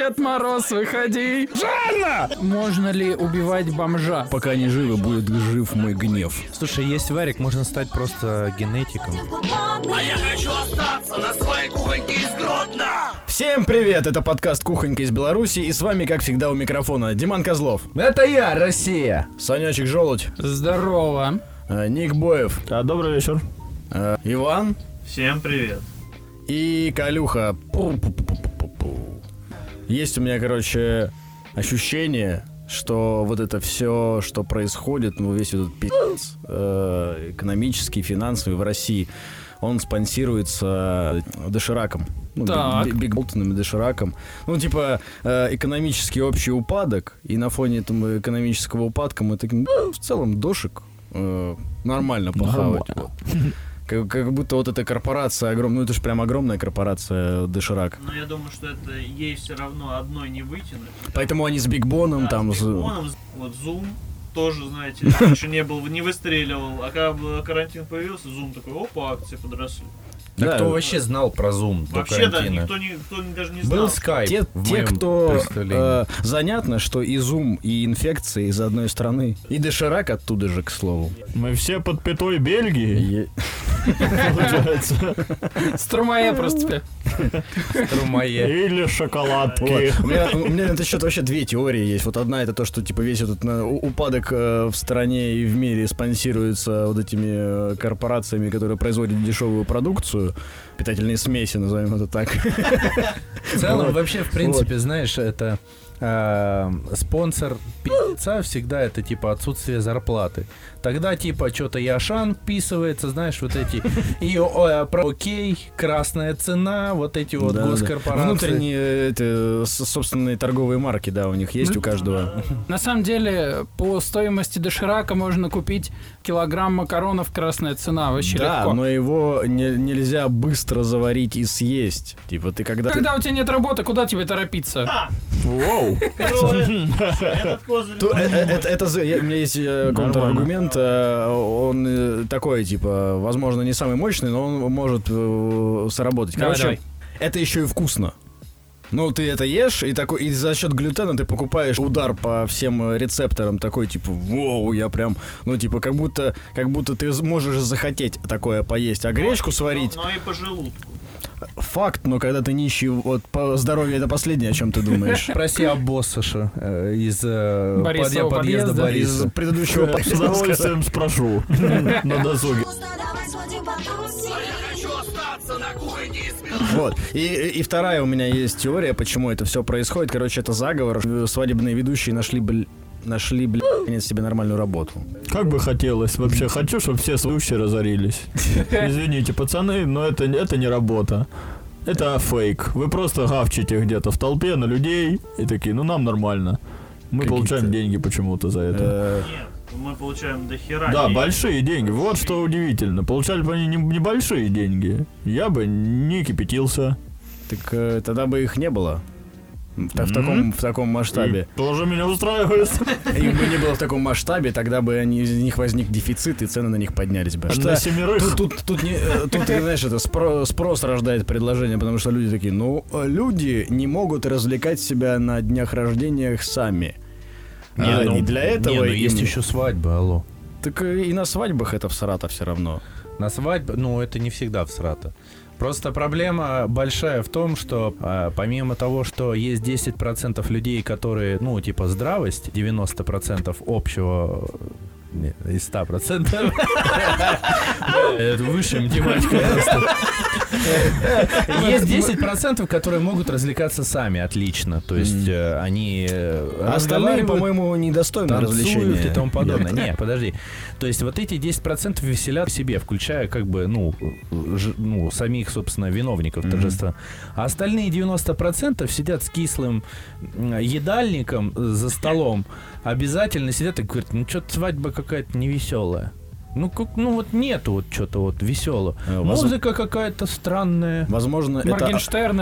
Дед 0.00 0.16
Мороз, 0.16 0.70
выходи. 0.70 1.46
Жанна! 1.54 2.30
Можно 2.40 2.90
ли 2.90 3.14
убивать 3.14 3.68
бомжа? 3.76 4.26
Пока 4.30 4.54
не 4.54 4.68
живы, 4.70 4.96
будет 4.96 5.28
жив 5.28 5.74
мой 5.74 5.92
гнев. 5.92 6.34
Слушай, 6.54 6.86
есть 6.86 7.10
варик, 7.10 7.38
можно 7.38 7.64
стать 7.64 7.90
просто 7.90 8.50
генетиком. 8.58 9.12
Всем 13.26 13.66
привет, 13.66 14.06
это 14.06 14.22
подкаст 14.22 14.64
«Кухонька 14.64 15.02
из 15.02 15.10
Беларуси» 15.10 15.58
и 15.58 15.70
с 15.70 15.82
вами, 15.82 16.06
как 16.06 16.22
всегда, 16.22 16.48
у 16.50 16.54
микрофона 16.54 17.14
Диман 17.14 17.42
Козлов, 17.42 17.82
Это 17.94 18.24
я, 18.24 18.54
Россия! 18.54 19.28
Санечек 19.38 19.86
Желудь, 19.86 20.28
Здорово. 20.38 21.40
э, 21.68 21.88
Ник 21.88 22.14
Боев, 22.14 22.58
Да, 22.66 22.82
добрый 22.82 23.16
вечер. 23.16 23.38
э, 23.90 24.16
Иван 24.24 24.76
Всем 25.06 25.42
привет. 25.42 25.80
и 26.48 26.90
Калюха. 26.96 27.54
Пу-пу-пу-пу-пу-пу. 27.70 29.09
Есть 29.90 30.18
у 30.18 30.20
меня, 30.20 30.38
короче, 30.38 31.10
ощущение, 31.54 32.44
что 32.68 33.24
вот 33.24 33.40
это 33.40 33.58
все, 33.58 34.20
что 34.22 34.44
происходит, 34.44 35.18
ну, 35.18 35.32
весь 35.32 35.48
этот 35.48 35.74
пиздец 35.80 36.36
э, 36.46 37.30
экономический, 37.32 38.02
финансовый 38.02 38.54
в 38.54 38.62
России, 38.62 39.08
он 39.60 39.80
спонсируется 39.80 41.24
дошираком. 41.48 42.06
Ну, 42.36 42.46
Так. 42.46 42.86
Биг- 42.86 42.94
Биг 42.94 43.14
Боном 43.16 43.52
и 43.52 43.56
дошираком. 43.56 44.14
Ну, 44.46 44.56
типа, 44.58 45.00
э, 45.24 45.48
экономический 45.56 46.22
общий 46.22 46.52
упадок, 46.52 47.16
и 47.24 47.36
на 47.36 47.50
фоне 47.50 47.78
этого 47.78 48.18
экономического 48.20 48.84
упадка 48.84 49.24
мы 49.24 49.36
таким, 49.38 49.66
в 49.92 49.98
целом, 49.98 50.38
дошик 50.40 50.82
э, 51.10 51.56
нормально 51.84 52.32
похавать. 52.32 52.84
вот. 52.94 53.10
Как, 53.90 54.06
как 54.06 54.32
будто 54.32 54.54
вот 54.54 54.68
эта 54.68 54.84
корпорация 54.84 55.50
огромная, 55.50 55.78
ну 55.78 55.84
это 55.84 55.92
же 55.92 56.00
прям 56.00 56.20
огромная 56.20 56.58
корпорация 56.58 57.48
Доширак. 57.48 57.98
Но 58.06 58.14
я 58.14 58.24
думаю, 58.24 58.52
что 58.52 58.68
это 58.68 58.92
ей 58.92 59.34
все 59.34 59.56
равно 59.56 59.96
одной 59.96 60.30
не 60.30 60.42
вытянуть. 60.42 60.88
Поэтому 61.12 61.44
они 61.44 61.58
с 61.58 61.66
Бигбоном 61.66 62.22
Да, 62.22 62.28
там... 62.28 62.54
с 62.54 62.60
Бигбоном, 62.60 63.10
вот 63.36 63.52
Zoom 63.56 63.88
тоже, 64.32 64.68
знаете, 64.68 65.08
раньше 65.20 65.48
не 65.48 65.64
был, 65.64 65.84
не 65.88 66.02
выстреливал, 66.02 66.84
а 66.84 66.90
когда 66.92 67.12
был 67.12 67.42
карантин 67.42 67.84
появился, 67.84 68.28
Zoom 68.28 68.54
такой, 68.54 68.80
опа, 68.80 69.10
акции 69.10 69.34
подросли. 69.34 69.86
Да, 70.36 70.46
Да. 70.46 70.54
кто 70.56 70.70
вообще 70.70 71.00
знал 71.00 71.30
про 71.30 71.50
Zoom 71.50 71.86
до 71.90 71.96
Вообще, 71.96 72.26
да, 72.26 72.38
карантина? 72.38 72.60
никто, 72.62 72.76
не, 72.78 72.88
кто 73.06 73.22
не- 73.22 73.34
даже 73.34 73.52
не 73.52 73.62
знал. 73.62 73.78
Был 73.80 73.88
скайп 73.90 74.28
Те, 74.28 74.42
в 74.54 74.64
те, 74.64 74.70
моем 74.72 74.86
кто... 74.86 75.42
э, 75.54 76.04
занятно, 76.22 76.78
что 76.78 77.02
и 77.02 77.16
Зум, 77.18 77.56
и 77.62 77.84
инфекции 77.84 78.48
из 78.48 78.60
одной 78.60 78.88
страны. 78.88 79.36
И 79.50 79.58
Доширак 79.58 80.08
оттуда 80.10 80.48
же, 80.48 80.62
к 80.62 80.70
слову. 80.70 81.10
Мы 81.34 81.54
все 81.54 81.80
под 81.80 82.02
пятой 82.02 82.38
Бельгии, 82.38 83.28
получается. 84.08 85.14
Стромае 85.76 86.32
просто 86.32 86.60
тебе. 86.60 86.82
Трумае. 87.90 88.66
Или 88.66 88.86
шоколадки. 88.86 89.92
У, 90.02 90.06
меня, 90.06 90.28
у 90.32 90.48
меня 90.48 90.66
на 90.68 90.72
этот 90.72 90.86
счет 90.86 91.02
вообще 91.02 91.22
две 91.22 91.44
теории 91.44 91.84
есть. 91.84 92.04
Вот 92.04 92.16
одна 92.16 92.42
это 92.42 92.52
то, 92.52 92.64
что 92.64 92.82
типа 92.82 93.00
весь 93.02 93.20
этот 93.20 93.44
у- 93.44 93.76
упадок 93.78 94.28
э, 94.32 94.66
в 94.70 94.76
стране 94.76 95.34
и 95.34 95.44
в 95.44 95.56
мире 95.56 95.86
спонсируется 95.86 96.86
вот 96.86 96.98
этими 96.98 97.72
э, 97.72 97.76
корпорациями, 97.76 98.50
которые 98.50 98.76
производят 98.78 99.22
дешевую 99.24 99.64
продукцию, 99.64 100.29
питательные 100.76 101.16
смеси, 101.16 101.58
назовем 101.58 101.94
это 101.94 102.06
так. 102.06 102.28
В 102.30 103.58
целом, 103.58 103.92
вообще, 103.92 104.22
в 104.22 104.30
принципе, 104.30 104.78
знаешь, 104.78 105.18
это 105.18 105.58
э, 106.00 106.70
спонсор 106.94 107.56
пи***ца 107.82 108.42
всегда 108.42 108.80
это 108.80 109.02
типа 109.02 109.32
отсутствие 109.32 109.80
зарплаты. 109.80 110.46
Тогда 110.82 111.14
типа 111.16 111.50
что-то 111.54 111.78
Яшан 111.78 112.34
вписывается, 112.34 113.10
знаешь, 113.10 113.40
вот 113.42 113.54
эти 113.56 113.82
и 114.20 114.36
о, 114.38 114.86
про 114.86 115.08
окей, 115.10 115.58
красная 115.76 116.34
цена, 116.34 116.94
вот 116.94 117.16
эти 117.16 117.36
вот 117.36 117.54
Да, 117.54 117.64
да. 117.64 117.70
госкорпорации. 117.70 118.24
Внутренние 118.24 118.76
э, 118.78 119.10
это, 119.10 119.64
собственные 119.66 120.36
торговые 120.36 120.78
марки, 120.78 121.10
да, 121.10 121.28
у 121.28 121.34
них 121.34 121.50
есть 121.52 121.76
у 121.76 121.80
каждого. 121.80 122.42
На 122.68 122.78
самом 122.78 123.02
деле, 123.02 123.66
по 123.76 124.00
стоимости 124.00 124.58
доширака 124.58 125.14
можно 125.14 125.50
купить 125.50 125.90
килограмм 126.22 126.74
макаронов 126.76 127.30
«Красная 127.32 127.74
цена». 127.74 128.12
Вообще 128.12 128.38
Да, 128.38 128.58
легко. 128.60 128.72
но 128.74 128.86
его 128.86 129.42
не- 129.46 129.76
нельзя 129.76 130.28
быстро 130.28 130.82
заварить 130.82 131.36
и 131.36 131.44
съесть. 131.44 132.16
Типа 132.28 132.52
ты 132.52 132.64
когда... 132.64 132.90
Когда 132.90 133.14
у 133.14 133.20
тебя 133.20 133.32
нет 133.32 133.48
работы, 133.48 133.82
куда 133.82 134.06
тебе 134.06 134.24
торопиться? 134.24 134.88
Воу. 135.44 135.96
Козырь 137.66 137.98
То- 137.98 138.12
э, 138.16 138.28
э, 138.30 138.46
это, 138.56 138.68
это 138.68 139.02
я- 139.02 139.18
у 139.18 139.22
меня 139.22 139.36
есть 139.36 139.56
э, 139.56 139.92
контраргумент, 139.94 140.69
э, 140.76 141.26
он 141.26 141.86
э, 141.86 142.24
такой, 142.28 142.64
типа, 142.64 143.18
возможно, 143.18 143.62
не 143.62 143.72
самый 143.72 143.96
мощный, 143.96 144.30
но 144.30 144.46
он 144.46 144.72
может 144.72 145.02
э, 145.08 145.88
сработать. 145.90 146.36
Давай, 146.36 146.56
Короче, 146.56 146.62
давай. 146.62 146.80
это 147.18 147.38
еще 147.38 147.62
и 147.62 147.66
вкусно. 147.66 148.14
Ну, 148.90 149.12
ты 149.12 149.28
это 149.30 149.44
ешь, 149.44 149.84
и, 149.84 149.92
такой, 149.92 150.24
и 150.24 150.30
за 150.32 150.54
счет 150.54 150.72
глютена 150.72 151.16
ты 151.16 151.24
покупаешь 151.24 151.78
удар 151.78 152.14
по 152.14 152.46
всем 152.48 152.96
рецепторам, 152.96 153.58
такой, 153.58 153.86
типа, 153.86 154.10
воу, 154.10 154.72
я 154.72 154.88
прям, 154.88 155.16
ну, 155.44 155.56
типа, 155.56 155.80
как 155.80 155.94
будто, 155.94 156.34
как 156.54 156.70
будто 156.70 156.96
ты 156.96 157.12
можешь 157.22 157.60
захотеть 157.60 158.18
такое 158.28 158.64
поесть, 158.64 159.04
а 159.04 159.12
гречку 159.12 159.52
сварить, 159.52 159.94
Но, 159.94 160.04
но 160.04 160.10
и 160.10 160.18
по 160.18 160.34
желудку. 160.34 160.88
Факт, 161.56 162.06
но 162.06 162.18
когда 162.18 162.42
ты 162.42 162.52
нищий, 162.52 162.88
вот, 162.88 163.22
по 163.24 163.56
здоровью 163.56 163.96
это 163.96 164.08
последнее, 164.08 164.50
о 164.50 164.52
чем 164.52 164.72
ты 164.72 164.82
думаешь. 164.82 165.24
Спроси 165.30 165.64
Абоссаша 165.64 166.52
э, 166.56 166.94
из 166.94 167.20
э, 167.22 167.82
подъезда 167.84 168.24
подъезда. 168.28 168.70
Из 168.70 168.78
Бориса. 168.78 169.28
предыдущего 169.30 169.98
С 170.02 170.12
удовольствием 170.12 170.82
спрошу 170.82 171.42
на 172.04 172.22
досуге. 172.22 172.64
Вот. 176.72 176.96
И, 177.12 177.26
и 177.26 177.62
вторая 177.62 178.02
у 178.02 178.06
меня 178.06 178.26
есть 178.26 178.58
теория, 178.58 178.94
почему 178.94 179.30
это 179.30 179.44
все 179.44 179.62
происходит. 179.64 180.12
Короче, 180.12 180.40
это 180.40 180.52
заговор. 180.52 181.00
Свадебные 181.26 181.74
ведущие 181.74 182.14
нашли, 182.14 182.40
бл... 182.40 182.66
нашли, 183.04 183.46
бл... 183.46 183.60
наконец 183.80 184.06
себе 184.06 184.22
нормальную 184.22 184.58
работу. 184.58 184.92
Как 185.28 185.48
бы 185.48 185.58
хотелось 185.60 186.18
вообще. 186.18 186.48
Хочу, 186.48 186.80
чтобы 186.80 186.98
все 186.98 187.16
слушающие 187.16 187.58
разорились. 187.58 188.22
Извините, 188.70 189.32
пацаны, 189.32 189.86
но 189.86 190.04
это, 190.06 190.24
это 190.24 190.56
не 190.56 190.68
работа. 190.68 191.26
Это 191.86 192.18
фейк. 192.18 192.74
Вы 192.74 192.88
просто 192.88 193.26
гавчите 193.26 193.80
где-то 193.80 194.10
в 194.10 194.18
толпе 194.18 194.56
на 194.56 194.66
людей 194.66 195.20
и 195.38 195.46
такие, 195.46 195.74
ну 195.74 195.82
нам 195.82 196.04
нормально. 196.04 196.58
Мы 197.10 197.24
получаем 197.24 197.70
деньги 197.72 197.96
почему-то 197.96 198.50
за 198.50 198.60
это. 198.60 198.84
Э, 198.84 199.22
Нет, 199.30 199.78
мы 199.82 199.96
получаем 199.96 200.46
до 200.46 200.56
хера. 200.56 200.92
Да, 200.92 201.04
денег. 201.04 201.16
большие 201.16 201.62
деньги. 201.62 201.90
Вот 201.90 202.18
что 202.18 202.40
удивительно. 202.40 203.02
Получали 203.02 203.42
бы 203.42 203.54
они 203.54 203.66
не- 203.66 203.82
небольшие 203.82 204.48
деньги. 204.48 205.04
Я 205.24 205.48
бы 205.48 205.66
не 205.66 206.24
кипятился. 206.24 206.96
так 207.48 207.60
э, 207.72 208.00
тогда 208.04 208.26
бы 208.26 208.42
их 208.42 208.56
не 208.56 208.70
было. 208.70 209.00
В, 209.76 209.88
та- 209.96 210.04
в 210.04 210.12
таком, 210.12 210.52
в 210.52 210.56
таком 210.56 210.88
масштабе. 210.88 211.46
И 211.54 211.56
Тоже 211.56 211.86
меня 211.86 212.06
устраивает. 212.06 212.68
Их 213.16 213.38
бы 213.38 213.46
не 213.46 213.56
было 213.56 213.74
в 213.74 213.78
таком 213.78 214.00
масштабе, 214.02 214.52
тогда 214.52 214.82
бы 214.82 214.96
они, 214.96 215.20
из 215.20 215.30
них 215.30 215.58
возник 215.58 215.88
дефицит, 215.90 216.42
и 216.42 216.46
цены 216.46 216.68
на 216.68 216.76
них 216.76 216.92
поднялись 216.92 217.36
бы. 217.36 217.48
Что-. 217.50 217.62
Тут, 218.20 218.36
тут, 218.36 218.62
тут, 218.66 218.82
не, 218.82 218.92
э, 218.92 219.28
тут, 219.30 219.46
знаешь, 219.46 219.84
это 219.84 219.96
спро- 219.96 220.44
спрос 220.44 220.82
рождает 220.84 221.26
предложение, 221.26 221.78
потому 221.78 221.98
что 221.98 222.10
люди 222.10 222.30
такие, 222.30 222.52
ну, 222.52 222.84
люди 222.92 223.66
не 223.70 223.86
могут 223.86 224.26
развлекать 224.26 224.80
себя 224.80 225.18
на 225.18 225.40
днях 225.40 225.72
рождениях 225.72 226.42
сами. 226.42 226.96
А, 227.76 228.02
ну, 228.04 228.18
и 228.18 228.22
для 228.22 228.42
этого 228.42 228.74
Не, 228.74 228.80
ну 228.80 228.84
им- 228.86 228.94
есть 228.94 229.20
еще 229.20 229.40
свадьба, 229.40 229.96
алло. 229.98 230.24
Так 230.62 230.82
и 230.82 231.12
на 231.14 231.24
свадьбах 231.24 231.72
это 231.74 231.88
в 231.88 231.94
Саратов 231.94 232.32
все 232.32 232.44
равно. 232.44 232.82
На 233.18 233.30
свадьбе, 233.30 233.74
ну, 233.76 234.00
это 234.00 234.18
не 234.18 234.28
всегда 234.30 234.64
в 234.64 234.70
Срата. 234.70 235.12
Просто 235.60 235.92
проблема 235.92 236.66
большая 236.68 237.22
в 237.22 237.28
том, 237.28 237.54
что 237.54 237.94
а, 238.00 238.30
помимо 238.34 238.76
того, 238.76 239.04
что 239.04 239.34
есть 239.34 239.62
10% 239.62 240.50
людей, 240.50 240.82
которые, 240.82 241.36
ну, 241.38 241.60
типа, 241.60 241.86
здравость, 241.86 242.48
90% 242.48 243.54
общего 243.66 244.48
не, 245.12 245.34
из 245.44 245.68
100%. 245.68 246.52
Это 248.18 248.44
высшая 248.44 248.80
математика 248.80 249.38
просто. 249.38 249.80
Есть 251.66 251.86
10%, 251.86 252.66
которые 252.66 253.00
могут 253.00 253.30
развлекаться 253.30 253.84
сами 253.84 254.20
отлично. 254.20 254.80
То 254.80 254.96
есть 254.96 255.28
э, 255.28 255.58
они 255.60 256.06
э, 256.10 256.48
А 256.60 256.74
остальные, 256.76 257.24
по-моему, 257.24 257.74
недостойны 257.76 258.40
развлечения. 258.40 259.10
и 259.10 259.14
тому 259.14 259.30
подобное. 259.30 259.72
Не, 259.72 259.94
подожди. 259.94 260.34
То 260.78 260.86
есть 260.86 261.02
вот 261.02 261.18
эти 261.18 261.34
10% 261.34 262.04
веселят 262.04 262.50
себе, 262.50 262.78
включая 262.78 263.28
как 263.28 263.46
бы, 263.46 263.66
ну, 263.66 263.94
ну 264.30 265.10
самих, 265.10 265.50
собственно, 265.50 265.86
виновников 265.86 266.48
торжества. 266.48 266.94
А 267.34 267.44
остальные 267.44 267.90
90% 267.90 268.90
сидят 268.90 269.22
с 269.22 269.30
кислым 269.30 269.82
едальником 270.60 271.52
за 271.54 271.90
столом, 271.90 272.44
обязательно 272.82 273.52
сидят 273.52 273.78
и 273.78 273.82
говорят, 273.82 274.12
ну 274.12 274.26
что-то 274.28 274.54
свадьба 274.54 274.92
какая-то 274.92 275.36
невеселая. 275.36 276.12
Ну, 276.56 276.68
как, 276.68 276.96
ну 276.96 277.14
вот 277.14 277.32
нету 277.32 277.72
вот 277.72 277.84
что-то 277.90 278.20
вот 278.20 278.42
веселого. 278.42 278.96
Э, 279.06 279.20
воз- 279.20 279.42
Музыка 279.42 279.72
какая-то 279.72 280.26
странная. 280.26 281.06
Возможно, 281.08 281.58
это, 281.60 281.68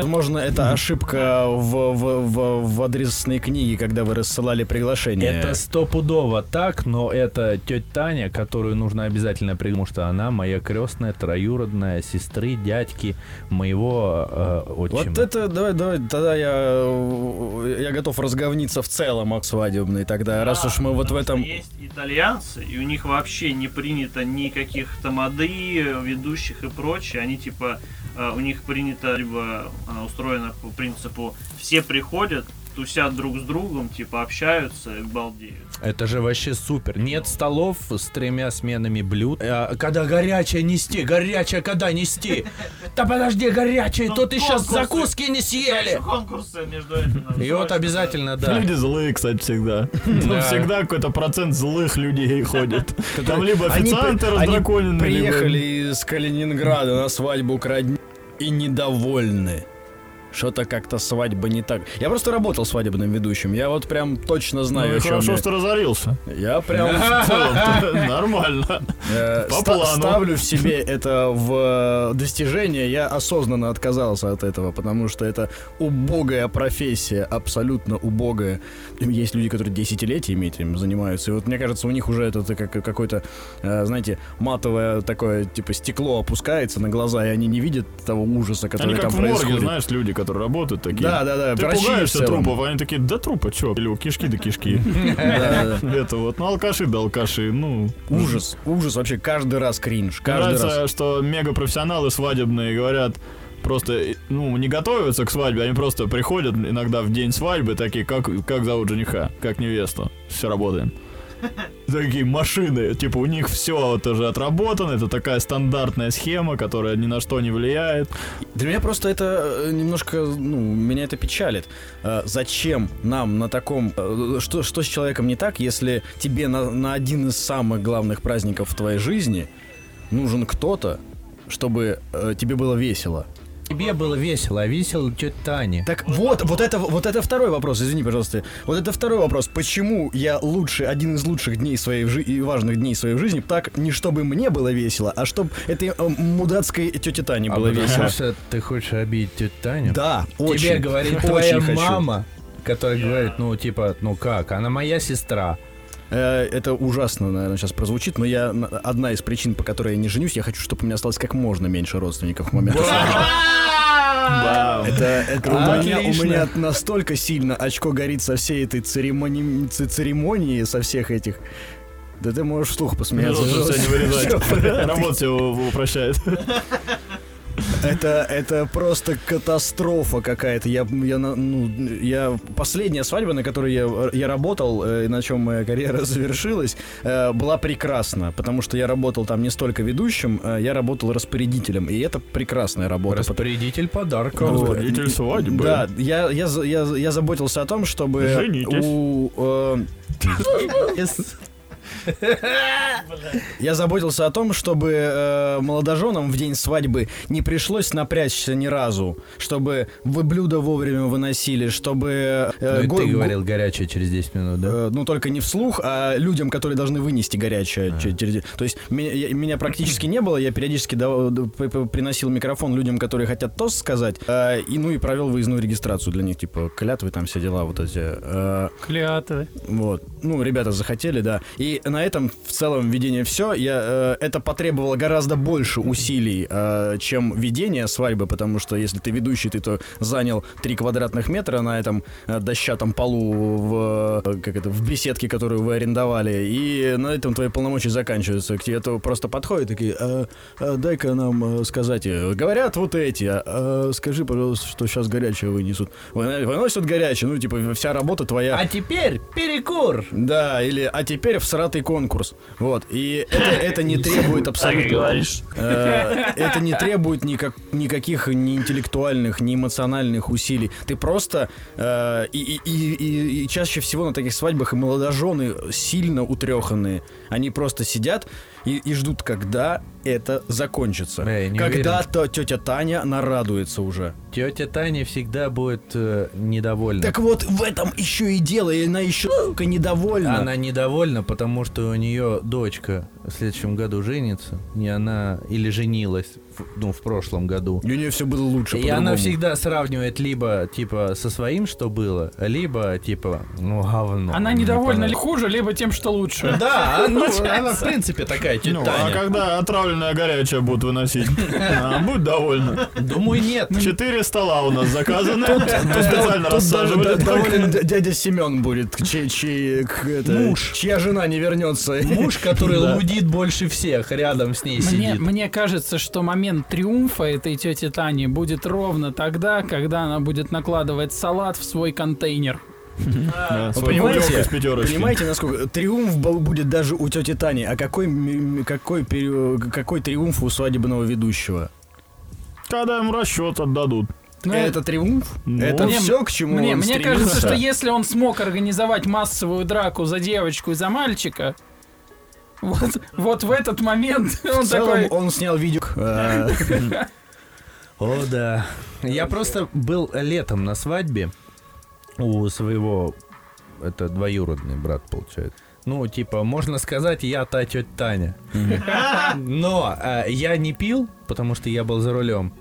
возможно, 0.02 0.38
это 0.38 0.72
ошибка 0.72 1.44
в, 1.46 1.92
в, 1.92 2.26
в, 2.26 2.74
в 2.74 2.82
адресной 2.82 3.38
книге, 3.38 3.76
когда 3.76 4.04
вы 4.04 4.14
рассылали 4.14 4.64
приглашение. 4.64 5.30
Это 5.30 5.54
стопудово 5.54 6.42
так, 6.42 6.86
но 6.86 7.12
это 7.12 7.58
тетя 7.58 7.84
Таня, 7.92 8.30
которую 8.30 8.76
нужно 8.76 9.04
обязательно 9.04 9.56
при- 9.56 9.68
потому 9.68 9.84
что 9.86 10.06
она 10.06 10.30
моя 10.30 10.60
крестная, 10.60 11.12
троюродная, 11.12 12.00
сестры, 12.02 12.54
дядьки 12.56 13.14
моего 13.50 14.26
э, 14.30 14.62
отчима. 14.76 15.04
Вот 15.10 15.18
это, 15.18 15.48
давай, 15.48 15.72
давай, 15.74 15.98
тогда 15.98 16.34
я, 16.34 16.50
э, 16.54 17.76
я 17.82 17.92
готов 17.92 18.18
разговниться 18.18 18.80
в 18.82 18.88
целом 18.88 19.34
о 19.34 19.42
свадебной 19.42 20.04
тогда, 20.04 20.44
раз 20.44 20.64
уж 20.64 20.78
мы 20.78 20.92
вот 20.94 21.10
в 21.10 21.16
этом... 21.16 21.42
Есть 21.42 21.72
итальянцы, 21.80 22.64
и 22.64 22.78
у 22.78 22.82
них 22.82 23.04
вообще 23.04 23.52
не 23.52 23.68
принято 23.68 23.97
никаких 24.24 24.96
тамады, 25.02 25.46
ведущих 25.46 26.64
и 26.64 26.68
прочее. 26.68 27.22
Они 27.22 27.36
типа, 27.36 27.80
э, 28.16 28.32
у 28.34 28.40
них 28.40 28.62
принято, 28.62 29.14
либо 29.16 29.72
она 29.86 30.04
устроена 30.04 30.54
по 30.62 30.70
принципу, 30.70 31.34
все 31.58 31.82
приходят, 31.82 32.46
тусят 32.74 33.14
друг 33.16 33.38
с 33.38 33.42
другом, 33.42 33.88
типа 33.88 34.22
общаются 34.22 34.96
и 34.96 35.02
балдеют. 35.02 35.56
Это 35.82 36.06
же 36.06 36.20
вообще 36.20 36.54
супер. 36.54 36.98
Нет 36.98 37.26
столов 37.26 37.76
с 37.90 38.06
тремя 38.08 38.50
сменами 38.50 39.02
блюд. 39.02 39.40
А, 39.42 39.74
когда 39.76 40.04
горячее 40.04 40.62
нести, 40.62 41.02
горячее 41.02 41.62
когда 41.62 41.92
нести? 41.92 42.44
Да 42.96 43.04
подожди, 43.04 43.50
горячее, 43.50 44.08
то 44.14 44.26
ты 44.26 44.38
сейчас 44.38 44.66
закуски 44.68 45.30
не 45.30 45.40
съели. 45.40 45.98
Конкурсы 46.02 46.66
между 46.66 46.96
этим. 46.96 47.24
надо 47.28 47.42
И 47.42 47.50
вот 47.52 47.72
обязательно, 47.72 48.36
да. 48.36 48.58
Люди 48.58 48.72
злые, 48.72 49.12
кстати, 49.14 49.38
всегда. 49.38 49.86
Там 50.04 50.28
Да. 50.28 50.40
всегда 50.42 50.80
какой-то 50.80 51.10
процент 51.10 51.54
злых 51.54 51.96
людей 51.96 52.42
ходит. 52.42 52.94
Там 53.26 53.42
либо 53.42 53.66
официанты 53.66 54.30
раздраконенные, 54.30 55.00
приехали 55.00 55.90
из 55.90 56.04
Калининграда 56.04 56.96
на 56.96 57.08
свадьбу 57.08 57.58
к 57.58 57.66
родне 57.66 57.98
и 58.38 58.50
недовольны. 58.50 59.64
Что-то 60.32 60.64
как-то 60.64 60.98
свадьба 60.98 61.48
не 61.48 61.62
так. 61.62 61.82
Я 62.00 62.08
просто 62.08 62.30
работал 62.30 62.64
свадебным 62.66 63.10
ведущим. 63.12 63.52
Я 63.54 63.68
вот 63.70 63.86
прям 63.88 64.16
точно 64.16 64.64
знаю, 64.64 64.90
Ну 64.92 64.96
о 64.96 65.00
чем 65.00 65.10
хорошо, 65.10 65.32
я. 65.32 65.38
что 65.38 65.50
разорился. 65.50 66.16
Я 66.26 66.60
прям 66.60 66.88
В 66.88 67.00
целом-то 67.26 67.92
Нормально. 68.08 68.82
э, 69.10 69.48
По 69.48 69.62
плану. 69.64 69.84
ставлю 69.86 70.36
в 70.36 70.42
себе 70.42 70.80
это 70.80 71.28
в 71.28 72.10
э, 72.12 72.14
достижение. 72.14 72.90
Я 72.90 73.06
осознанно 73.06 73.70
отказался 73.70 74.30
от 74.32 74.44
этого, 74.44 74.70
потому 74.72 75.08
что 75.08 75.24
это 75.24 75.48
убогая 75.78 76.46
профессия, 76.48 77.22
абсолютно 77.24 77.96
убогая. 77.96 78.60
Есть 79.00 79.34
люди, 79.34 79.48
которые 79.48 79.72
десятилетиями 79.74 80.46
этим 80.46 80.76
занимаются. 80.76 81.30
И 81.30 81.34
вот 81.34 81.46
мне 81.46 81.58
кажется, 81.58 81.86
у 81.86 81.90
них 81.90 82.08
уже 82.08 82.24
это 82.24 82.42
как 82.54 82.70
какое-то, 82.84 83.22
э, 83.62 83.84
знаете, 83.86 84.18
матовое 84.38 85.00
такое, 85.00 85.44
типа, 85.44 85.72
стекло 85.72 86.20
опускается 86.20 86.80
на 86.80 86.88
глаза, 86.88 87.26
и 87.26 87.30
они 87.30 87.46
не 87.46 87.60
видят 87.60 87.86
того 88.04 88.24
ужаса, 88.24 88.68
который 88.68 88.92
Они 88.92 89.00
там 89.00 89.10
как 89.10 89.12
в 89.12 89.16
морге, 89.22 89.34
происходит. 89.34 89.60
знаешь, 89.60 89.88
люди, 89.88 90.12
которые 90.18 90.42
работают 90.44 90.82
такие. 90.82 91.02
Да, 91.02 91.24
да, 91.24 91.36
да, 91.36 91.56
Ты 91.56 91.76
пугаешься 91.76 92.24
трупов, 92.24 92.60
а 92.60 92.68
они 92.68 92.78
такие, 92.78 93.00
да 93.00 93.18
трупа, 93.18 93.50
чё? 93.50 93.74
Или 93.74 93.94
кишки 93.96 94.26
да 94.26 94.36
кишки. 94.36 94.80
Да, 95.18 95.78
да. 95.82 95.96
Это 95.96 96.16
вот, 96.16 96.38
ну 96.38 96.46
алкаши 96.46 96.86
да 96.86 96.98
алкаши, 96.98 97.52
ну... 97.52 97.88
Ужас, 98.08 98.56
ужас 98.64 98.96
вообще 98.96 99.18
каждый 99.18 99.58
раз 99.58 99.78
кринж, 99.78 100.20
каждый 100.20 100.60
раз. 100.60 100.90
что 100.90 101.20
мегапрофессионалы 101.20 102.10
свадебные 102.10 102.76
говорят, 102.76 103.16
просто, 103.62 104.00
ну, 104.28 104.56
не 104.56 104.68
готовятся 104.68 105.24
к 105.24 105.30
свадьбе, 105.30 105.62
они 105.64 105.74
просто 105.74 106.06
приходят 106.08 106.54
иногда 106.54 107.02
в 107.02 107.12
день 107.12 107.32
свадьбы, 107.32 107.74
такие, 107.74 108.04
как, 108.04 108.28
как 108.46 108.64
зовут 108.64 108.88
жениха, 108.88 109.30
как 109.40 109.58
невесту, 109.58 110.10
все 110.28 110.48
работаем. 110.48 110.92
Такие 111.86 112.24
машины, 112.24 112.94
типа 112.94 113.18
у 113.18 113.26
них 113.26 113.48
все 113.48 113.76
вот 113.76 114.06
уже 114.06 114.28
отработано, 114.28 114.92
это 114.92 115.08
такая 115.08 115.40
стандартная 115.40 116.10
схема, 116.10 116.56
которая 116.56 116.96
ни 116.96 117.06
на 117.06 117.20
что 117.20 117.40
не 117.40 117.50
влияет. 117.50 118.10
Для 118.54 118.68
меня 118.68 118.80
просто 118.80 119.08
это 119.08 119.64
э, 119.66 119.70
немножко, 119.72 120.18
ну, 120.18 120.58
меня 120.58 121.04
это 121.04 121.16
печалит. 121.16 121.66
Э, 122.02 122.22
Зачем 122.26 122.88
нам 123.02 123.38
на 123.38 123.48
таком... 123.48 123.92
э, 123.96 124.36
Что, 124.40 124.62
что 124.62 124.82
с 124.82 124.86
человеком 124.86 125.26
не 125.26 125.36
так, 125.36 125.60
если 125.60 126.02
тебе 126.18 126.48
на, 126.48 126.70
на 126.70 126.92
один 126.92 127.28
из 127.28 127.36
самых 127.36 127.80
главных 127.82 128.20
праздников 128.20 128.68
в 128.68 128.74
твоей 128.74 128.98
жизни 128.98 129.48
нужен 130.10 130.44
кто-то, 130.44 131.00
чтобы 131.48 132.00
тебе 132.38 132.54
было 132.54 132.74
весело? 132.74 133.26
Тебе 133.68 133.92
было 133.92 134.14
весело, 134.14 134.62
а 134.62 134.66
весело 134.66 135.12
тетя 135.12 135.34
Таня. 135.44 135.84
Так 135.84 136.04
вот, 136.08 136.42
вот 136.44 136.60
это, 136.60 136.78
вот 136.78 137.04
это 137.06 137.20
второй 137.20 137.50
вопрос, 137.50 137.82
извини, 137.82 138.02
пожалуйста. 138.02 138.42
Вот 138.66 138.78
это 138.78 138.92
второй 138.92 139.18
вопрос. 139.18 139.48
Почему 139.48 140.10
я 140.14 140.38
лучше, 140.38 140.84
один 140.84 141.16
из 141.16 141.24
лучших 141.26 141.58
дней 141.58 141.76
своей 141.76 142.04
жи- 142.04 142.22
и 142.22 142.40
важных 142.40 142.76
дней 142.76 142.94
своей 142.94 143.16
жизни, 143.18 143.40
так 143.40 143.76
не 143.76 143.90
чтобы 143.90 144.24
мне 144.24 144.48
было 144.50 144.72
весело, 144.72 145.12
а 145.14 145.26
чтобы 145.26 145.50
этой 145.66 145.88
э, 145.88 146.08
мудацкой 146.18 146.90
тете 146.90 147.22
Тане 147.22 147.50
А 147.50 147.56
было 147.56 147.68
потому 147.68 147.86
весело. 147.86 148.08
что 148.08 148.34
ты 148.50 148.60
хочешь 148.60 148.92
обидеть 148.94 149.34
тетю 149.36 149.52
Таню? 149.62 149.92
Да, 149.92 150.24
Тебе 150.38 150.48
очень. 150.48 150.78
говорит 150.78 151.12
очень 151.18 151.28
твоя 151.28 151.60
хочу. 151.60 151.72
мама, 151.78 152.24
которая 152.64 152.98
говорит, 152.98 153.32
ну, 153.38 153.54
типа, 153.56 153.96
ну 154.00 154.14
как, 154.16 154.52
она 154.52 154.70
моя 154.70 154.98
сестра. 154.98 155.58
Э, 156.10 156.48
Это 156.50 156.72
ужасно, 156.72 157.30
наверное, 157.30 157.56
сейчас 157.58 157.72
прозвучит, 157.72 158.18
но 158.18 158.24
я 158.24 158.52
на- 158.52 158.66
одна 158.68 159.12
из 159.12 159.20
причин, 159.22 159.54
по 159.54 159.62
которой 159.62 159.94
я 159.94 159.96
не 159.98 160.08
женюсь, 160.08 160.32
я 160.32 160.42
хочу, 160.42 160.60
чтобы 160.62 160.82
у 160.82 160.84
меня 160.86 160.94
осталось 160.94 161.18
как 161.18 161.34
можно 161.34 161.66
меньше 161.66 161.98
родственников 162.00 162.50
в 162.50 162.52
момент 162.54 162.76
свадьбы. 162.78 163.20
Это, 164.86 165.04
это 165.04 165.50
у, 165.50 165.54
меня, 165.82 165.98
у 166.00 166.12
меня 166.24 166.48
настолько 166.54 167.16
сильно 167.16 167.56
очко 167.56 167.92
горит 167.92 168.22
со 168.22 168.36
всей 168.36 168.64
этой 168.64 168.80
церемонии, 168.80 169.66
церемонии, 169.68 170.62
со 170.64 170.80
всех 170.82 171.10
этих. 171.10 171.36
Да 172.20 172.32
ты 172.32 172.42
можешь 172.44 172.72
вслух 172.74 172.96
посмеяться. 172.96 173.42
Работа 174.86 175.14
все 175.14 175.26
упрощает. 175.28 176.16
Это, 177.82 178.26
это 178.28 178.66
просто 178.72 179.16
катастрофа 179.26 180.20
какая-то. 180.20 180.68
Я, 180.68 180.86
я, 181.04 181.18
ну, 181.18 181.68
я 182.00 182.38
последняя 182.56 183.04
свадьба, 183.04 183.32
на 183.32 183.42
которой 183.42 183.72
я, 183.72 183.88
я 184.12 184.26
работал, 184.26 184.84
э, 184.84 185.04
и 185.04 185.08
на 185.08 185.22
чем 185.22 185.40
моя 185.40 185.64
карьера 185.64 185.98
завершилась, 186.04 186.76
э, 187.02 187.32
была 187.32 187.56
прекрасна, 187.58 188.32
потому 188.32 188.62
что 188.62 188.76
я 188.76 188.86
работал 188.86 189.26
там 189.26 189.42
не 189.42 189.50
столько 189.50 189.82
ведущим, 189.82 190.40
э, 190.42 190.58
я 190.60 190.74
работал 190.74 191.12
распорядителем, 191.12 191.86
и 191.86 191.98
это 191.98 192.20
прекрасная 192.20 192.88
работа. 192.88 193.18
Распорядитель 193.18 193.88
подарков. 193.88 194.50
Вот. 194.50 194.68
Водитель 194.68 195.10
свадьбы. 195.10 195.64
Да, 195.64 195.88
я, 195.96 196.30
я, 196.30 196.46
я, 196.46 196.82
я 196.82 197.12
заботился 197.12 197.62
о 197.62 197.66
том, 197.66 197.84
чтобы 197.84 198.28
Женитесь. 198.28 198.84
у... 198.84 199.30
э, 199.36 199.76
я 203.60 203.74
заботился 203.74 204.26
о 204.26 204.30
том, 204.30 204.52
чтобы 204.52 204.92
э, 204.92 205.58
молодоженам 205.60 206.30
в 206.30 206.36
день 206.36 206.54
свадьбы 206.54 207.08
не 207.28 207.42
пришлось 207.42 207.92
напрячься 207.94 208.54
ни 208.54 208.66
разу, 208.66 209.18
чтобы 209.38 209.88
вы 210.04 210.22
блюда 210.22 210.58
вовремя 210.60 211.04
выносили, 211.04 211.68
чтобы... 211.68 212.52
э, 212.60 212.76
Ну, 212.78 212.82
и 212.82 212.86
го- 212.86 212.96
ты 212.98 213.06
го- 213.06 213.12
говорил 213.12 213.44
горячее 213.44 213.88
через 213.88 214.10
10 214.10 214.34
минут, 214.34 214.60
да? 214.60 214.68
Э, 214.68 214.88
Ну, 214.92 215.04
только 215.04 215.30
не 215.30 215.40
вслух, 215.40 215.80
а 215.82 216.16
людям, 216.16 216.50
которые 216.50 216.76
должны 216.76 217.00
вынести 217.00 217.36
горячее. 217.36 217.94
А. 217.96 218.00
че- 218.00 218.12
через- 218.16 218.42
То 218.56 218.64
есть 218.64 218.78
меня, 218.90 219.12
я- 219.12 219.34
меня 219.34 219.58
практически 219.58 220.06
не 220.06 220.20
было, 220.20 220.36
я 220.36 220.50
периодически 220.52 220.94
дав- 220.94 221.30
д- 221.30 221.44
п- 221.48 221.68
п- 221.68 221.86
приносил 221.86 222.28
микрофон 222.30 222.74
людям, 222.74 222.98
которые 222.98 223.26
хотят 223.26 223.56
тост 223.56 223.78
сказать, 223.78 224.16
э, 224.26 224.60
и 224.60 224.78
ну 224.78 224.90
и 224.90 224.98
провел 224.98 225.28
выездную 225.28 225.60
регистрацию 225.60 226.12
для 226.12 226.22
них, 226.22 226.36
типа 226.36 226.70
клятвы, 226.76 227.10
там 227.10 227.26
все 227.26 227.40
дела 227.40 227.64
вот 227.64 227.80
эти. 227.80 227.98
э, 228.00 228.68
Клятвы. 228.86 229.48
вот. 229.68 230.02
Ну, 230.22 230.42
ребята 230.42 230.72
захотели, 230.72 231.20
да. 231.20 231.40
И 231.58 231.80
на 231.84 231.97
этом 232.04 232.30
в 232.44 232.50
целом 232.52 232.90
ведение 232.90 233.24
все. 233.24 233.52
Я, 233.52 233.80
э, 233.82 234.16
это 234.20 234.40
потребовало 234.40 234.96
гораздо 234.96 235.36
больше 235.36 235.80
усилий, 235.80 236.46
э, 236.48 236.96
чем 236.98 237.38
ведение 237.38 237.86
свадьбы, 237.88 238.26
потому 238.26 238.58
что 238.58 238.76
если 238.76 238.98
ты 238.98 239.10
ведущий, 239.10 239.48
ты 239.50 239.60
то 239.60 239.78
занял 240.00 240.44
3 240.62 240.76
квадратных 240.76 241.28
метра 241.28 241.60
на 241.60 241.78
этом 241.78 242.02
э, 242.26 242.40
дощатом 242.40 242.92
полу 242.92 243.32
в, 243.56 244.22
э, 244.24 244.40
как 244.40 244.56
это, 244.56 244.70
в 244.70 244.88
беседке, 244.88 245.28
которую 245.28 245.62
вы 245.62 245.74
арендовали, 245.76 246.46
и 246.48 246.96
на 246.96 247.08
этом 247.08 247.34
твои 247.34 247.48
полномочия 247.48 247.90
заканчиваются. 247.90 248.56
К 248.56 248.62
тебе 248.64 248.80
то 248.80 248.98
просто 248.98 249.28
подходят 249.28 249.68
такие, 249.68 249.94
«А, 249.98 250.26
а, 250.60 250.76
дай-ка 250.76 251.14
нам 251.14 251.60
э, 251.60 251.64
сказать. 251.64 252.06
э, 252.06 252.32
Говорят 252.34 252.76
вот 252.76 252.94
эти, 252.94 253.24
а, 253.24 253.42
а, 253.46 253.90
скажи, 253.92 254.24
пожалуйста, 254.24 254.66
что 254.68 254.86
сейчас 254.86 255.08
горячее 255.08 255.50
вынесут. 255.50 255.90
Вы- 256.14 256.46
Выносят 256.46 256.84
горячее, 256.84 257.28
ну, 257.30 257.38
типа, 257.38 257.74
вся 257.74 257.92
работа 257.92 258.24
твоя. 258.24 258.56
А 258.56 258.66
теперь 258.66 259.20
перекур. 259.34 260.04
Да, 260.10 260.62
или 260.62 260.88
а 260.92 261.04
теперь 261.04 261.38
всратый 261.38 261.82
конкурс. 261.92 262.34
Вот. 262.58 262.84
И 262.90 263.26
это, 263.30 263.50
это 263.68 263.82
не 263.82 263.96
требует 263.96 264.46
абсолютно. 264.46 264.88
Э, 265.56 266.32
Это 266.36 266.60
не 266.60 266.74
требует 266.76 267.24
никак, 267.24 267.54
никаких 267.72 268.28
ни 268.28 268.56
интеллектуальных, 268.56 269.40
ни 269.40 269.54
эмоциональных 269.54 270.28
усилий. 270.28 270.70
Ты 270.86 270.96
просто 270.96 271.48
э, 271.78 272.26
и, 272.32 272.60
и- 272.62 272.94
и- 272.94 273.44
и- 273.44 273.48
чаще 273.48 273.80
всего 273.80 274.04
на 274.04 274.12
таких 274.12 274.34
свадьбах 274.34 274.74
и 274.74 274.76
молодожены 274.76 275.54
сильно 275.72 276.22
утреханные. 276.22 277.02
Они 277.30 277.50
просто 277.50 277.84
сидят 277.84 278.28
и, 278.64 278.76
и 278.76 278.94
ждут, 278.94 279.22
когда 279.22 279.82
это 280.04 280.42
закончится. 280.48 281.24
Да, 281.24 281.36
я 281.36 281.48
не 281.48 281.58
Когда-то 281.58 282.26
тетя 282.28 282.58
Таня 282.58 283.04
нарадуется 283.04 283.82
уже. 283.82 284.14
Тетя 284.32 284.66
Таня 284.66 285.04
всегда 285.04 285.50
будет 285.50 285.92
э, 285.94 286.28
недовольна. 286.34 287.02
Так 287.02 287.18
вот, 287.18 287.44
в 287.44 287.62
этом 287.62 287.92
еще 287.96 288.34
и 288.34 288.38
дело, 288.38 288.70
и 288.70 288.86
она 288.86 289.00
еще 289.00 289.28
сука, 289.28 289.64
недовольна. 289.64 290.38
Она 290.38 290.56
недовольна, 290.56 291.22
потому 291.22 291.64
что 291.64 291.90
у 291.90 291.94
нее 291.94 292.40
дочка 292.42 293.08
в 293.28 293.32
следующем 293.32 293.76
году 293.76 294.02
женится, 294.02 294.58
и 294.74 294.86
она 294.88 295.38
или 295.48 295.70
женилась, 295.70 296.26
в- 296.56 296.64
ну, 296.76 296.92
в 296.92 297.00
прошлом 297.02 297.46
году. 297.46 297.80
И 297.84 297.92
у 297.92 297.94
нее 297.94 298.10
все 298.10 298.26
было 298.26 298.42
лучше. 298.42 298.78
И 298.78 298.88
она 298.88 299.14
всегда 299.16 299.54
сравнивает 299.56 300.18
либо, 300.18 300.68
типа, 300.74 301.12
со 301.14 301.30
своим, 301.30 301.66
что 301.66 301.88
было, 301.88 302.32
либо, 302.38 302.98
типа, 302.98 303.42
ну, 303.58 303.82
говно. 303.82 304.32
Она 304.34 304.52
недовольна 304.52 305.04
ли 305.04 305.14
хуже, 305.14 305.48
либо 305.48 305.72
тем, 305.74 305.92
что 305.92 306.10
лучше. 306.10 306.56
Да, 306.58 307.06
ну, 307.08 307.24
она, 307.48 307.72
в 307.74 307.80
принципе, 307.82 308.24
такая 308.24 308.58
тетя 308.58 308.74
Ну, 308.74 308.82
а 308.82 308.84
Таня. 308.84 309.12
когда 309.14 309.58
отравленное 309.58 310.14
горячее 310.14 310.60
будут 310.60 310.84
выносить? 310.84 311.28
А, 311.80 311.98
Будь 312.00 312.22
довольна. 312.22 312.88
Думаю, 313.00 313.42
нет. 313.42 313.68
Четыре 313.80 314.22
стола 314.22 314.62
у 314.62 314.70
нас 314.70 314.88
заказаны. 314.88 315.46
Специально 315.46 316.44
Тут 316.44 316.52
рассаживали. 316.54 317.16
д- 317.16 317.24
доволен 317.24 317.70
дядя 317.70 318.12
Семен 318.12 318.62
будет, 318.62 318.96
чей, 319.06 319.28
Муж. 320.26 320.72
чья 320.74 320.98
жена 320.98 321.26
не 321.26 321.38
вернется. 321.38 322.00
Муж, 322.04 322.38
который 322.38 322.76
лудит 322.94 323.17
больше 323.26 323.68
всех, 323.68 324.10
рядом 324.12 324.54
с 324.54 324.64
ней 324.64 324.78
Мне, 324.78 324.82
сидит. 324.82 325.18
мне 325.20 325.48
кажется, 325.48 325.98
что 325.98 326.22
момент 326.22 326.68
триумфа 326.68 327.24
этой 327.24 327.56
тети 327.56 327.88
Тани 327.90 328.26
будет 328.26 328.66
ровно 328.66 329.12
тогда, 329.12 329.62
когда 329.62 330.02
она 330.02 330.20
будет 330.20 330.50
накладывать 330.52 331.12
салат 331.12 331.56
в 331.56 331.64
свой 331.64 331.92
контейнер. 331.92 332.60
Да, 332.98 333.72
Вы 333.76 333.82
понимаете, 333.86 334.44
понимаете, 334.50 335.24
насколько 335.24 335.68
триумф 335.68 336.18
был- 336.18 336.40
будет 336.40 336.68
даже 336.68 336.96
у 336.96 337.08
тети 337.08 337.34
Тани, 337.34 337.62
а 337.64 337.76
какой, 337.76 338.08
какой, 338.66 339.04
какой 339.70 340.00
триумф 340.00 340.42
у 340.42 340.50
свадебного 340.50 341.04
ведущего? 341.04 341.70
Когда 342.68 342.98
им 342.98 343.12
расчет 343.14 343.60
отдадут. 343.60 344.06
Ну, 344.44 344.52
это 344.52 344.82
триумф? 344.82 345.26
Ну, 345.46 345.64
это 345.64 345.86
мне- 345.86 345.98
все, 345.98 346.22
к 346.24 346.30
чему 346.30 346.58
Мне, 346.58 346.72
он 346.72 346.78
мне 346.78 346.94
стремился? 346.94 347.18
кажется, 347.24 347.36
что 347.46 347.54
если 347.54 347.90
он 347.90 348.04
смог 348.04 348.40
организовать 348.40 349.06
массовую 349.06 349.64
драку 349.64 350.04
за 350.04 350.20
девочку 350.20 350.70
и 350.72 350.74
за 350.74 350.88
мальчика, 350.90 351.56
вот, 352.60 353.00
вот 353.16 353.44
в 353.44 353.50
этот 353.50 353.80
момент 353.80 354.40
он 354.44 354.64
В 354.64 354.68
целом 354.68 354.88
такой... 354.88 355.08
он 355.08 355.30
снял 355.30 355.56
видео. 355.56 355.82
О, 357.98 358.16
да. 358.30 358.66
Я 359.02 359.26
просто 359.26 359.68
был 359.72 360.10
летом 360.12 360.64
на 360.64 360.74
свадьбе 360.74 361.30
у 362.16 362.48
своего... 362.48 363.14
Это 363.80 364.08
двоюродный 364.08 364.76
брат, 364.76 365.02
получается. 365.08 365.58
Ну, 365.84 366.06
типа, 366.06 366.42
можно 366.44 366.78
сказать, 366.78 367.22
я 367.22 367.44
та 367.44 367.64
тетя 367.64 367.88
Таня. 367.96 368.36
Но 369.36 369.96
э, 369.98 370.24
я 370.28 370.56
не 370.56 370.72
пил, 370.72 371.08
потому 371.26 371.54
что 371.54 371.70
я 371.70 371.84
был 371.84 372.00
за 372.00 372.12
рулем. 372.12 372.52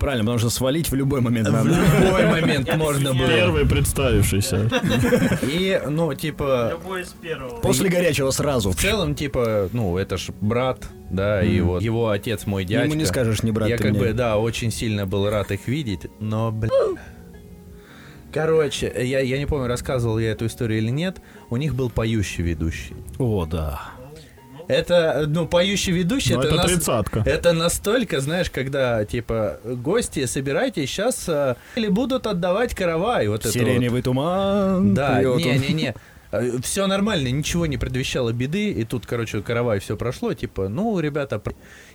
Правильно, 0.00 0.24
потому 0.24 0.38
что 0.38 0.48
свалить 0.50 0.90
в 0.90 0.94
любой 0.94 1.20
момент 1.20 1.48
В 1.48 1.52
надо. 1.52 1.68
любой 2.02 2.26
момент 2.26 2.74
можно 2.76 3.14
было. 3.14 3.28
Первый 3.28 3.66
представившийся. 3.66 4.68
И, 5.42 5.80
ну, 5.86 6.14
типа, 6.14 6.70
Любой 6.72 7.02
из 7.02 7.08
первого. 7.08 7.60
После 7.60 7.90
горячего 7.90 8.30
сразу. 8.30 8.70
в 8.72 8.76
целом, 8.76 9.14
типа, 9.14 9.68
ну, 9.74 9.98
это 9.98 10.16
ж 10.16 10.28
брат, 10.40 10.88
да, 11.10 11.42
и 11.42 11.60
вот 11.60 11.82
его 11.82 12.08
отец 12.08 12.46
мой 12.46 12.64
дядька. 12.64 12.86
Ему 12.86 12.94
не 12.94 13.04
скажешь, 13.04 13.42
не 13.42 13.52
брат 13.52 13.68
Я 13.68 13.76
ты 13.76 13.82
как 13.84 13.92
мне. 13.92 14.00
бы, 14.00 14.12
да, 14.14 14.38
очень 14.38 14.70
сильно 14.72 15.06
был 15.06 15.28
рад 15.28 15.50
их 15.52 15.68
видеть, 15.68 16.06
но, 16.18 16.50
блин. 16.50 16.98
Короче, 18.32 18.92
я, 18.96 19.20
я 19.20 19.38
не 19.38 19.46
помню, 19.46 19.66
рассказывал 19.66 20.18
я 20.18 20.30
эту 20.30 20.46
историю 20.46 20.78
или 20.78 20.90
нет. 20.90 21.20
У 21.50 21.56
них 21.56 21.74
был 21.74 21.90
поющий 21.90 22.44
ведущий. 22.44 22.94
О, 23.18 23.44
да. 23.44 23.80
Это, 24.70 25.24
ну, 25.26 25.46
поющий 25.46 25.92
ведущий, 25.92 26.34
Ну, 26.34 26.40
это, 26.42 26.62
тридцатка. 26.66 27.22
это 27.26 27.52
настолько, 27.52 28.20
знаешь, 28.20 28.50
когда, 28.50 29.04
типа, 29.04 29.58
гости, 29.64 30.26
собирайтесь, 30.26 30.88
сейчас 30.90 31.28
или 31.76 31.88
будут 31.88 32.26
отдавать 32.26 32.74
каравай. 32.74 33.28
Вот 33.28 33.40
это 33.40 33.48
вот. 33.48 33.54
Сиреневый 33.54 34.02
туман. 34.02 34.94
Да, 34.94 35.22
не-не-не. 35.22 35.94
Все 36.62 36.86
нормально, 36.86 37.26
ничего 37.26 37.66
не 37.66 37.76
предвещало 37.76 38.32
беды, 38.32 38.70
и 38.70 38.84
тут, 38.84 39.04
короче, 39.04 39.42
каравай 39.42 39.80
все 39.80 39.96
прошло, 39.96 40.32
типа, 40.32 40.68
ну, 40.68 41.00
ребята, 41.00 41.42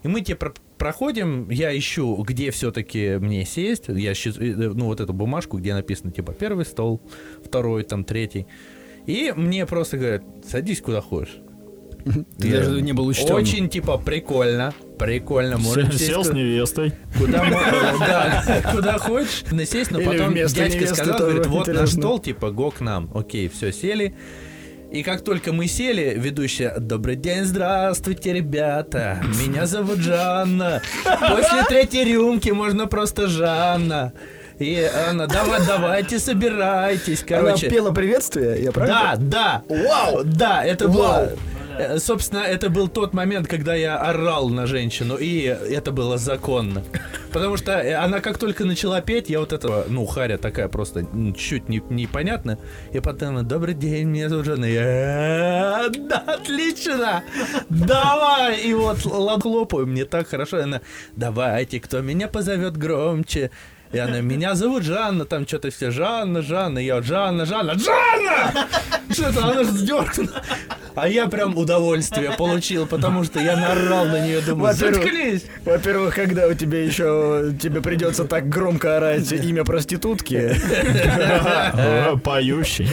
и 0.04 0.10
мы 0.10 0.20
типа 0.20 0.52
проходим, 0.78 1.50
я 1.50 1.76
ищу, 1.78 2.14
где 2.22 2.52
все-таки 2.52 3.16
мне 3.16 3.46
сесть, 3.46 3.86
я 3.88 4.14
щи- 4.14 4.32
э, 4.38 4.72
ну, 4.74 4.88
вот 4.88 5.00
эту 5.00 5.14
бумажку, 5.14 5.58
где 5.58 5.74
написано, 5.74 6.12
типа, 6.12 6.34
первый 6.34 6.66
стол, 6.66 7.02
второй, 7.46 7.84
там, 7.84 8.04
третий, 8.04 8.46
и 9.06 9.32
мне 9.38 9.66
просто 9.66 9.98
говорят, 9.98 10.24
садись 10.46 10.82
куда 10.82 11.00
хочешь. 11.00 11.38
Ты 12.06 12.26
Я- 12.48 12.60
даже 12.60 12.82
не 12.82 12.94
был 12.94 13.08
учтен. 13.08 13.34
Очень, 13.34 13.68
типа, 13.68 13.98
прикольно, 13.98 14.74
прикольно, 15.00 15.58
можно 15.58 15.92
сесть 15.92 16.08
Сел 16.08 16.24
с 16.24 16.32
невестой. 16.32 16.94
Куда, 17.18 17.40
да, 18.00 18.62
куда 18.72 18.98
хочешь, 18.98 19.44
насесть, 19.52 19.92
но 19.92 20.00
потом 20.00 20.34
дядька 20.34 20.88
сказал, 20.88 21.20
говорит, 21.20 21.48
вот 21.48 21.68
наш 21.68 21.92
стол, 21.92 22.20
типа, 22.20 22.52
го 22.52 22.72
к 22.72 22.80
нам. 22.82 23.10
Окей, 23.14 23.50
все, 23.50 23.72
сели. 23.72 24.16
И 24.92 25.04
как 25.04 25.24
только 25.24 25.52
мы 25.52 25.68
сели, 25.68 26.14
ведущая, 26.16 26.76
добрый 26.80 27.16
день, 27.16 27.44
здравствуйте, 27.44 28.34
ребята, 28.34 29.22
меня 29.44 29.66
зовут 29.66 29.98
Жанна. 29.98 30.82
После 31.04 31.64
третьей 31.68 32.06
рюмки 32.06 32.52
можно 32.52 32.86
просто 32.86 33.28
Жанна. 33.28 34.14
И 34.60 34.90
она, 35.10 35.28
давай, 35.28 35.60
давайте, 35.66 36.18
собирайтесь, 36.20 37.26
короче. 37.28 37.66
Она 37.66 37.76
пела 37.76 37.92
приветствие, 37.92 38.64
я 38.64 38.72
правильно? 38.72 39.16
Да, 39.18 39.64
да. 39.68 39.76
Вау! 39.76 40.22
Да, 40.24 40.64
это 40.64 40.88
было... 40.88 41.34
э, 41.78 42.00
Собственно, 42.00 42.40
это 42.40 42.70
был 42.70 42.88
тот 42.88 43.14
момент, 43.14 43.48
когда 43.48 43.76
я 43.76 43.98
орал 43.98 44.50
на 44.50 44.68
женщину, 44.68 45.16
и 45.16 45.42
это 45.44 45.92
было 45.92 46.18
законно. 46.18 46.84
Потому 47.32 47.58
что 47.58 47.72
э, 47.74 47.94
она 47.94 48.20
как 48.20 48.38
только 48.38 48.66
начала 48.66 49.02
петь, 49.02 49.30
я 49.30 49.40
вот 49.40 49.54
это, 49.54 49.86
ну, 49.90 50.06
Харя 50.06 50.38
такая 50.38 50.68
просто 50.68 51.06
чуть 51.38 51.70
не, 51.70 51.82
непонятно. 51.90 52.58
И 52.94 53.00
потом, 53.00 53.46
добрый 53.48 53.74
день, 53.74 54.08
меня 54.08 54.30
зовут 54.30 54.46
Жанна. 54.46 54.66
Я, 54.66 55.86
«Э, 55.86 55.90
Да, 55.90 56.24
отлично! 56.28 57.24
Давай! 57.70 58.62
И 58.62 58.74
вот 58.74 59.00
хлопаю, 59.00 59.88
мне 59.88 60.06
так 60.06 60.28
хорошо. 60.28 60.64
Она, 60.64 60.82
давайте, 61.16 61.80
кто 61.80 62.02
меня 62.02 62.28
позовет 62.28 62.78
громче. 62.78 63.52
И 63.92 63.98
она, 63.98 64.20
меня 64.22 64.56
зовут 64.56 64.84
Жанна, 64.84 65.26
там 65.26 65.48
что-то 65.48 65.70
все, 65.70 65.92
Жанна, 65.92 66.42
Жанна, 66.42 66.80
я 66.80 66.96
вот, 66.96 67.06
Жанна, 67.06 67.46
Жанна, 67.46 67.76
Жанна! 67.78 68.68
Что-то 69.10 69.46
она 69.46 69.64
же 69.64 69.72
сдернула. 69.72 70.42
А 70.96 71.08
я 71.10 71.28
прям 71.28 71.58
удовольствие 71.58 72.32
получил, 72.38 72.86
потому 72.88 73.24
что 73.24 73.40
я 73.40 73.56
наорал 73.58 74.06
на 74.06 74.26
нее, 74.26 74.42
думаю, 74.42 74.74
Во-первых, 74.74 75.04
заткнись! 75.04 75.46
Во-первых, 75.66 76.16
когда 76.16 76.48
у 76.48 76.54
тебя 76.54 76.84
еще 76.84 77.54
тебе 77.62 77.82
придется 77.82 78.26
так 78.26 78.48
громко 78.50 78.98
орать 78.98 79.32
имя 79.32 79.64
проститутки. 79.64 80.56
Поющий. 82.24 82.88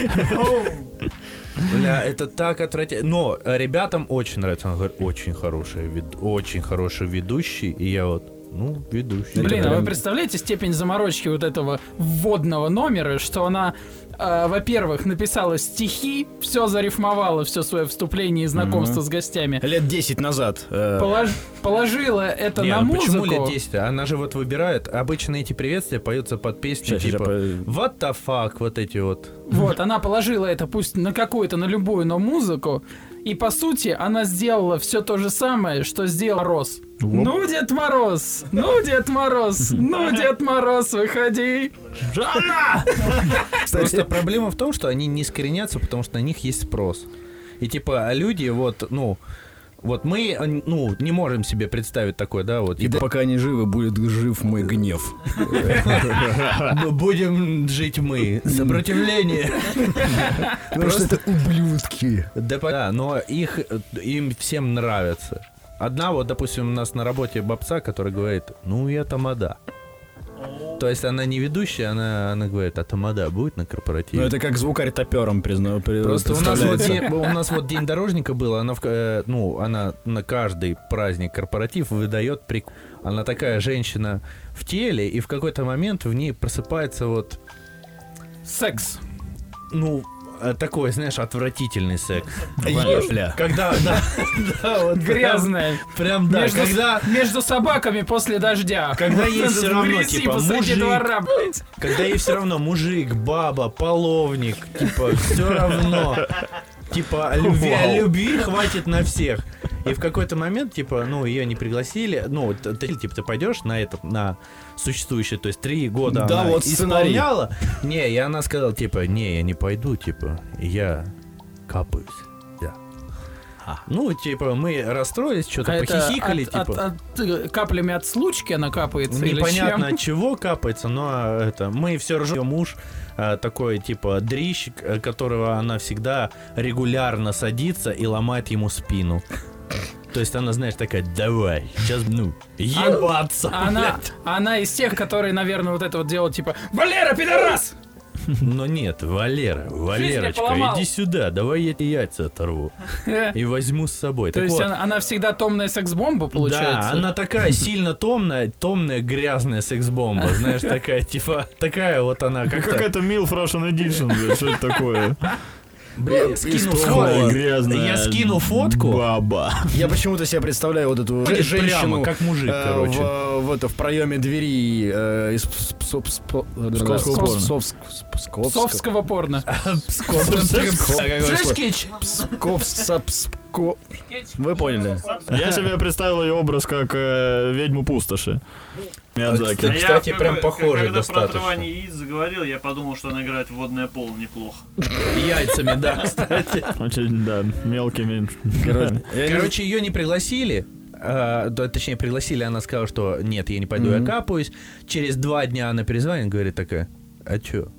Бля, 1.75 2.03
это 2.03 2.27
так 2.27 2.61
отвратительно. 2.61 3.09
Но 3.09 3.39
ребятам 3.45 4.07
очень 4.09 4.41
нравится. 4.41 4.69
Он 4.69 4.75
говорит, 4.77 4.97
очень 5.01 5.35
хороший, 5.35 5.87
вед- 5.87 6.17
очень 6.21 6.63
хороший 6.63 7.07
ведущий. 7.07 7.71
И 7.71 7.91
я 7.91 8.07
вот, 8.07 8.33
ну, 8.51 8.83
ведущий. 8.91 9.43
Блин, 9.43 9.67
а 9.67 9.79
вы 9.79 9.85
представляете 9.85 10.39
степень 10.39 10.73
заморочки 10.73 11.29
вот 11.29 11.45
этого 11.45 11.79
вводного 11.99 12.69
номера, 12.71 13.19
что 13.19 13.45
она, 13.45 13.75
э, 14.19 14.47
во-первых, 14.49 15.05
написала 15.07 15.59
стихи, 15.59 16.27
все 16.41 16.67
зарифмовала, 16.67 17.45
все 17.45 17.63
свое 17.63 17.87
вступление 17.87 18.45
и 18.45 18.49
знакомство 18.49 19.01
с 19.01 19.09
гостями, 19.09 19.61
Лет 19.63 19.87
10 19.89 20.21
назад. 20.21 20.67
э, 20.71 20.99
полож- 21.01 21.31
положила 21.63 22.27
это 22.29 22.63
Не, 22.63 22.71
на 22.71 22.81
ну 22.83 22.95
почему 22.95 23.19
музыку. 23.21 23.45
лет 23.45 23.49
10? 23.55 23.75
Она 23.77 24.07
же 24.07 24.17
вот 24.17 24.35
выбирает. 24.35 24.89
Обычно 24.89 25.37
эти 25.37 25.53
приветствия 25.53 25.99
поются 26.01 26.37
под 26.39 26.61
песню 26.61 26.87
Щас, 26.99 27.03
щас, 27.03 27.11
типа 27.13 27.31
я 27.31 27.37
What 27.65 27.99
the 27.99 28.17
fuck, 28.27 28.53
вот 28.59 28.79
эти 28.79 28.99
вот. 28.99 29.29
Вот, 29.51 29.81
она 29.81 29.99
положила 29.99 30.47
это 30.47 30.67
пусть 30.67 30.97
на 30.97 31.13
какую-то, 31.13 31.57
на 31.57 31.65
любую, 31.67 32.07
но 32.07 32.19
музыку. 32.19 32.83
И 33.25 33.35
по 33.35 33.51
сути, 33.51 33.97
она 33.97 34.25
сделала 34.25 34.79
все 34.79 35.01
то 35.01 35.17
же 35.17 35.31
самое, 35.31 35.85
что 35.85 36.07
сделал 36.07 36.41
Мороз. 36.41 36.81
Ну, 37.01 37.47
Дед 37.47 37.71
Мороз! 37.71 38.45
Ну, 38.53 38.83
Дед 38.83 39.09
Мороз! 39.09 39.71
Ну, 39.71 40.11
Дед 40.17 40.41
Мороз, 40.41 40.93
выходи! 40.93 41.73
Просто 43.71 44.05
проблема 44.05 44.51
в 44.51 44.57
том, 44.57 44.73
что 44.73 44.89
они 44.89 45.07
не 45.07 45.23
искоренятся, 45.23 45.79
потому 45.79 46.03
что 46.03 46.15
на 46.15 46.23
них 46.23 46.39
есть 46.39 46.63
спрос. 46.63 47.07
И 47.61 47.69
типа 47.69 48.13
люди 48.13 48.49
вот, 48.49 48.91
ну, 48.91 49.19
вот 49.83 50.05
мы, 50.05 50.37
э, 50.39 50.63
ну, 50.67 50.95
не 50.99 51.13
можем 51.13 51.45
себе 51.45 51.69
представить 51.69 52.17
такое, 52.17 52.45
да, 52.45 52.61
вот. 52.61 52.79
И 52.79 52.85
типа, 52.87 52.99
пока 52.99 53.21
они 53.21 53.37
живы, 53.37 53.67
будет 53.67 53.97
жив 53.97 54.43
мой 54.45 54.63
гнев. 54.63 55.03
«Ну, 56.83 56.93
будем 56.93 57.69
жить 57.69 57.99
мы. 57.99 58.41
Сопротивление. 58.45 59.51
Потому 60.71 60.91
что 60.91 61.05
это 61.05 61.19
ублюдки. 61.27 62.27
Да, 62.35 62.93
но 62.93 63.19
их, 63.19 63.59
э, 63.59 63.81
им 64.01 64.35
всем 64.39 64.75
нравится. 64.75 65.45
Одна 65.79 66.13
вот, 66.13 66.29
допустим, 66.29 66.69
у 66.69 66.73
нас 66.73 66.95
на 66.95 67.03
работе 67.03 67.43
бабца, 67.43 67.81
которая 67.81 68.15
говорит, 68.15 68.45
ну, 68.65 68.89
я 68.89 69.05
тамада. 69.05 69.57
То 70.83 70.89
есть 70.89 71.05
она 71.05 71.27
не 71.27 71.39
ведущая, 71.39 71.87
она, 71.93 72.33
она 72.33 72.49
говорит, 72.49 72.77
а 72.77 72.83
тамада 72.83 73.31
будет 73.31 73.57
на 73.57 73.65
корпоративе? 73.65 74.21
Ну 74.21 74.27
это 74.27 74.41
как 74.41 74.59
звукарь 74.59 74.91
топером, 74.91 75.41
признаю. 75.41 75.81
при- 75.81 76.03
Просто 76.03 76.35
у 76.35 76.41
нас, 76.41 76.61
вот 76.61 76.81
день, 76.85 77.05
у 77.05 77.33
нас 77.33 77.53
вот 77.53 77.69
день 77.69 77.87
дорожника 77.87 78.35
был, 78.35 78.57
она, 78.57 78.75
в, 78.75 78.81
э, 78.83 79.23
ну, 79.27 79.61
она 79.61 79.95
на 80.05 80.25
каждый 80.25 80.77
праздник 80.91 81.33
корпоратив 81.33 81.93
выдает 81.93 82.49
прик... 82.49 82.67
Она 83.05 83.23
такая 83.23 83.61
женщина 83.61 84.23
в 84.57 84.65
теле, 84.65 85.09
и 85.09 85.21
в 85.21 85.29
какой-то 85.29 85.65
момент 85.65 86.05
в 86.05 86.13
ней 86.15 86.33
просыпается 86.33 87.07
вот, 87.07 87.39
Секс. 88.45 88.99
ну, 89.71 90.03
такой, 90.59 90.93
знаешь, 90.93 91.19
отвратительный 91.19 91.99
секс. 91.99 92.27
Епля. 92.65 93.35
Когда, 93.37 93.73
да, 93.85 94.03
да, 94.63 94.79
вот 94.85 94.99
Грязная. 94.99 95.79
Прям, 95.97 96.29
да, 96.31 96.43
между, 96.43 96.59
когда, 96.59 97.01
между 97.07 97.43
собаками 97.43 98.03
после 98.03 98.39
дождя. 98.39 98.95
Когда 98.97 99.27
есть 99.27 99.57
всё 99.57 99.71
равно, 99.71 100.03
типа, 100.03 100.39
мужик. 100.41 100.79
двора, 100.79 101.21
когда 101.79 102.05
ей 102.05 102.17
все 102.17 102.35
равно 102.35 102.59
мужик, 102.59 103.15
баба, 103.15 103.69
половник, 103.69 104.57
типа, 104.79 105.13
все 105.17 105.49
равно. 105.49 106.17
Типа, 106.95 107.33
любви, 107.37 107.75
любви 107.97 108.39
хватит 108.39 108.87
на 108.87 109.03
всех. 109.03 109.41
И 109.85 109.95
в 109.95 110.01
какой-то 110.01 110.37
момент, 110.37 110.73
типа, 110.75 111.05
ну, 111.09 111.25
ее 111.25 111.45
не 111.45 111.57
пригласили. 111.57 112.25
Ну, 112.29 112.55
ты, 112.55 112.89
типа, 112.95 113.15
ты 113.15 113.23
пойдешь 113.23 113.65
на 113.65 113.81
этот, 113.81 114.05
на 114.05 114.37
существующее, 114.77 115.39
то 115.41 115.49
есть 115.49 115.61
три 115.61 115.89
года 115.89 116.25
Да, 116.29 116.41
она 116.43 116.51
вот 116.51 116.65
сценарий. 116.65 117.11
исполняла. 117.13 117.51
Не, 117.83 118.09
и 118.09 118.17
она 118.17 118.43
сказала, 118.43 118.73
типа, 118.73 119.07
не, 119.07 119.37
я 119.37 119.43
не 119.43 119.55
пойду, 119.55 119.97
типа, 119.97 120.41
я 120.59 121.05
капаюсь. 121.67 122.07
Да. 122.61 122.75
Ну, 123.87 124.13
типа, 124.13 124.55
мы 124.55 124.83
расстроились, 124.83 125.49
что-то 125.49 125.75
А 125.77 125.79
похихикали, 125.81 126.45
от- 126.45 126.67
типа. 126.67 126.95
от- 127.17 127.21
от, 127.21 127.51
каплями 127.53 127.93
от 127.95 128.05
случки 128.05 128.53
она 128.53 128.71
капается 128.71 129.25
или 129.25 129.37
Непонятно 129.37 129.87
чем? 129.87 129.95
от 129.95 130.01
чего 130.01 130.37
капается, 130.37 130.89
но 130.89 131.09
а, 131.13 131.49
это 131.49 131.71
мы 131.71 131.97
все 131.99 132.19
ржем. 132.19 132.47
Муж 132.47 132.77
а, 132.77 132.81
такой 133.17 133.79
типа 133.79 134.21
дрищ, 134.21 134.69
э, 134.81 134.99
которого 135.01 135.55
она 135.55 135.79
всегда 135.79 136.31
регулярно 136.57 137.33
садится 137.33 137.91
и 137.91 138.07
ломает 138.07 138.49
ему 138.49 138.69
спину. 138.69 139.23
То 140.13 140.21
есть 140.21 140.37
она, 140.37 140.53
знаешь, 140.53 140.75
такая, 140.75 141.03
давай, 141.17 141.71
сейчас, 141.79 142.03
ну, 142.07 142.35
ебаться, 142.59 143.49
Она, 143.51 143.81
блядь». 143.81 144.13
она 144.27 144.59
из 144.59 144.71
тех, 144.71 144.95
которые, 144.95 145.33
наверное, 145.33 145.73
вот 145.73 145.83
это 145.83 145.99
вот 145.99 146.07
делают, 146.07 146.35
типа, 146.35 146.55
Валера, 146.73 147.15
пидорас! 147.15 147.75
Но 148.41 148.67
нет, 148.67 149.03
Валера, 149.03 149.67
Валерочка, 149.71 150.55
иди 150.75 150.85
сюда, 150.85 151.31
давай 151.31 151.63
я 151.63 151.75
тебе 151.75 151.91
яйца 151.91 152.27
оторву 152.27 152.73
и 153.35 153.45
возьму 153.45 153.87
с 153.87 153.93
собой. 153.93 154.33
То 154.33 154.41
Так 154.41 154.45
есть 154.45 154.57
вот, 154.57 154.67
она, 154.67 154.83
она 154.83 155.01
всегда 155.01 155.33
томная 155.33 155.69
секс-бомба, 155.69 156.29
получается? 156.29 156.91
Да, 156.93 156.99
она 156.99 157.13
такая 157.13 157.53
сильно 157.53 157.95
томная, 157.95 158.51
томная, 158.51 159.01
грязная 159.01 159.61
секс-бомба, 159.61 160.29
знаешь, 160.35 160.61
такая, 160.61 161.03
типа, 161.03 161.49
такая 161.59 162.03
вот 162.03 162.23
она, 162.23 162.47
как 162.47 162.65
Какая-то 162.65 163.01
Milf 163.01 163.31
Russian 163.31 163.71
Edition, 163.71 164.07
блядь, 164.07 164.37
что 164.37 164.51
это 164.51 164.69
такое? 164.69 165.17
Скину 166.37 166.73
фотку. 166.73 167.29
грязная 167.29 167.87
Я 167.87 167.97
скину 167.97 168.39
фотку. 168.39 168.93
Баба. 168.93 169.55
Я 169.75 169.89
почему-то 169.89 170.25
себе 170.27 170.41
представляю 170.41 170.89
вот 170.89 170.99
эту 170.99 171.25
Ходит 171.25 171.45
женщину, 171.45 171.81
прямо, 171.81 172.03
как 172.05 172.21
мужик, 172.21 172.51
э, 172.51 172.65
короче. 172.69 172.99
В, 173.01 173.41
в 173.47 173.53
это, 173.53 173.69
в 173.69 173.75
проеме 173.75 174.19
двери 174.19 174.91
э, 174.95 175.35
из 175.35 175.43
Псковского 175.45 176.43
Пско- 176.43 177.15
порно. 177.15 177.37
Псковск- 177.39 177.75
Псковска- 178.13 178.51
Совского 178.51 179.03
порно. 179.03 179.45
Пско- 183.53 183.77
Вы 184.39 184.57
поняли? 184.57 184.99
Я 185.31 185.53
себе 185.53 185.77
представил 185.79 186.23
ее 186.23 186.33
образ 186.33 186.67
как 186.67 186.93
э, 186.95 187.53
ведьму 187.55 187.85
пустоши. 187.85 188.41
Миядзаки. 189.15 189.67
А 189.67 189.69
я, 189.69 189.75
Кстати, 189.75 190.11
как- 190.11 190.19
прям 190.19 190.37
похоже 190.41 190.85
Когда 190.85 190.99
достаточно. 191.01 191.29
про 191.33 191.39
отрывание 191.51 191.71
яиц 191.83 191.93
заговорил, 191.93 192.43
я 192.45 192.59
подумал, 192.59 192.97
что 192.97 193.09
она 193.11 193.23
играет 193.23 193.51
в 193.51 193.55
водное 193.55 193.87
поло 193.87 194.17
неплохо. 194.17 194.57
Яйцами, 195.27 195.79
да, 195.79 196.03
кстати. 196.05 196.65
Очень, 196.83 197.25
да, 197.25 197.45
мелкими. 197.65 198.29
Короче, 198.65 199.63
я 199.63 199.69
ее 199.77 199.81
не 199.83 199.91
пригласили. 199.91 200.65
а, 201.05 201.51
точнее, 201.51 201.97
пригласили, 201.97 202.45
она 202.45 202.61
сказала, 202.61 202.87
что 202.87 203.19
нет, 203.21 203.51
я 203.51 203.59
не 203.59 203.67
пойду, 203.67 203.91
я 203.91 203.97
Мгм. 203.97 204.07
капаюсь. 204.07 204.53
Через 204.87 205.17
два 205.17 205.45
дня 205.47 205.69
она 205.69 205.83
перезвонит, 205.85 206.29
говорит 206.29 206.55
такая, 206.55 206.89
а 207.27 207.39
чё? 207.41 207.73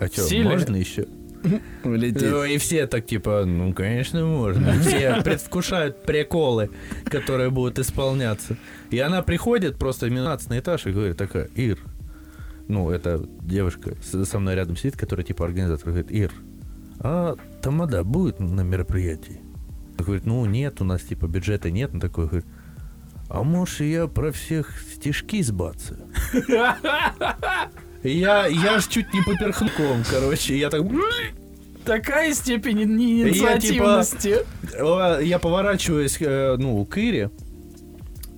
А 0.00 0.08
чё, 0.08 0.22
Сильно? 0.22 0.50
можно 0.50 0.74
еще? 0.74 1.06
улетит. 1.84 2.22
Ну, 2.22 2.44
и 2.44 2.58
все 2.58 2.86
так 2.86 3.06
типа, 3.06 3.44
ну, 3.44 3.72
конечно, 3.72 4.24
можно. 4.24 4.72
Все 4.80 5.20
предвкушают 5.24 6.02
приколы, 6.02 6.70
которые 7.04 7.50
будут 7.50 7.78
исполняться. 7.78 8.56
И 8.90 8.98
она 8.98 9.22
приходит 9.22 9.76
просто 9.76 10.06
в 10.06 10.10
15 10.10 10.52
этаж 10.52 10.86
и 10.86 10.92
говорит 10.92 11.16
такая, 11.16 11.48
Ир, 11.54 11.78
ну, 12.68 12.90
это 12.90 13.24
девушка 13.42 13.94
со 14.02 14.38
мной 14.38 14.54
рядом 14.54 14.76
сидит, 14.76 14.96
которая 14.96 15.24
типа 15.24 15.44
организатор, 15.44 15.86
говорит, 15.86 16.10
Ир, 16.10 16.32
а 16.98 17.36
тамада 17.60 18.04
будет 18.04 18.38
на 18.40 18.62
мероприятии? 18.62 19.40
Она 19.94 20.04
Говорит, 20.04 20.26
ну, 20.26 20.44
нет, 20.46 20.80
у 20.80 20.84
нас 20.84 21.02
типа 21.02 21.26
бюджета 21.26 21.70
нет. 21.70 21.90
Он 21.92 22.00
такой 22.00 22.26
говорит, 22.26 22.46
а 23.28 23.42
может 23.42 23.80
я 23.80 24.06
про 24.06 24.30
всех 24.32 24.70
стишки 24.94 25.42
сбацаю? 25.42 26.06
Я, 28.02 28.46
я 28.46 28.80
ж 28.80 28.88
чуть 28.88 29.14
не 29.14 29.22
поперхнул, 29.22 29.70
короче, 30.10 30.56
я 30.56 30.70
так... 30.70 30.82
Такая 31.84 32.32
степень 32.34 32.78
Я, 32.80 32.86
инициативности. 32.86 34.38
Э, 34.74 35.20
Я 35.22 35.38
поворачиваюсь, 35.38 36.16
э, 36.20 36.56
ну, 36.58 36.84
к 36.84 36.96
Ире. 36.96 37.30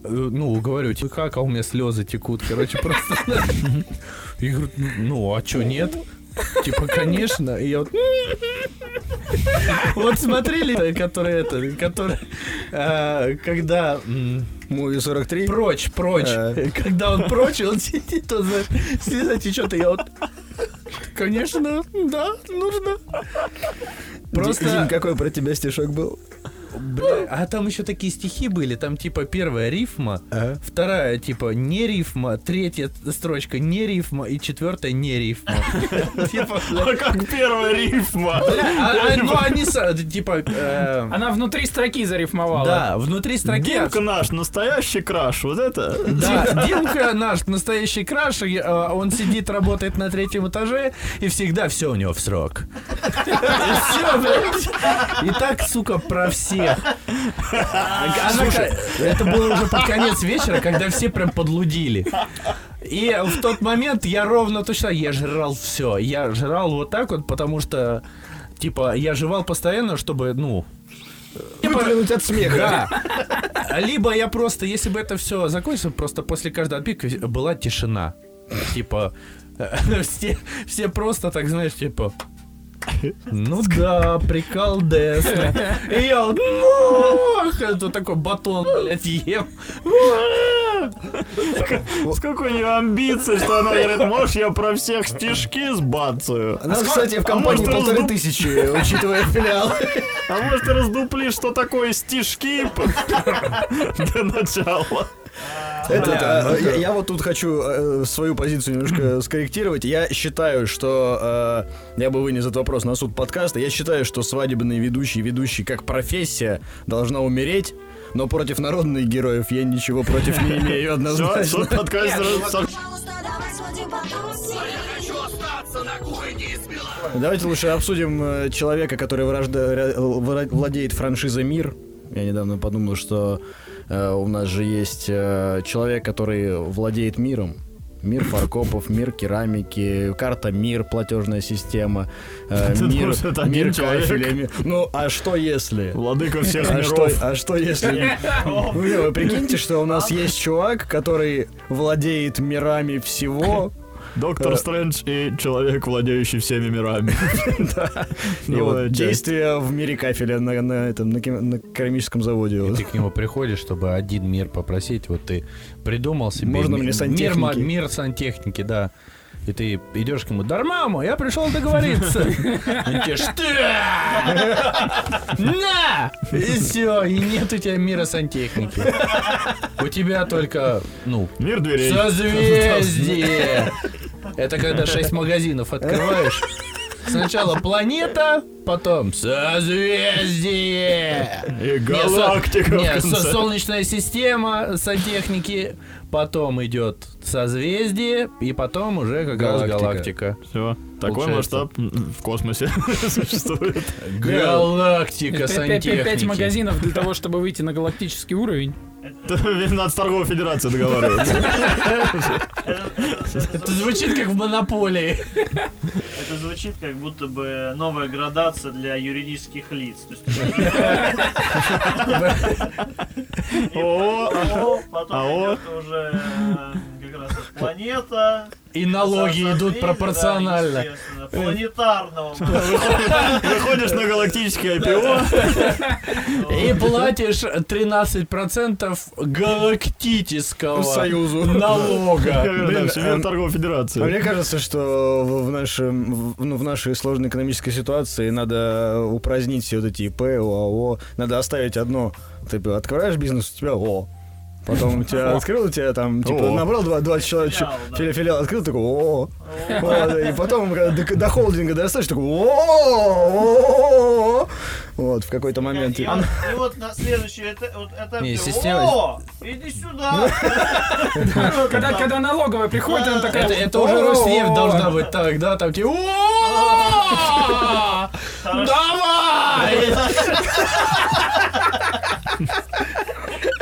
Э, 0.03 0.09
Ну, 0.09 0.61
говорю, 0.61 0.95
типа, 0.95 1.09
как, 1.15 1.37
а 1.37 1.41
у 1.43 1.47
меня 1.49 1.63
слезы 1.63 2.05
текут, 2.05 2.43
короче, 2.49 2.79
просто. 2.79 3.17
И 4.41 4.49
говорю, 4.49 4.71
«Ну, 4.99 5.35
а 5.35 5.43
чё, 5.43 5.63
нет? 5.63 5.95
Типа, 6.65 6.87
конечно. 6.87 7.57
И 7.57 7.69
я 7.69 7.81
вот... 7.81 7.91
Вот 9.95 10.19
смотрели, 10.19 10.93
которые 10.93 11.41
это, 11.41 11.71
которые, 11.73 12.19
э, 12.73 13.37
когда 13.45 14.01
Муви 14.69 15.01
43. 15.01 15.47
прочь, 15.47 15.91
прочь, 15.91 16.29
А. 16.29 16.55
когда 16.83 17.13
он 17.15 17.29
прочь, 17.29 17.61
он 17.61 17.79
сидит, 17.79 18.31
он, 18.33 18.47
слеза 19.01 19.39
течет, 19.39 19.73
и 19.75 19.79
я 19.79 19.91
вот, 19.91 20.01
конечно, 21.15 21.83
да, 21.93 22.35
нужно. 22.49 22.99
Просто... 24.33 24.65
Просто... 24.65 24.87
какой 24.91 25.17
про 25.17 25.31
тебя 25.31 25.55
стишок 25.55 25.91
был? 25.91 26.19
Бля, 26.79 27.27
а 27.31 27.47
там 27.47 27.67
еще 27.67 27.83
такие 27.83 28.13
стихи 28.13 28.49
были, 28.49 28.75
там 28.75 28.97
типа 28.97 29.25
первая 29.25 29.69
рифма, 29.71 30.21
Ага. 30.31 30.59
вторая 30.65 31.19
типа 31.19 31.51
не 31.55 31.87
рифма, 31.87 32.37
третья 32.39 32.91
строчка 33.11 33.59
не 33.59 33.87
рифма 33.87 34.25
и 34.25 34.39
четвертая 34.41 34.93
не 34.93 35.19
рифма. 35.19 35.55
Типа, 36.31 36.61
А 36.71 36.97
как 36.97 37.27
первая 37.29 37.73
рифма? 37.75 38.39
а- 38.39 39.13
а, 39.13 39.17
ну 39.23 39.35
они 39.39 39.65
типа, 40.11 40.43
э, 40.47 41.09
Она 41.13 41.31
внутри 41.31 41.67
строки 41.67 42.05
зарифмовала. 42.05 42.65
да, 42.65 42.99
внутри 42.99 43.39
строки. 43.39 43.63
Димка 43.73 44.01
наш, 44.01 44.31
настоящий 44.31 45.01
краш, 45.01 45.45
вот 45.45 45.59
это? 45.59 45.97
Да, 46.07 46.67
Димка 46.67 47.13
наш 47.15 47.47
настоящий 47.47 48.05
краш, 48.05 48.43
э, 48.43 48.61
он 48.93 49.11
сидит, 49.11 49.51
работает 49.51 49.97
на 49.97 50.11
третьем 50.11 50.47
этаже, 50.49 50.93
и 51.21 51.29
всегда 51.29 51.69
все 51.69 51.91
у 51.91 51.95
него 51.95 52.13
в 52.13 52.21
срок. 52.21 52.63
И 55.23 55.31
так, 55.39 55.63
сука, 55.63 55.99
про 55.99 56.31
всех. 56.31 56.64
Она 57.53 58.51
ка- 58.51 58.77
это 59.01 59.25
было 59.25 59.55
уже 59.55 59.67
под 59.67 59.85
конец 59.87 60.23
вечера, 60.23 60.61
когда 60.61 60.89
все 60.91 61.09
прям 61.09 61.31
подлудили. 61.31 62.07
И 62.83 63.17
в 63.25 63.41
тот 63.41 63.61
момент 63.61 64.05
я 64.05 64.25
ровно 64.25 64.63
точно, 64.65 64.89
я 64.89 65.13
жрал 65.13 65.55
все. 65.55 65.97
Я 65.97 66.31
жрал 66.33 66.71
вот 66.71 66.91
так 66.91 67.11
вот, 67.11 67.27
потому 67.27 67.61
что, 67.61 68.03
типа, 68.59 68.95
я 68.95 69.15
жевал 69.15 69.45
постоянно, 69.45 69.97
чтобы, 69.97 70.35
ну, 70.35 70.65
Выплюнуть 71.63 72.11
от 72.13 72.23
смеха. 72.23 72.89
да. 73.69 73.81
Либо 73.81 74.15
я 74.15 74.29
просто, 74.29 74.67
если 74.67 74.89
бы 74.89 75.01
это 75.01 75.17
все 75.17 75.49
закончилось, 75.49 75.95
просто 75.97 76.23
после 76.23 76.51
каждого 76.53 76.81
отпика 76.81 77.09
была 77.27 77.55
тишина. 77.57 78.15
Типа, 78.75 79.13
все, 80.03 80.39
все 80.67 80.89
просто 80.89 81.31
так, 81.31 81.49
знаешь, 81.49 81.75
типа... 81.75 82.13
Ну 83.31 83.63
да, 83.77 84.19
прикол 84.19 84.81
Десна. 84.83 85.53
И 85.91 86.07
я 86.07 86.25
вот, 86.25 86.39
это 87.61 87.91
такой 87.91 88.17
батон, 88.17 88.65
блядь, 88.65 89.05
ем. 89.05 89.47
С 92.13 92.21
какой 92.21 92.51
у 92.51 92.55
нее 92.55 92.77
амбицией, 92.77 93.39
что 93.39 93.61
она 93.61 93.71
говорит, 93.71 93.99
можешь 94.07 94.37
я 94.37 94.51
про 94.51 94.75
всех 94.75 95.09
стишки 95.09 95.75
сбацаю? 95.75 96.61
Нас, 96.65 96.83
кстати, 96.83 97.19
в 97.19 97.25
компании 97.25 97.65
может, 97.65 97.87
полторы 97.87 98.07
тысячи, 98.07 98.71
учитывая 98.71 99.25
филиал. 99.25 99.73
А 100.29 100.43
может, 100.43 100.63
ты 100.63 100.73
раздуплишь, 100.73 101.35
что 101.35 101.53
такое 101.53 101.93
стишки? 101.93 102.65
Для 104.13 104.25
начала. 104.25 105.09
Этот, 105.89 106.07
Бля, 106.07 106.19
а, 106.41 106.43
ну 106.51 106.57
я, 106.57 106.75
я 106.77 106.93
вот 106.93 107.07
тут 107.09 107.21
хочу 107.21 107.61
э, 107.63 108.05
свою 108.07 108.35
позицию 108.35 108.77
немножко 108.77 109.21
скорректировать. 109.23 109.85
Я 109.85 110.09
считаю, 110.09 110.67
что 110.67 111.67
э, 111.97 112.01
я 112.01 112.11
бы 112.11 112.23
вынес 112.23 112.45
этот 112.45 112.57
вопрос 112.57 112.85
на 112.85 112.95
суд 112.95 113.15
подкаста. 113.15 113.59
Я 113.59 113.69
считаю, 113.71 114.05
что 114.05 114.23
свадебные 114.23 114.81
ведущие, 114.81 115.23
ведущие 115.23 115.67
как 115.67 115.85
профессия 115.85 116.61
должна 116.87 117.21
умереть. 117.21 117.75
Но 118.15 118.29
против 118.29 118.59
народных 118.61 119.07
героев 119.09 119.51
я 119.51 119.65
ничего 119.65 120.05
против 120.05 120.41
не 120.43 120.59
имею 120.59 120.83
Все, 120.85 120.93
однозначно. 120.95 121.45
суд 121.45 121.69
подкаст 121.69 122.17
Пожалуйста, 122.17 122.69
давай 123.23 123.55
сводим 123.55 123.91
потусим. 123.91 124.59
Давайте 127.21 127.47
лучше 127.47 127.69
обсудим 127.69 128.23
э, 128.23 128.51
человека, 128.51 128.97
который 128.97 129.25
вражда- 129.27 130.49
владеет 130.51 130.93
франшизой 130.93 131.45
Мир. 131.45 131.75
Я 132.15 132.25
недавно 132.25 132.59
подумал, 132.59 132.97
что 132.97 133.41
э, 133.41 133.64
у 133.89 134.27
нас 134.29 134.49
же 134.49 134.65
есть 134.65 135.07
э, 135.09 135.61
человек, 135.65 136.05
который 136.05 136.59
владеет 136.59 137.19
миром. 137.19 137.57
Мир 138.03 138.23
фаркопов, 138.23 138.91
мир 138.91 139.13
керамики, 139.13 140.13
карта 140.19 140.53
мир, 140.53 140.85
платежная 140.85 141.41
система, 141.41 142.11
э, 142.51 142.75
мир, 142.83 143.15
мир 143.47 143.73
кафеля, 143.75 144.31
ми- 144.33 144.49
Ну, 144.63 144.91
а 144.93 145.09
что 145.09 145.37
если? 145.37 145.91
Владыка 145.93 146.43
всех 146.43 146.71
А 146.71 146.83
что, 146.83 147.07
миров. 147.07 147.19
а 147.23 147.35
что 147.35 147.57
если... 147.57 148.11
Ну, 148.45 148.73
вы 148.73 149.11
прикиньте, 149.11 149.57
что 149.57 149.79
у 149.79 149.87
нас 149.87 150.11
есть 150.11 150.39
чувак, 150.39 150.87
который 150.87 151.49
владеет 151.71 152.41
мирами 152.41 152.99
всего, 152.99 153.73
Доктор 154.17 154.53
Э. 154.53 154.57
Стрэндж 154.57 155.03
и 155.07 155.33
человек, 155.39 155.87
владеющий 155.87 156.39
всеми 156.39 156.69
мирами. 156.69 157.13
и 158.47 158.53
часть. 158.89 158.93
действия 158.93 159.59
в 159.59 159.73
мире 159.73 159.97
кафеля 159.97 160.39
на, 160.39 160.51
этом 160.51 161.11
на, 161.11 161.21
керамическом 161.21 162.23
заводе. 162.23 162.65
И 162.67 162.75
ты 162.75 162.85
к 162.85 162.95
нему 162.95 163.11
приходишь, 163.11 163.59
чтобы 163.59 163.93
один 163.95 164.31
мир 164.31 164.49
попросить. 164.49 165.09
Вот 165.09 165.25
ты 165.25 165.45
придумал 165.85 166.31
себе 166.31 166.53
Можно 166.53 166.77
мне 166.77 166.87
мир, 166.87 166.95
сантехники? 166.95 167.59
мир 167.59 167.89
сантехники, 167.89 168.63
да. 168.63 168.91
И 169.47 169.53
ты 169.53 169.81
идешь 169.95 170.25
к 170.25 170.31
нему, 170.31 170.43
Дармаму, 170.43 171.03
я 171.03 171.17
пришел 171.17 171.51
договориться. 171.51 172.25
Тебе, 172.25 173.17
что? 173.17 173.43
На! 175.39 176.11
И 176.33 176.59
все, 176.59 177.03
и 177.03 177.19
нет 177.19 177.53
у 177.53 177.59
тебя 177.59 177.77
мира 177.77 178.07
сантехники. 178.07 178.81
У 179.83 179.89
тебя 179.89 180.25
только, 180.25 180.81
ну, 181.05 181.29
Мир 181.39 181.61
дверей. 181.61 181.93
Созвездие! 181.93 183.71
Это 184.37 184.59
когда 184.59 184.87
шесть 184.87 185.13
магазинов 185.13 185.73
открываешь. 185.73 186.41
Сначала 187.07 187.57
планета, 187.57 188.43
потом 188.65 189.13
созвездие. 190.15 191.29
И 191.63 191.79
галактика 191.79 192.71
в 192.71 192.77
не, 192.77 192.87
со- 193.01 193.11
конце. 193.11 193.31
солнечная 193.31 193.85
система 193.85 194.77
сантехники, 194.79 195.77
потом 196.11 196.65
идет 196.65 197.07
созвездие, 197.23 198.31
и 198.41 198.53
потом 198.55 198.97
уже 198.99 199.27
как 199.27 199.41
раз 199.43 199.61
Галактика. 199.63 199.79
галактика. 199.79 200.37
Все. 200.49 200.77
Такой 201.01 201.25
Получается. 201.27 201.57
масштаб 201.59 201.73
в 201.77 202.23
космосе 202.23 202.69
существует. 203.09 203.85
Галактика 204.19 205.37
Пять- 205.39 205.51
пять- 205.51 205.57
сантехники. 205.83 206.25
магазинов 206.25 206.81
для 206.81 206.93
того, 206.93 207.13
чтобы 207.15 207.41
выйти 207.41 207.61
на 207.63 207.73
галактический 207.75 208.35
уровень. 208.35 208.75
Надо 209.71 209.89
с 209.89 209.95
торговой 209.95 210.25
федерацией 210.25 210.73
договариваться. 210.73 211.35
Это 213.53 213.71
звучит 213.73 214.15
как 214.17 214.29
в 214.29 214.35
монополии. 214.37 215.19
Это 215.35 216.37
звучит 216.41 216.75
как 216.81 216.95
будто 216.95 217.27
бы 217.27 217.73
новая 217.77 218.09
градация 218.09 218.73
для 218.73 218.95
юридических 218.97 219.71
лиц. 219.73 219.97
То 220.09 220.15
есть, 220.15 220.25
О, 223.75 224.31
АО, 224.33 224.81
потом 224.91 225.17
АО. 225.17 225.55
идет 225.55 225.61
уже 225.79 226.21
э, 226.23 226.75
как 227.03 227.21
раз 227.21 227.33
планета. 227.59 228.49
И 228.75 228.87
налоги 228.87 229.43
идут 229.53 229.81
пропорционально. 229.81 230.85
Планетарного. 231.31 232.35
Выходишь 232.39 233.93
на 233.93 234.05
галактический 234.05 234.79
IPO, 234.79 236.71
И 236.71 236.75
платишь 236.79 237.45
13% 237.45 238.99
галактического 239.17 240.83
Союзу. 240.83 241.45
налога. 241.45 242.89
Всемирная 242.89 243.23
торговая 243.23 243.49
А 243.49 243.53
федерация. 243.53 244.05
мне 244.05 244.19
кажется, 244.19 244.59
что 244.59 245.25
в, 245.25 245.51
нашем, 245.51 246.33
в, 246.33 246.45
ну, 246.45 246.57
в 246.57 246.63
нашей 246.65 246.97
сложной 246.97 247.29
экономической 247.29 247.71
ситуации 247.71 248.31
надо 248.31 249.03
упразднить 249.03 249.65
все 249.65 249.81
вот 249.81 249.87
эти 249.87 250.03
ИП, 250.03 250.23
ОАО. 250.23 250.99
Надо 251.17 251.39
оставить 251.39 251.77
одно. 251.77 252.13
Ты 252.51 252.57
открываешь 252.71 253.17
бизнес, 253.17 253.53
у 253.55 253.59
тебя 253.59 253.71
ООО. 253.71 254.09
Потом 254.67 255.01
у 255.01 255.05
тебя 255.05 255.37
открыл, 255.37 255.67
у 255.67 255.69
тебя 255.69 255.93
там, 255.93 256.23
типа, 256.23 256.51
набрал 256.51 256.83
два- 256.83 257.01
20 257.01 257.27
человек, 257.27 257.53
Филиал, 258.15 258.39
открыл, 258.41 258.65
такой, 258.65 258.81
о 258.81 259.29
И 259.69 260.33
потом, 260.33 260.73
когда 260.73 260.91
до, 260.91 261.17
до 261.17 261.29
холдинга 261.29 261.75
достаешь, 261.75 262.07
такой, 262.07 262.25
о 262.25 262.39
Вот, 264.97 265.25
в 265.25 265.29
какой-то 265.29 265.61
момент. 265.61 265.99
И, 265.99 266.07
вот, 266.07 266.25
и 266.51 266.55
вот 266.55 266.77
на 266.79 266.95
следующий 266.95 267.53
этап. 267.53 268.23
О, 268.23 269.21
иди 269.43 269.71
сюда. 269.71 270.29
Когда, 271.71 271.93
когда 271.93 272.19
налоговая 272.21 272.69
приходит, 272.69 273.09
она 273.09 273.21
такая... 273.21 273.47
Это, 273.49 273.81
уже 273.81 273.99
«О, 273.99 274.11
Роснефть 274.11 274.55
должна 274.55 274.91
быть 274.91 275.11
так, 275.11 275.39
да? 275.39 275.57
Там 275.57 275.73
типа 275.73 275.89
«О, 275.91 278.09
Давай! 278.45 279.95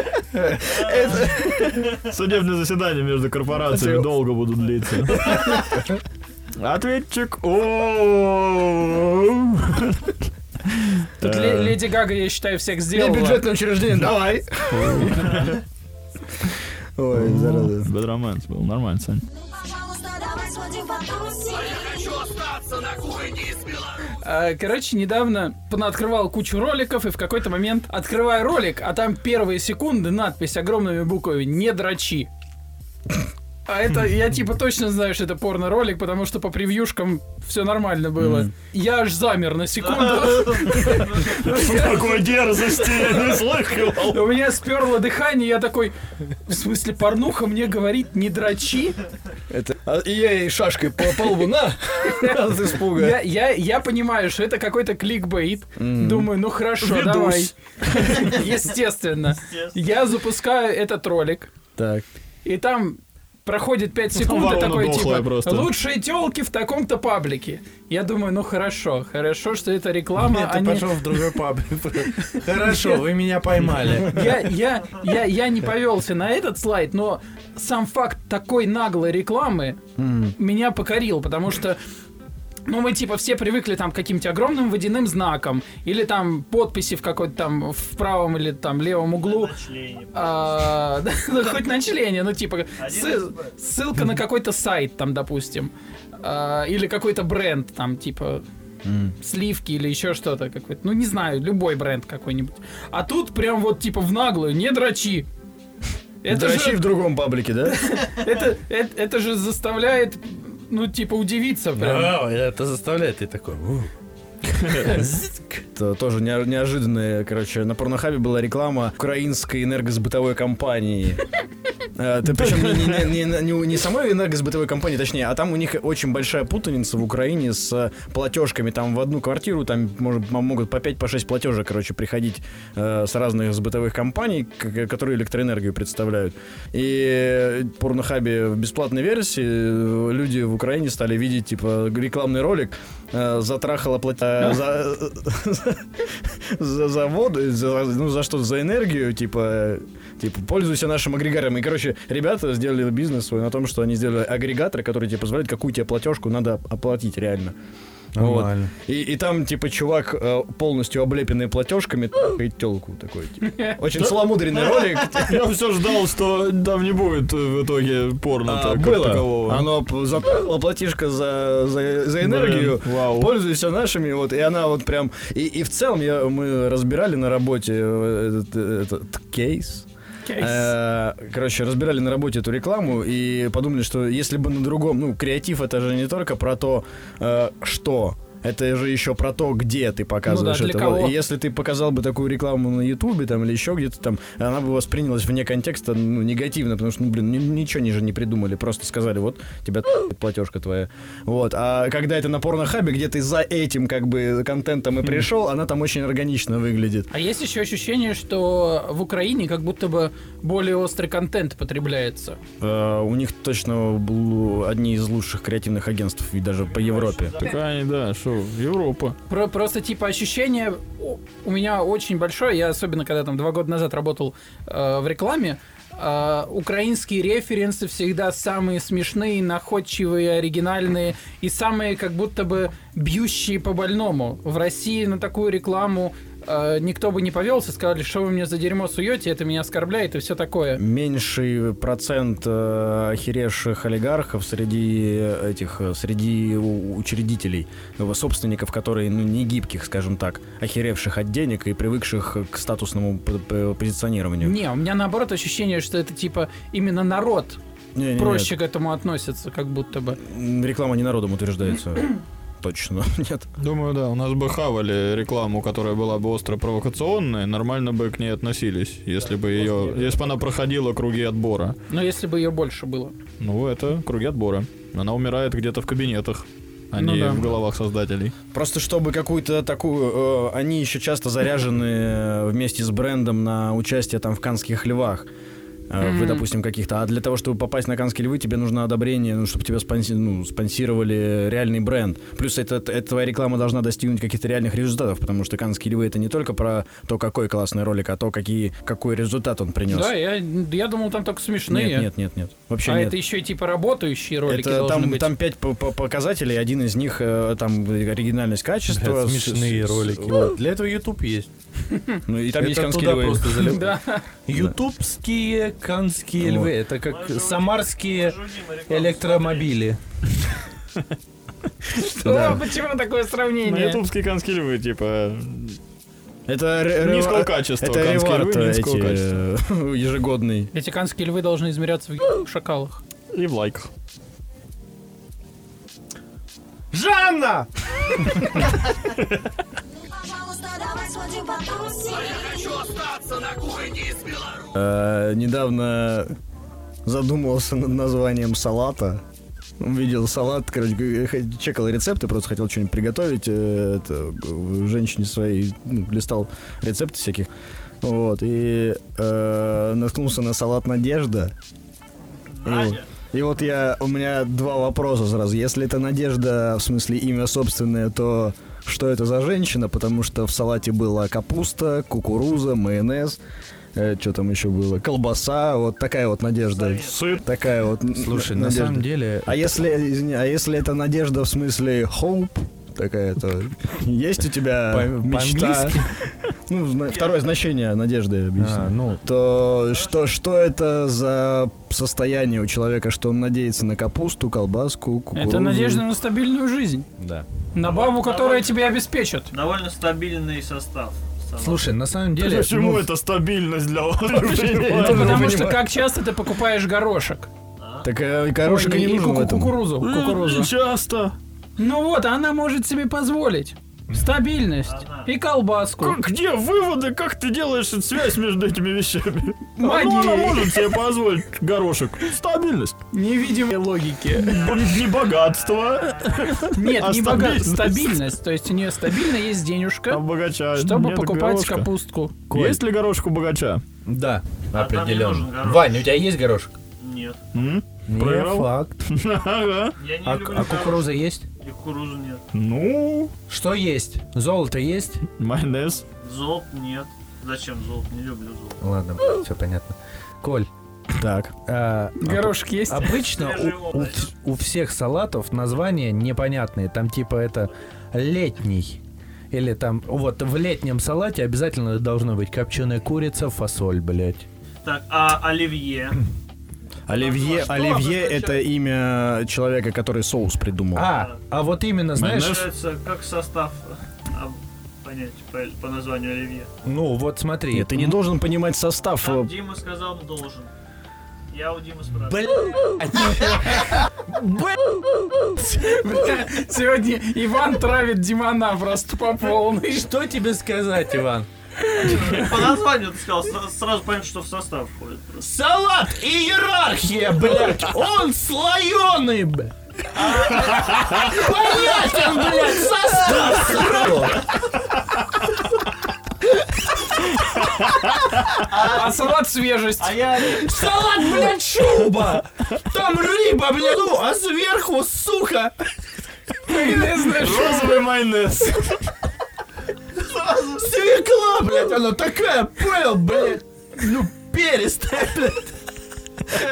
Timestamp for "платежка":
169.82-171.08, 200.18-200.60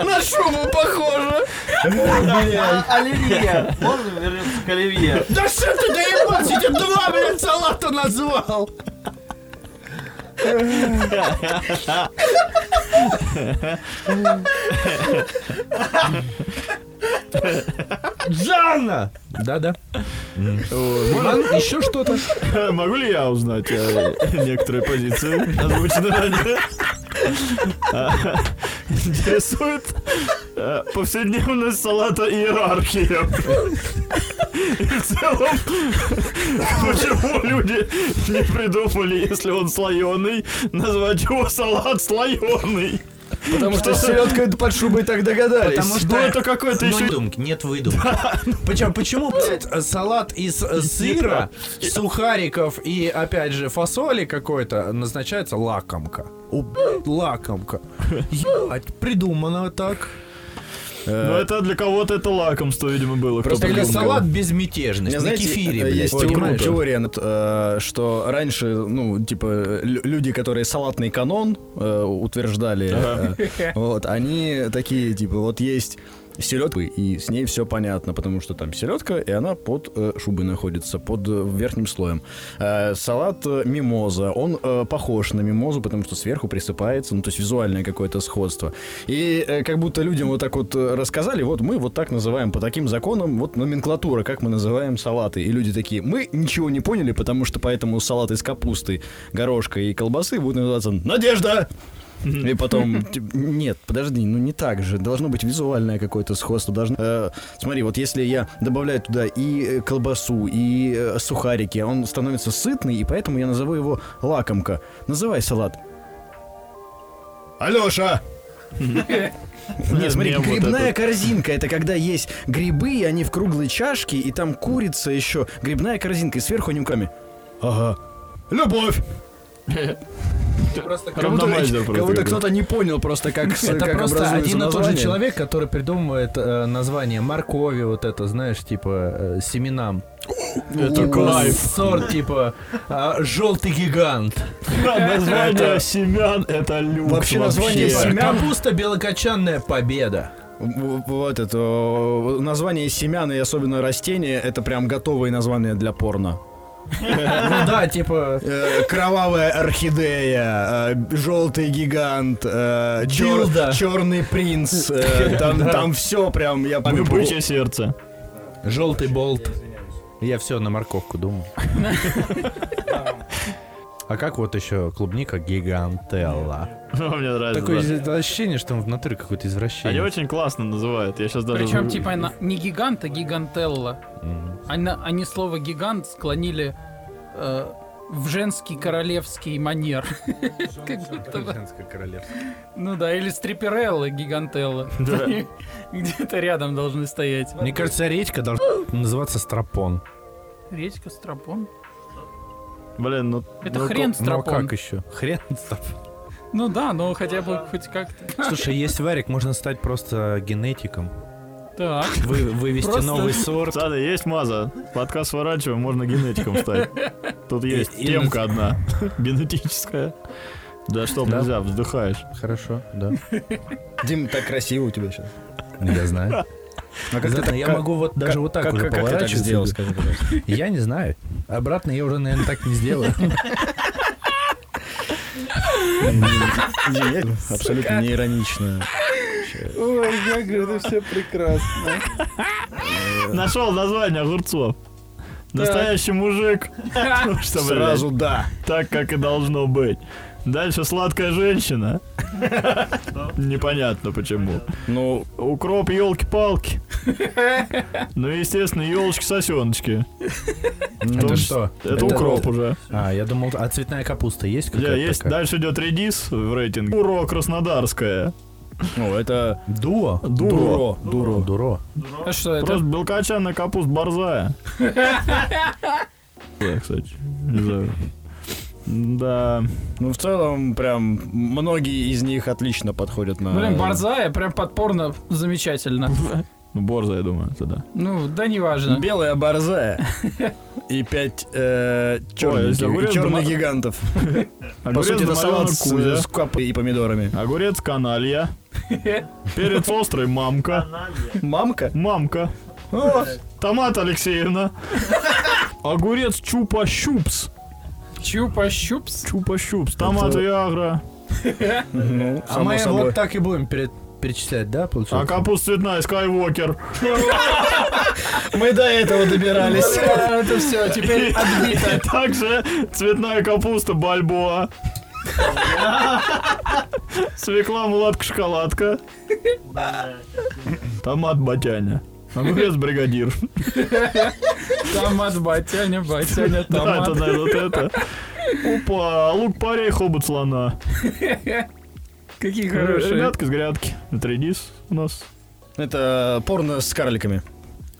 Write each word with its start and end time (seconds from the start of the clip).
На 0.05 0.21
шубу 0.21 0.69
похоже. 0.73 1.47
А, 1.85 2.85
оливье. 2.89 3.75
Можно 3.81 4.19
вернуться 4.19 4.61
к 4.67 4.69
оливье? 4.69 5.25
Да 5.29 5.49
что 5.49 5.75
ты 5.77 5.93
доебался, 5.93 6.59
я 6.61 6.71
два, 6.71 7.11
блядь, 7.11 7.41
салата 7.41 7.91
назвал. 7.91 8.71
Жанна! 18.29 19.11
Да-да. 19.31 19.75
Иван, 20.37 21.41
еще 21.55 21.81
что-то? 21.81 22.19
Могу 22.73 22.97
ли 22.97 23.11
я 23.11 23.31
узнать 23.31 23.71
э, 23.71 24.15
некоторые 24.45 24.83
позиции, 24.83 25.59
озвученные 25.59 26.13
ранее? 26.13 26.59
Интересует 28.91 29.85
э, 30.57 30.83
повседневность 30.95 31.83
салата 31.83 32.25
иерархия. 32.25 33.29
И 34.79 34.85
в 34.85 35.03
целом, 35.03 35.59
почему 36.87 37.43
люди 37.43 37.89
не 38.31 38.43
придумали, 38.45 39.27
если 39.29 39.51
он 39.51 39.69
слоеный, 39.69 40.45
назвать 40.73 41.23
его 41.23 41.49
салат 41.49 42.03
слоеный? 42.03 43.01
Потому 43.53 43.77
что 43.79 43.95
с 43.95 44.03
селедкой 44.03 44.51
под 44.51 44.75
шубой 44.75 45.03
так 45.03 45.23
догадались. 45.25 45.79
Потому 45.79 45.95
Ну 46.09 46.17
это 46.17 46.43
какой-то 46.43 46.87
еще... 46.87 47.05
выдумки, 47.05 47.41
нет 47.41 47.65
выдумки. 47.65 48.01
Почему, 48.67 48.93
почему 48.93 49.31
блядь, 49.31 49.67
салат 49.85 50.33
из 50.33 50.63
э, 50.63 50.83
сыра, 50.83 51.51
сухариков 51.81 52.79
и, 52.85 53.09
опять 53.09 53.53
же, 53.53 53.69
фасоли 53.69 54.25
какой-то 54.25 54.93
назначается 54.93 55.57
лакомка? 55.57 56.27
Лакомка. 57.07 57.81
Ебать, 58.31 58.95
придумано 58.99 59.71
так. 59.71 60.09
Ну 61.07 61.35
это 61.35 61.61
для 61.63 61.75
кого-то 61.75 62.15
это 62.15 62.31
лакомство, 62.31 62.89
видимо, 62.89 63.17
было. 63.17 63.43
Просто 63.43 63.67
придумал. 63.67 63.93
салат 63.93 64.25
безмятежность 64.25 65.15
на 65.15 65.21
знаете, 65.21 65.43
кефире, 65.45 65.81
э, 65.81 65.83
блядь, 65.85 65.95
есть 65.95 66.19
понимаешь? 66.19 66.63
теория, 66.63 67.11
э, 67.17 67.77
что 67.81 68.25
раньше, 68.29 68.67
ну, 68.67 69.25
типа, 69.25 69.81
лю- 69.83 70.01
люди, 70.05 70.33
которые 70.33 70.65
салатный 70.65 71.11
канон 71.11 71.57
э, 71.77 72.03
утверждали, 72.03 72.93
э, 72.95 73.73
вот, 73.75 74.07
они 74.07 74.65
такие, 74.73 75.15
типа, 75.15 75.39
вот 75.39 75.61
есть 75.61 75.99
селедка, 76.41 76.81
и 76.81 77.19
с 77.19 77.29
ней 77.31 77.45
все 77.45 77.67
понятно, 77.67 78.15
потому 78.15 78.41
что 78.41 78.55
там 78.55 78.73
селедка, 78.73 79.19
и 79.19 79.31
она 79.31 79.55
под 79.55 79.93
э, 79.95 80.13
шубой 80.19 80.45
находится, 80.45 80.99
под 80.99 81.29
э, 81.29 81.47
верхним 81.47 81.87
слоем. 81.87 82.23
Э, 82.59 82.95
салат 82.95 83.47
э, 83.47 83.63
мимоза, 83.65 84.31
он 84.33 84.59
э, 84.63 84.85
похож 84.89 85.33
на 85.33 85.41
мимозу, 85.41 85.81
потому 85.81 86.05
что 86.05 86.15
сверху 86.15 86.49
присыпается, 86.49 87.15
ну, 87.15 87.23
то 87.23 87.29
есть 87.29 87.39
визуальное 87.39 87.85
какое-то 87.85 88.21
сходство. 88.21 88.73
И 89.07 89.45
э, 89.47 89.63
как 89.63 89.79
будто 89.79 90.03
людям 90.03 90.29
вот 90.29 90.41
так 90.41 90.57
вот 90.57 90.75
э, 90.75 90.95
рассказали, 90.95 91.43
вот 91.43 91.61
мы 91.61 91.79
вот 91.79 91.95
так 91.95 92.11
называем, 92.11 92.53
по 92.53 92.61
таким 92.61 92.89
законам, 92.89 93.39
вот 93.39 93.57
номенклатура, 93.57 94.23
как 94.23 94.43
мы 94.43 94.51
называем 94.51 94.97
салаты. 94.97 95.43
И 95.43 95.53
люди 95.53 95.73
такие, 95.73 96.03
мы 96.03 96.29
ничего 96.33 96.71
не 96.71 96.81
поняли, 96.81 97.13
потому 97.13 97.45
что 97.45 97.61
поэтому 97.61 98.01
салат 98.01 98.31
из 98.31 98.43
капусты, 98.43 99.03
горошка 99.33 99.81
и 99.81 99.95
колбасы 99.95 100.41
будет 100.41 100.57
называться 100.57 100.91
«Надежда!» 100.91 101.69
И 102.25 102.55
потом, 102.55 102.99
нет, 103.33 103.79
подожди, 103.87 104.25
ну 104.25 104.39
не 104.39 104.53
так 104.53 104.83
же. 104.83 104.99
Должно 104.99 105.29
быть 105.29 105.43
визуальное 105.43 105.99
какое-то 105.99 106.35
сходство. 106.35 106.75
Должно, 106.75 106.97
э, 106.99 107.31
смотри, 107.59 107.83
вот 107.83 107.97
если 107.97 108.23
я 108.23 108.49
добавляю 108.61 109.01
туда 109.01 109.27
и 109.27 109.79
э, 109.79 109.81
колбасу, 109.81 110.47
и 110.47 110.95
э, 110.97 111.19
сухарики, 111.19 111.79
он 111.79 112.07
становится 112.07 112.51
сытный, 112.51 112.97
и 112.97 113.05
поэтому 113.05 113.39
я 113.39 113.47
назову 113.47 113.75
его 113.75 114.01
лакомка. 114.23 114.81
Называй 115.07 115.41
салат. 115.41 115.79
Алеша! 117.59 118.21
Нет, 118.79 120.13
смотри, 120.13 120.37
вот 120.37 120.47
грибная 120.47 120.93
корзинка 120.93 121.53
это 121.53 121.69
когда 121.69 121.95
есть 121.95 122.29
грибы, 122.47 122.95
и 122.95 123.05
они 123.05 123.25
в 123.25 123.31
круглой 123.31 123.69
чашке, 123.69 124.17
и 124.17 124.33
там 124.33 124.55
курица 124.55 125.11
еще. 125.11 125.47
Грибная 125.63 125.99
корзинка, 125.99 126.39
и 126.39 126.41
сверху 126.41 126.71
они 126.71 126.81
руками. 126.81 127.11
Ага. 127.61 127.99
Любовь! 128.51 129.01
Как 130.75 130.85
будто, 130.85 131.21
Рандомайзер 131.23 131.79
как 131.79 131.87
просто 131.87 132.05
будто 132.07 132.25
кто-то 132.25 132.51
не 132.51 132.63
понял 132.63 133.01
просто, 133.01 133.33
как, 133.33 133.49
Это 133.63 133.87
как 133.87 133.99
просто 133.99 134.31
один 134.31 134.63
и 134.63 134.71
тот 134.71 134.85
же 134.85 134.97
человек, 134.97 135.35
который 135.35 135.67
придумывает 135.69 136.37
э, 136.37 136.67
название 136.67 137.21
моркови, 137.21 137.83
вот 137.83 138.05
это, 138.05 138.27
знаешь, 138.29 138.59
типа 138.59 139.15
э, 139.19 139.41
семенам. 139.43 140.03
Это 140.75 141.09
кайф. 141.09 141.55
Сорт 141.55 142.11
типа 142.11 142.55
желтый 143.21 143.73
гигант. 143.73 144.35
Название 144.85 145.81
семян 145.81 146.45
это 146.49 146.81
люкс 146.81 147.11
Вообще 147.13 147.39
название 147.39 147.89
вообще. 147.93 148.11
семян- 148.11 148.39
Капуста 148.39 148.73
белокочанная 148.73 149.61
победа. 149.61 150.31
Вот 150.61 151.39
это 151.41 151.57
название 152.41 152.89
семян 152.91 153.33
и 153.33 153.39
особенно 153.39 153.81
растения 153.81 154.39
это 154.39 154.63
прям 154.63 154.87
готовые 154.89 155.33
названия 155.33 155.75
для 155.75 155.93
порно. 155.93 156.39
Ну 157.01 157.67
да, 157.67 157.87
типа 157.87 158.39
Э, 158.43 158.83
Кровавая 158.89 159.51
орхидея, 159.51 160.97
желтый 161.11 161.69
гигант, 161.71 162.41
Дилда. 162.43 163.73
черный 163.75 164.23
принц, 164.25 164.91
э, 164.91 165.37
там, 165.39 165.59
там 165.69 165.93
все 165.93 166.31
прям, 166.31 166.65
я 166.67 166.81
помню. 166.81 167.05
Бычье 167.05 167.41
сердце. 167.41 167.95
желтый 168.65 169.09
болт. 169.09 169.51
Я 170.21 170.39
все 170.39 170.59
на 170.59 170.69
морковку 170.71 171.17
думаю. 171.17 171.45
А 174.11 174.17
как 174.17 174.39
вот 174.39 174.57
еще 174.57 174.91
клубника 174.91 175.39
гигантелла? 175.39 176.69
Мне 176.95 177.31
нравится. 177.33 177.61
Такое 177.61 178.01
да. 178.01 178.17
ощущение, 178.17 178.59
что 178.59 178.75
он 178.75 178.81
в 178.81 178.89
натуре 178.89 179.15
какое-то 179.15 179.45
Они 179.45 179.53
извращение. 179.53 180.03
очень 180.03 180.27
классно 180.27 180.65
называют. 180.65 181.21
Я 181.21 181.29
сейчас 181.29 181.45
даже... 181.45 181.63
Причем, 181.63 181.89
типа, 181.89 182.15
она 182.15 182.33
не 182.41 182.57
гигант, 182.57 183.05
а 183.05 183.09
гигантелла. 183.09 184.01
М. 184.23 184.61
Они, 184.67 184.91
они 185.05 185.25
слово 185.25 185.61
гигант 185.61 186.09
склонили 186.09 186.75
э, 187.37 187.73
в 188.09 188.27
женский 188.27 188.75
королевский 188.75 189.57
манер. 189.61 190.05
Как 190.87 191.09
будто 191.09 191.39
бы. 191.39 191.53
Женское 191.53 191.87
королевство. 191.87 192.37
Ну 192.75 192.97
да, 192.97 193.15
или 193.15 193.29
стриперелла, 193.29 194.11
гигантелла. 194.11 194.91
Где-то 195.93 196.41
рядом 196.41 196.75
должны 196.75 197.07
стоять. 197.07 197.55
Мне 197.55 197.73
кажется, 197.73 198.09
речка 198.09 198.43
должна 198.43 198.67
называться 198.91 199.39
Стропон. 199.39 200.03
Речка 200.73 201.11
Стропон. 201.11 201.69
Блин, 203.01 203.31
ну... 203.31 203.45
Это 203.65 203.79
ну, 203.79 203.87
хрен 203.87 204.09
Ну 204.11 204.15
а 204.19 204.23
Стропон. 204.23 204.69
как 204.69 204.79
еще? 204.79 205.03
Хрен 205.13 205.41
Стропон. 205.57 206.03
Ну 206.53 206.69
да, 206.69 206.93
но 206.93 207.15
хотя 207.15 207.43
бы 207.43 207.65
хоть 207.71 207.87
как-то. 207.89 208.43
Слушай, 208.45 208.75
есть 208.75 208.99
варик, 209.01 209.29
можно 209.29 209.53
стать 209.53 209.81
просто 209.81 210.43
генетиком. 210.45 211.11
Так. 211.77 212.07
Вы, 212.27 212.51
вывести 212.51 212.91
Просто- 212.91 213.07
новый 213.07 213.33
сорт. 213.33 213.73
Сада, 213.75 213.97
есть 213.97 214.27
маза. 214.27 214.71
Подкаст 214.95 215.31
сворачиваем, 215.31 215.81
можно 215.81 216.05
генетиком 216.05 216.57
стать. 216.59 216.91
Тут 217.49 217.65
есть 217.65 217.99
И- 217.99 218.03
и 218.03 218.07
темка 218.09 218.43
одна. 218.43 218.77
Генетическая. 219.19 220.13
Да 220.89 221.07
что, 221.07 221.25
Да. 221.25 221.39
нельзя, 221.39 221.61
вздыхаешь. 221.61 222.23
Хорошо, 222.41 222.83
да. 222.93 223.13
Дим, 224.05 224.29
так 224.29 224.47
красиво 224.47 224.87
у 224.87 224.91
тебя 224.91 225.11
сейчас. 225.11 225.27
Я 225.81 226.07
знаю. 226.07 226.45
А 227.13 227.21
как 227.21 227.31
Знаю, 227.31 227.45
так- 227.45 227.55
я 227.57 227.67
как- 227.67 227.77
могу 227.77 227.95
вот 227.95 228.13
даже 228.17 228.33
как- 228.35 228.41
вот 228.43 228.53
так 228.53 228.63
как, 228.65 228.75
уже 228.75 228.83
как, 228.85 228.91
как 228.93 229.01
ты 229.01 229.05
так 229.07 229.11
поворачиваться. 229.13 229.45
сделал, 229.45 229.67
скажи. 229.67 229.95
Я 230.47 230.69
не 230.69 230.79
знаю. 230.79 231.17
Обратно 231.49 231.91
я 231.93 232.05
уже, 232.05 232.19
наверное, 232.19 232.47
так 232.47 232.65
не 232.67 232.75
сделаю. 232.75 233.15
Не, 236.91 237.13
я 237.15 237.23
абсолютно 237.51 238.01
не 238.01 238.13
иронично. 238.13 238.81
Ой, 239.77 240.09
я 240.29 240.43
говорю, 240.43 240.69
это 240.77 240.89
все 240.89 241.01
прекрасно. 241.03 242.01
Нашел 243.35 243.71
название 243.73 244.23
огурцов. 244.23 244.77
Настоящий 245.53 246.13
мужик. 246.13 246.69
Сразу 247.43 248.11
да. 248.11 248.47
так, 248.67 248.89
как 248.89 249.13
и 249.13 249.17
должно 249.17 249.67
быть. 249.67 249.99
Дальше 250.45 250.85
сладкая 250.85 251.33
женщина. 251.33 252.01
Непонятно 253.37 254.13
почему. 254.13 254.61
Ну, 254.87 255.25
Укроп, 255.37 255.91
елки-палки. 255.91 256.81
Ну, 258.15 258.29
и, 258.29 258.39
естественно, 258.41 258.83
елочки-сосеночки. 258.83 260.05
Это 261.01 261.37
что? 261.37 261.71
Это 261.85 262.05
укроп 262.07 262.47
уже. 262.47 262.77
А, 262.91 263.13
я 263.13 263.25
думал, 263.25 263.51
а 263.55 263.69
цветная 263.69 264.05
капуста 264.05 264.47
есть 264.47 264.71
Да, 264.73 264.79
какая-то 264.79 264.97
есть. 265.01 265.25
Дальше 265.25 265.57
идет 265.57 265.79
редис 265.79 266.31
в 266.31 266.55
рейтинге. 266.55 266.97
Уро 266.97 267.27
Краснодарская. 267.27 268.33
ну, 268.97 269.15
это 269.15 269.61
Дуо? 269.67 270.21
Дуро. 270.23 270.97
дуро. 271.05 271.41
Дуро. 271.43 271.81
А 272.25 272.33
что 272.33 272.55
это? 272.55 272.67
Просто 272.67 272.85
белкочанная 272.85 273.53
капуста 273.53 273.91
борзая. 273.91 274.55
Да, 276.59 276.79
кстати. 276.79 277.11
Не 277.45 277.59
знаю. 277.63 277.91
Да. 278.91 279.63
Ну, 280.01 280.13
в 280.13 280.19
целом, 280.19 280.75
прям, 280.75 281.21
многие 281.33 282.11
из 282.11 282.23
них 282.23 282.49
отлично 282.49 282.93
подходят 282.93 283.41
на... 283.41 283.53
Блин, 283.53 283.77
борзая, 283.77 284.31
прям 284.31 284.53
подпорно 284.53 285.15
замечательно. 285.29 286.11
Ну, 286.73 286.83
борза, 286.83 287.17
я 287.17 287.23
думаю, 287.23 287.51
это 287.51 287.67
да. 287.67 287.85
Ну, 287.95 288.29
да 288.29 288.47
неважно. 288.47 289.01
Белая 289.01 289.35
борзая 289.35 290.07
и 290.89 291.03
пять 291.03 291.45
э, 291.53 292.21
черных, 292.37 292.69
если 292.69 292.85
огурец 292.85 293.13
черных 293.13 293.45
гигантов. 293.45 293.99
По 294.85 295.03
сути, 295.03 295.25
это 295.25 295.35
салат 295.35 295.69
с, 295.69 295.85
с 295.85 296.27
капой 296.29 296.67
и 296.67 296.73
помидорами. 296.73 297.29
Огурец 297.37 297.81
каналья. 297.81 298.51
Перец 298.89 299.89
острый 299.89 300.29
мамка. 300.29 300.87
Мамка? 301.43 301.91
Мамка. 301.93 302.53
Томат 303.61 303.99
Алексеевна. 303.99 304.71
Огурец 305.83 306.41
чупа-щупс. 306.41 307.51
Чупа-щупс. 308.23 309.27
Чупа-щупс. 309.31 309.97
Томат 309.97 310.31
Это- 310.35 310.41
Виагра. 310.41 311.03
Ну, 311.93 312.43
А 312.49 312.59
мы 312.61 312.77
вот 312.87 313.15
так 313.15 313.35
и 313.35 313.39
будем 313.39 313.67
пере- 313.67 313.89
перечислять, 314.21 314.71
да, 314.71 314.85
А 314.85 314.89
получается? 314.89 315.27
капуста 315.27 315.67
цветная 315.67 316.03
Скайуокер. 316.03 316.77
Мы 318.55 318.73
до 318.73 318.83
этого 318.83 319.27
добирались. 319.27 319.97
Это 319.97 320.59
все, 320.59 320.89
теперь 320.89 321.33
отбито. 321.33 322.01
Также 322.11 322.65
цветная 322.93 323.43
капуста 323.43 323.95
Бальбоа. 323.95 324.69
Свекла 327.37 327.87
мулатка-шоколадка. 327.87 328.99
Томат 331.03 331.39
Батяня. 331.39 332.03
Огурец 332.35 332.75
бригадир. 332.75 333.33
Томат, 334.95 335.39
батяня, 335.41 336.03
батяня, 336.03 336.65
Да, 336.69 336.95
это, 336.97 337.05
томат. 337.05 337.19
наверное, 337.19 337.39
вот 337.39 337.55
это. 337.55 337.91
Опа, 338.65 339.33
лук 339.33 339.59
парей, 339.59 339.91
хобот 339.91 340.25
слона. 340.25 340.79
Какие 342.39 342.69
хорошие. 342.69 343.15
Ребятки 343.17 343.45
с 343.45 343.49
грядки. 343.51 343.95
Это 344.11 344.29
редис 344.29 344.71
у 344.89 344.95
нас. 344.95 345.25
Это 345.77 346.43
порно 346.47 346.81
с 346.81 346.93
карликами. 346.95 347.43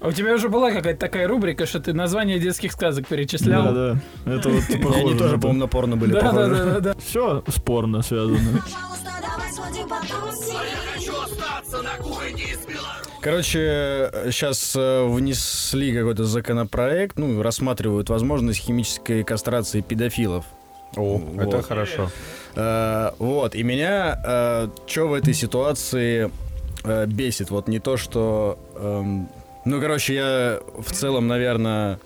А 0.01 0.09
у 0.09 0.13
тебя 0.13 0.33
уже 0.35 0.49
была 0.49 0.71
какая-то 0.71 0.99
такая 0.99 1.29
рубрика, 1.29 1.67
что 1.67 1.79
ты 1.79 1.93
название 1.93 2.39
детских 2.39 2.73
сказок 2.73 3.07
перечислял? 3.07 3.65
Да, 3.65 3.99
да. 4.25 4.33
Это 4.33 4.49
вот 4.49 4.63
И 4.71 4.79
похоже 4.79 5.01
они 5.01 5.15
тоже, 5.19 5.35
на 5.35 5.41
по-моему, 5.41 5.61
на 5.61 5.67
порно 5.67 5.97
были 5.99 6.13
Да, 6.13 6.33
да, 6.33 6.49
да, 6.49 6.81
да. 6.81 6.95
Все 6.99 7.45
спорно 7.49 8.01
связано. 8.01 8.39
Пожалуйста, 8.39 9.11
давай 9.21 9.53
сходим 9.53 9.89
потусим. 9.89 10.57
Короче, 13.21 14.11
сейчас 14.31 14.75
внесли 14.75 15.95
какой-то 15.95 16.25
законопроект, 16.25 17.19
ну, 17.19 17.43
рассматривают 17.43 18.09
возможность 18.09 18.61
химической 18.61 19.25
кастрации 19.25 19.83
педофилов. 19.83 20.45
О, 20.97 21.21
это 21.37 21.57
Вот. 21.59 21.67
хорошо. 21.67 22.11
Э, 22.57 23.11
вот, 23.19 23.55
и 23.55 23.63
меня 23.63 24.71
что 24.87 25.07
в 25.07 25.13
этой 25.13 25.35
ситуации 25.35 26.31
э, 26.85 27.07
бесит? 27.07 27.51
Вот 27.51 27.69
не 27.69 27.79
то, 27.79 27.97
что... 27.97 28.59
эм, 28.77 29.29
ну, 29.65 29.81
короче, 29.81 30.15
я 30.15 30.61
в 30.79 30.91
целом, 30.91 31.29
наверное, 31.29 32.01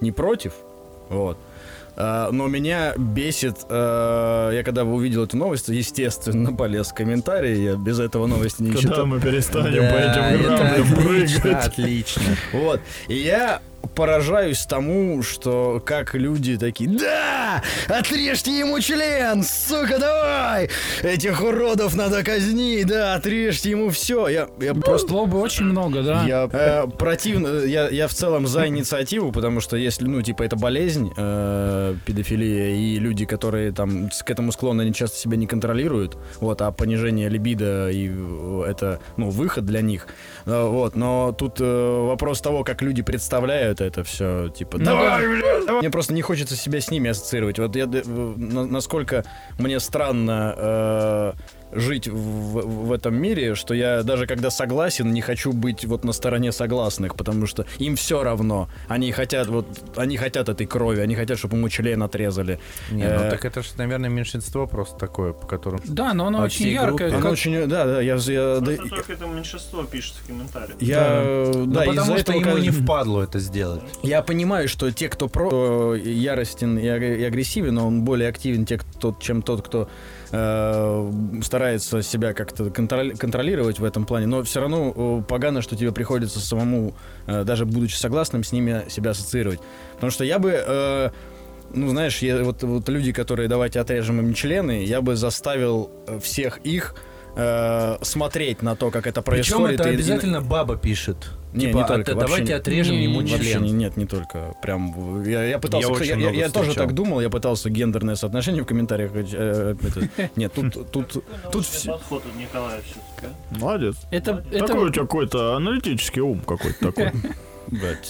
не 0.00 0.12
против, 0.12 0.54
вот. 1.08 1.36
Э, 1.96 2.28
но 2.32 2.46
меня 2.48 2.94
бесит, 2.96 3.56
э, 3.68 4.50
я 4.54 4.62
когда 4.64 4.84
увидел 4.84 5.24
эту 5.24 5.36
новость, 5.36 5.68
естественно, 5.68 6.52
полез 6.56 6.88
в 6.88 6.94
комментарии, 6.94 7.56
я 7.58 7.74
без 7.76 8.00
этого 8.00 8.26
новости 8.26 8.62
не 8.62 8.70
Когда 8.72 8.80
читал. 8.88 9.06
мы 9.06 9.20
перестанем 9.20 9.82
по 9.90 9.98
Да, 9.98 10.30
этим 10.32 10.40
это 10.40 10.56
граблям 10.56 10.92
отлично, 10.92 11.40
прыгать. 11.40 11.66
отлично. 11.66 12.22
Вот. 12.52 12.80
И 13.08 13.14
я 13.14 13.60
поражаюсь 13.94 14.64
тому, 14.66 15.22
что 15.22 15.82
как 15.84 16.14
люди 16.14 16.56
такие, 16.56 16.90
да, 16.90 17.62
отрежьте 17.88 18.58
ему 18.58 18.80
член, 18.80 19.42
сука, 19.42 19.98
давай, 19.98 20.70
этих 21.02 21.42
уродов 21.42 21.94
надо 21.94 22.22
казнить, 22.22 22.86
да, 22.86 23.14
отрежьте 23.14 23.70
ему 23.70 23.90
все. 23.90 24.28
Я, 24.28 24.48
я 24.60 24.74
просто... 24.74 25.08
Злобы 25.14 25.38
очень 25.38 25.66
много, 25.66 26.02
да. 26.02 26.24
Я 26.26 26.48
э, 26.50 26.86
противно, 26.88 27.64
я, 27.64 27.88
я 27.88 28.08
в 28.08 28.14
целом 28.14 28.46
за 28.46 28.66
инициативу, 28.66 29.30
потому 29.32 29.60
что 29.60 29.76
если, 29.76 30.06
ну, 30.06 30.22
типа, 30.22 30.42
это 30.42 30.56
болезнь, 30.56 31.12
э, 31.16 31.94
педофилия, 32.04 32.74
и 32.74 32.98
люди, 32.98 33.26
которые 33.26 33.72
там 33.72 34.08
к 34.08 34.30
этому 34.30 34.50
склонны, 34.50 34.82
они 34.82 34.94
часто 34.94 35.18
себя 35.18 35.36
не 35.36 35.46
контролируют, 35.46 36.16
вот, 36.40 36.60
а 36.62 36.72
понижение 36.72 37.28
либидо, 37.28 37.90
и 37.90 38.10
э, 38.10 38.64
это, 38.66 39.00
ну, 39.16 39.30
выход 39.30 39.66
для 39.66 39.82
них, 39.82 40.08
Э, 40.46 40.68
вот, 40.68 40.94
но 40.96 41.32
тут 41.32 41.60
э, 41.60 42.06
вопрос 42.06 42.40
того, 42.40 42.64
как 42.64 42.82
люди 42.82 43.02
представляют 43.02 43.80
это 43.84 44.04
все, 44.04 44.48
типа, 44.48 44.78
давай, 44.78 45.26
бля, 45.26 45.60
давай». 45.66 45.80
Мне 45.80 45.90
просто 45.90 46.12
не 46.14 46.22
хочется 46.22 46.56
себя 46.56 46.80
с 46.80 46.90
ними 46.90 47.10
ассоциировать, 47.10 47.58
вот 47.58 47.74
я, 47.76 47.86
на- 47.86 48.66
насколько 48.66 49.24
мне 49.58 49.78
странно 49.80 50.54
э, 50.56 51.32
жить 51.74 52.08
в, 52.08 52.14
в 52.86 52.92
этом 52.92 53.14
мире, 53.14 53.54
что 53.54 53.74
я 53.74 54.02
даже 54.02 54.26
когда 54.26 54.50
согласен, 54.50 55.12
не 55.12 55.20
хочу 55.20 55.52
быть 55.52 55.84
вот 55.84 56.04
на 56.04 56.12
стороне 56.12 56.52
согласных, 56.52 57.16
потому 57.16 57.46
что 57.46 57.64
им 57.78 57.96
все 57.96 58.22
равно. 58.22 58.68
Они 58.88 59.12
хотят 59.12 59.48
вот, 59.48 59.66
они 59.96 60.16
хотят 60.16 60.48
этой 60.48 60.66
крови, 60.66 61.00
они 61.00 61.14
хотят, 61.14 61.38
чтобы 61.38 61.56
ему 61.56 61.68
член 61.68 62.02
отрезали. 62.02 62.58
Не, 62.90 63.04
ну 63.04 63.24
Э, 63.24 63.30
так 63.30 63.44
это 63.44 63.62
же, 63.62 63.68
наверное, 63.78 64.10
меньшинство 64.10 64.66
просто 64.66 64.98
такое, 64.98 65.32
по 65.32 65.46
которым... 65.46 65.80
Да, 65.84 66.14
но 66.14 66.26
оно 66.26 66.40
очень 66.42 66.68
яркое. 66.68 67.08
Оно 67.10 67.20
как- 67.20 67.32
очень, 67.32 67.66
да, 67.68 67.84
да, 67.86 68.00
я, 68.00 68.16
я, 68.16 68.60
да, 68.60 68.76
только 68.76 69.12
это 69.12 69.26
меньшинство 69.26 69.84
пишет 69.84 70.14
в 70.22 70.26
комментариях. 70.26 70.76
я, 70.80 70.98
да, 70.98 71.52
Ну, 71.54 71.64
из-за 71.64 71.84
потому 71.84 72.18
что 72.18 72.32
этого, 72.32 72.36
ему 72.50 72.58
не 72.58 72.70
впадло 72.70 73.22
это 73.22 73.38
сделать. 73.38 73.82
Я 74.02 74.22
понимаю, 74.22 74.68
что 74.68 74.90
те, 74.90 75.08
кто 75.08 75.28
про 75.28 75.44
кто 75.48 75.94
яростен 75.94 76.78
и 76.78 76.86
аг- 76.86 77.02
и 77.02 77.24
агрессивен, 77.24 77.78
он 77.78 78.02
более 78.04 78.28
активен, 78.28 78.64
те, 78.64 78.78
кто, 78.78 79.16
чем 79.20 79.42
тот, 79.42 79.66
кто 79.66 79.88
э, 80.38 81.12
старается 81.42 82.02
себя 82.02 82.32
как-то 82.34 82.70
контролировать 82.70 83.78
в 83.78 83.84
этом 83.84 84.04
плане. 84.04 84.26
Но 84.26 84.42
все 84.42 84.60
равно 84.60 84.92
э, 84.94 85.22
погано, 85.28 85.62
что 85.62 85.76
тебе 85.76 85.92
приходится 85.92 86.40
самому, 86.40 86.94
э, 87.26 87.44
даже 87.44 87.64
будучи 87.66 87.94
согласным, 87.94 88.42
с 88.42 88.52
ними 88.52 88.84
себя 88.88 89.10
ассоциировать. 89.12 89.60
Потому 89.94 90.10
что 90.10 90.24
я 90.24 90.38
бы... 90.38 90.50
э, 90.66 91.10
ну, 91.72 91.88
знаешь, 91.88 92.18
я, 92.22 92.42
вот, 92.44 92.62
вот 92.62 92.88
люди, 92.88 93.12
которые 93.12 93.48
давайте 93.48 93.80
отрежем 93.80 94.20
им 94.20 94.34
члены, 94.34 94.84
я 94.84 95.00
бы 95.00 95.16
заставил 95.16 95.90
всех 96.22 96.58
их 96.58 96.94
э, 97.36 97.96
смотреть 98.02 98.62
на 98.62 98.76
то, 98.76 98.90
как 98.90 99.06
это 99.06 99.22
Причем 99.22 99.58
происходит. 99.58 99.80
это 99.80 99.88
и- 99.88 99.92
и- 99.92 99.94
обязательно 99.96 100.40
баба 100.40 100.76
пишет. 100.76 101.16
Не, 101.54 101.66
типа, 101.66 101.76
не 101.76 101.82
«А 101.82 101.86
только, 101.86 102.14
вообще 102.14 102.26
давайте 102.26 102.52
не- 102.52 102.58
отрежем 102.58 102.96
не- 102.96 103.04
ему 103.04 103.20
Вообще 103.20 103.38
член. 103.38 103.62
не- 103.62 103.70
нет, 103.72 103.96
не 103.96 104.06
только. 104.06 104.54
Прям 104.60 105.22
я, 105.24 105.44
я 105.44 105.58
пытался. 105.58 106.04
Я 106.04 106.14
Я, 106.16 106.30
я- 106.30 106.30
я 106.30 106.50
тоже 106.50 106.74
так 106.74 106.92
думал, 106.94 107.20
я 107.20 107.30
пытался 107.30 107.70
гендерное 107.70 108.16
соотношение 108.16 108.62
в 108.64 108.66
комментариях. 108.66 109.12
э, 109.14 109.76
это- 109.80 110.30
нет, 110.36 110.52
тут 110.52 110.90
тут 110.90 111.24
тут 111.52 111.64
все. 111.64 111.92
От. 111.94 112.02
Молодец. 113.50 113.96
Это, 114.10 114.44
это 114.50 114.66
Такой 114.66 114.88
у 114.88 114.90
тебя 114.90 115.02
какой-то 115.02 115.56
аналитический 115.56 116.22
ум 116.22 116.40
какой-то 116.40 116.92
такой. 116.92 117.12